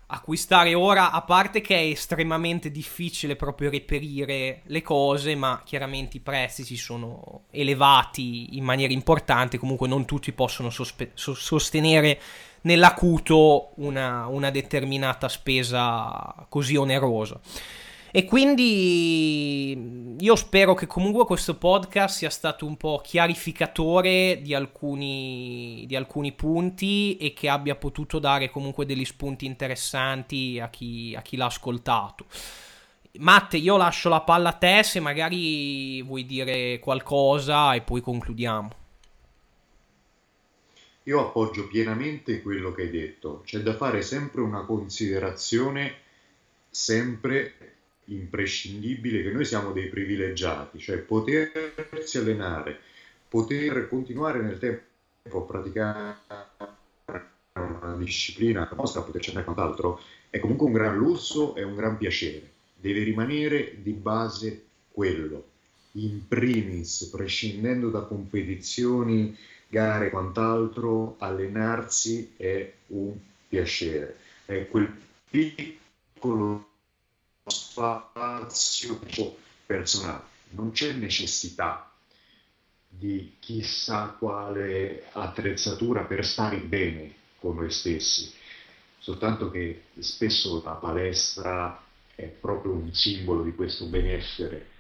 acquistare 0.06 0.72
ora, 0.74 1.10
a 1.10 1.22
parte 1.22 1.60
che 1.60 1.74
è 1.74 1.82
estremamente 1.82 2.70
difficile 2.70 3.34
proprio 3.34 3.68
reperire 3.68 4.62
le 4.66 4.82
cose, 4.82 5.34
ma 5.34 5.62
chiaramente 5.64 6.18
i 6.18 6.20
prezzi 6.20 6.62
si 6.62 6.76
sono 6.76 7.46
elevati 7.50 8.56
in 8.56 8.62
maniera 8.62 8.92
importante, 8.92 9.58
comunque 9.58 9.88
non 9.88 10.04
tutti 10.04 10.30
possono 10.30 10.70
sospe- 10.70 11.10
sostenere 11.14 12.20
nell'acuto 12.66 13.70
una, 13.76 14.26
una 14.26 14.50
determinata 14.50 15.28
spesa 15.28 16.46
così 16.48 16.76
onerosa. 16.76 17.40
E 18.10 18.24
quindi 18.24 20.16
io 20.18 20.36
spero 20.36 20.74
che 20.74 20.86
comunque 20.86 21.26
questo 21.26 21.56
podcast 21.56 22.16
sia 22.16 22.30
stato 22.30 22.64
un 22.64 22.76
po' 22.76 23.00
chiarificatore 23.04 24.40
di 24.42 24.54
alcuni, 24.54 25.84
di 25.86 25.94
alcuni 25.94 26.32
punti 26.32 27.16
e 27.18 27.34
che 27.34 27.48
abbia 27.48 27.74
potuto 27.74 28.18
dare 28.18 28.50
comunque 28.50 28.86
degli 28.86 29.04
spunti 29.04 29.44
interessanti 29.44 30.58
a 30.58 30.68
chi, 30.70 31.14
a 31.16 31.20
chi 31.20 31.36
l'ha 31.36 31.46
ascoltato. 31.46 32.24
Matte, 33.18 33.58
io 33.58 33.76
lascio 33.76 34.08
la 34.08 34.22
palla 34.22 34.50
a 34.50 34.52
te 34.52 34.82
se 34.82 34.98
magari 35.00 36.02
vuoi 36.02 36.24
dire 36.24 36.78
qualcosa 36.78 37.74
e 37.74 37.82
poi 37.82 38.00
concludiamo. 38.00 38.85
Io 41.06 41.20
appoggio 41.20 41.68
pienamente 41.68 42.42
quello 42.42 42.72
che 42.72 42.82
hai 42.82 42.90
detto, 42.90 43.42
c'è 43.44 43.60
da 43.60 43.76
fare 43.76 44.02
sempre 44.02 44.40
una 44.40 44.64
considerazione 44.64 45.94
sempre 46.68 47.54
imprescindibile 48.06 49.22
che 49.22 49.30
noi 49.30 49.44
siamo 49.44 49.70
dei 49.70 49.86
privilegiati, 49.86 50.80
cioè 50.80 50.98
potersi 50.98 52.18
allenare, 52.18 52.80
poter 53.28 53.86
continuare 53.88 54.42
nel 54.42 54.58
tempo 54.58 54.82
a 55.22 55.40
praticare 55.42 56.16
una 57.52 57.94
disciplina 57.96 58.68
nostra, 58.74 59.02
poterci 59.02 59.28
andare 59.28 59.46
quant'altro, 59.46 60.00
è 60.28 60.40
comunque 60.40 60.66
un 60.66 60.72
gran 60.72 60.96
lusso 60.96 61.54
e 61.54 61.62
un 61.62 61.76
gran 61.76 61.98
piacere. 61.98 62.50
Deve 62.74 63.04
rimanere 63.04 63.76
di 63.80 63.92
base 63.92 64.64
quello, 64.90 65.50
in 65.92 66.26
primis, 66.26 67.04
prescindendo 67.04 67.90
da 67.90 68.00
competizioni, 68.00 69.36
gare 69.68 70.06
e 70.06 70.10
quant'altro, 70.10 71.16
allenarsi 71.18 72.34
è 72.36 72.72
un 72.88 73.16
piacere. 73.48 74.18
È 74.44 74.68
quel 74.68 74.92
piccolo 75.28 76.68
spazio 77.46 78.98
personale, 79.66 80.22
non 80.50 80.72
c'è 80.72 80.92
necessità 80.92 81.90
di 82.88 83.36
chissà 83.38 84.16
quale 84.18 85.04
attrezzatura 85.12 86.02
per 86.02 86.24
stare 86.24 86.58
bene 86.58 87.14
con 87.38 87.56
noi 87.56 87.70
stessi, 87.70 88.32
soltanto 88.98 89.50
che 89.50 89.84
spesso 89.98 90.62
la 90.64 90.72
palestra 90.72 91.82
è 92.14 92.24
proprio 92.24 92.72
un 92.72 92.92
simbolo 92.94 93.42
di 93.42 93.54
questo 93.54 93.86
benessere. 93.86 94.74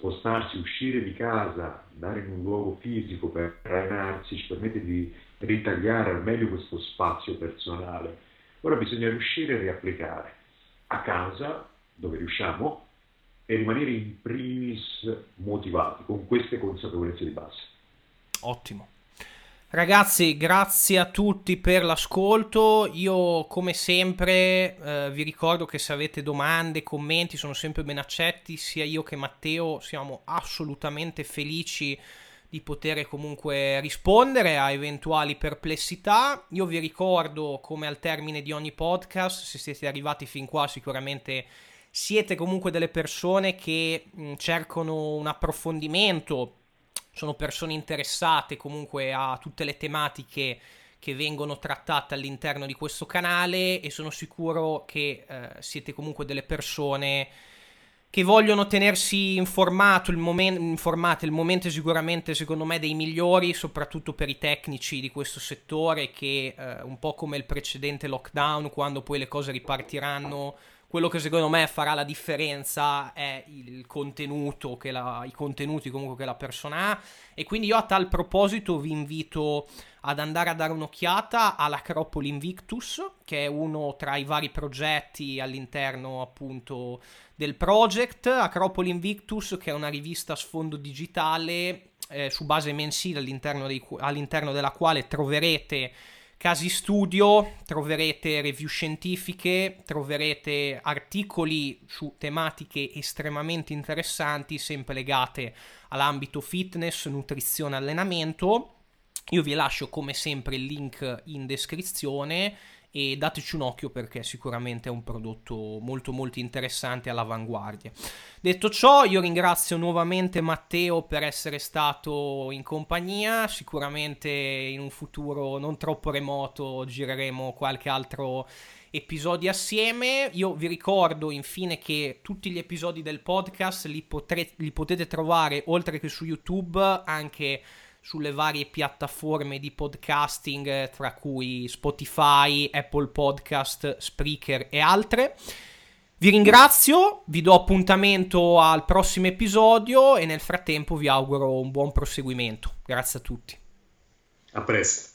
Spostarsi, 0.00 0.56
uscire 0.56 1.04
di 1.04 1.12
casa, 1.12 1.84
andare 1.92 2.20
in 2.20 2.30
un 2.30 2.42
luogo 2.42 2.78
fisico 2.80 3.28
per 3.28 3.58
allenarsi 3.64 4.38
ci 4.38 4.46
permette 4.46 4.82
di 4.82 5.12
ritagliare 5.40 6.12
al 6.12 6.22
meglio 6.22 6.48
questo 6.48 6.80
spazio 6.80 7.36
personale. 7.36 8.16
Ora 8.62 8.76
bisogna 8.76 9.10
riuscire 9.10 9.56
a 9.56 9.58
riapplicare 9.58 10.32
a 10.86 11.02
casa, 11.02 11.68
dove 11.94 12.16
riusciamo, 12.16 12.86
e 13.44 13.56
rimanere 13.56 13.90
in 13.90 14.22
primis 14.22 15.06
motivati 15.34 16.04
con 16.06 16.26
queste 16.26 16.58
consapevolezze 16.58 17.24
di 17.24 17.32
base. 17.32 17.60
Ottimo. 18.40 18.88
Ragazzi, 19.72 20.36
grazie 20.36 20.98
a 20.98 21.04
tutti 21.04 21.56
per 21.56 21.84
l'ascolto. 21.84 22.90
Io, 22.92 23.46
come 23.46 23.72
sempre, 23.72 24.76
eh, 24.76 25.10
vi 25.12 25.22
ricordo 25.22 25.64
che 25.64 25.78
se 25.78 25.92
avete 25.92 26.24
domande, 26.24 26.82
commenti, 26.82 27.36
sono 27.36 27.52
sempre 27.52 27.84
ben 27.84 27.98
accetti. 27.98 28.56
Sia 28.56 28.82
io 28.82 29.04
che 29.04 29.14
Matteo 29.14 29.78
siamo 29.78 30.22
assolutamente 30.24 31.22
felici 31.22 31.96
di 32.48 32.60
poter 32.62 33.06
comunque 33.06 33.78
rispondere 33.78 34.58
a 34.58 34.72
eventuali 34.72 35.36
perplessità. 35.36 36.44
Io 36.48 36.66
vi 36.66 36.80
ricordo, 36.80 37.60
come 37.62 37.86
al 37.86 38.00
termine 38.00 38.42
di 38.42 38.50
ogni 38.50 38.72
podcast, 38.72 39.44
se 39.44 39.58
siete 39.58 39.86
arrivati 39.86 40.26
fin 40.26 40.46
qua, 40.46 40.66
sicuramente 40.66 41.44
siete 41.92 42.34
comunque 42.34 42.72
delle 42.72 42.88
persone 42.88 43.54
che 43.54 44.06
mh, 44.10 44.34
cercano 44.34 45.14
un 45.14 45.28
approfondimento, 45.28 46.59
sono 47.12 47.34
persone 47.34 47.72
interessate 47.72 48.56
comunque 48.56 49.12
a 49.12 49.38
tutte 49.40 49.64
le 49.64 49.76
tematiche 49.76 50.60
che 50.98 51.14
vengono 51.14 51.58
trattate 51.58 52.14
all'interno 52.14 52.66
di 52.66 52.74
questo 52.74 53.06
canale 53.06 53.80
e 53.80 53.90
sono 53.90 54.10
sicuro 54.10 54.84
che 54.86 55.24
eh, 55.26 55.48
siete 55.58 55.92
comunque 55.92 56.24
delle 56.24 56.42
persone 56.42 57.28
che 58.10 58.24
vogliono 58.24 58.66
tenersi 58.66 59.36
informato, 59.36 60.10
il 60.10 60.16
momento, 60.16 60.60
informate. 60.60 61.26
Il 61.26 61.30
momento 61.30 61.68
è 61.68 61.70
sicuramente, 61.70 62.34
secondo 62.34 62.64
me, 62.64 62.80
dei 62.80 62.92
migliori, 62.92 63.54
soprattutto 63.54 64.14
per 64.14 64.28
i 64.28 64.36
tecnici 64.36 65.00
di 65.00 65.10
questo 65.10 65.38
settore, 65.38 66.10
che 66.10 66.54
eh, 66.58 66.82
un 66.82 66.98
po' 66.98 67.14
come 67.14 67.36
il 67.36 67.44
precedente 67.44 68.08
lockdown, 68.08 68.70
quando 68.70 69.02
poi 69.02 69.20
le 69.20 69.28
cose 69.28 69.52
ripartiranno, 69.52 70.56
quello 70.90 71.06
che 71.06 71.20
secondo 71.20 71.48
me 71.48 71.68
farà 71.68 71.94
la 71.94 72.02
differenza 72.02 73.12
è 73.12 73.44
il 73.46 73.86
contenuto, 73.86 74.76
la, 74.82 75.22
i 75.24 75.30
contenuti 75.30 75.88
comunque 75.88 76.16
che 76.16 76.24
la 76.24 76.34
persona 76.34 76.90
ha. 76.90 77.00
E 77.32 77.44
quindi 77.44 77.68
io 77.68 77.76
a 77.76 77.84
tal 77.84 78.08
proposito 78.08 78.76
vi 78.80 78.90
invito 78.90 79.68
ad 80.00 80.18
andare 80.18 80.50
a 80.50 80.54
dare 80.54 80.72
un'occhiata 80.72 81.54
all'Acropoli 81.54 82.26
Invictus, 82.26 83.08
che 83.24 83.44
è 83.44 83.46
uno 83.46 83.94
tra 83.94 84.16
i 84.16 84.24
vari 84.24 84.50
progetti 84.50 85.38
all'interno 85.38 86.22
appunto 86.22 87.00
del 87.36 87.54
project. 87.54 88.26
Acropoli 88.26 88.90
Invictus, 88.90 89.58
che 89.60 89.70
è 89.70 89.74
una 89.74 89.86
rivista 89.86 90.32
a 90.32 90.36
sfondo 90.36 90.74
digitale 90.74 91.90
eh, 92.08 92.30
su 92.30 92.44
base 92.46 92.72
mensile 92.72 93.20
all'interno, 93.20 93.68
dei, 93.68 93.80
all'interno 93.98 94.50
della 94.50 94.72
quale 94.72 95.06
troverete 95.06 95.92
casi 96.40 96.70
studio, 96.70 97.56
troverete 97.66 98.40
review 98.40 98.66
scientifiche, 98.66 99.82
troverete 99.84 100.80
articoli 100.82 101.82
su 101.86 102.14
tematiche 102.16 102.94
estremamente 102.94 103.74
interessanti, 103.74 104.56
sempre 104.56 104.94
legate 104.94 105.54
all'ambito 105.88 106.40
fitness, 106.40 107.08
nutrizione, 107.08 107.76
allenamento. 107.76 108.76
Io 109.32 109.42
vi 109.42 109.52
lascio 109.52 109.90
come 109.90 110.14
sempre 110.14 110.56
il 110.56 110.64
link 110.64 111.24
in 111.26 111.44
descrizione 111.44 112.56
e 112.90 113.16
dateci 113.16 113.54
un 113.54 113.62
occhio 113.62 113.90
perché 113.90 114.22
sicuramente 114.22 114.88
è 114.88 114.92
un 114.92 115.04
prodotto 115.04 115.78
molto 115.80 116.12
molto 116.12 116.38
interessante 116.38 117.08
all'avanguardia. 117.10 117.92
Detto 118.40 118.68
ciò, 118.70 119.04
io 119.04 119.20
ringrazio 119.20 119.76
nuovamente 119.76 120.40
Matteo 120.40 121.02
per 121.02 121.22
essere 121.22 121.58
stato 121.58 122.48
in 122.50 122.62
compagnia, 122.62 123.46
sicuramente 123.46 124.28
in 124.28 124.80
un 124.80 124.90
futuro 124.90 125.58
non 125.58 125.76
troppo 125.76 126.10
remoto 126.10 126.84
gireremo 126.84 127.52
qualche 127.52 127.88
altro 127.88 128.48
episodio 128.90 129.50
assieme. 129.50 130.30
Io 130.32 130.54
vi 130.54 130.66
ricordo 130.66 131.30
infine 131.30 131.78
che 131.78 132.18
tutti 132.22 132.50
gli 132.50 132.58
episodi 132.58 133.02
del 133.02 133.20
podcast 133.20 133.86
li, 133.86 134.02
potre- 134.02 134.50
li 134.56 134.72
potete 134.72 135.06
trovare 135.06 135.62
oltre 135.66 136.00
che 136.00 136.08
su 136.08 136.24
YouTube 136.24 137.02
anche 137.04 137.62
sulle 138.00 138.32
varie 138.32 138.66
piattaforme 138.66 139.58
di 139.58 139.70
podcasting, 139.70 140.66
eh, 140.66 140.90
tra 140.94 141.14
cui 141.14 141.68
Spotify, 141.68 142.68
Apple 142.72 143.08
Podcast, 143.08 143.98
Spreaker 143.98 144.68
e 144.70 144.80
altre. 144.80 145.36
Vi 146.16 146.28
ringrazio, 146.28 147.22
vi 147.26 147.40
do 147.40 147.54
appuntamento 147.54 148.60
al 148.60 148.84
prossimo 148.84 149.26
episodio 149.26 150.16
e 150.16 150.26
nel 150.26 150.40
frattempo 150.40 150.96
vi 150.96 151.08
auguro 151.08 151.58
un 151.58 151.70
buon 151.70 151.92
proseguimento. 151.92 152.74
Grazie 152.84 153.20
a 153.20 153.22
tutti. 153.22 153.58
A 154.52 154.62
presto. 154.62 155.08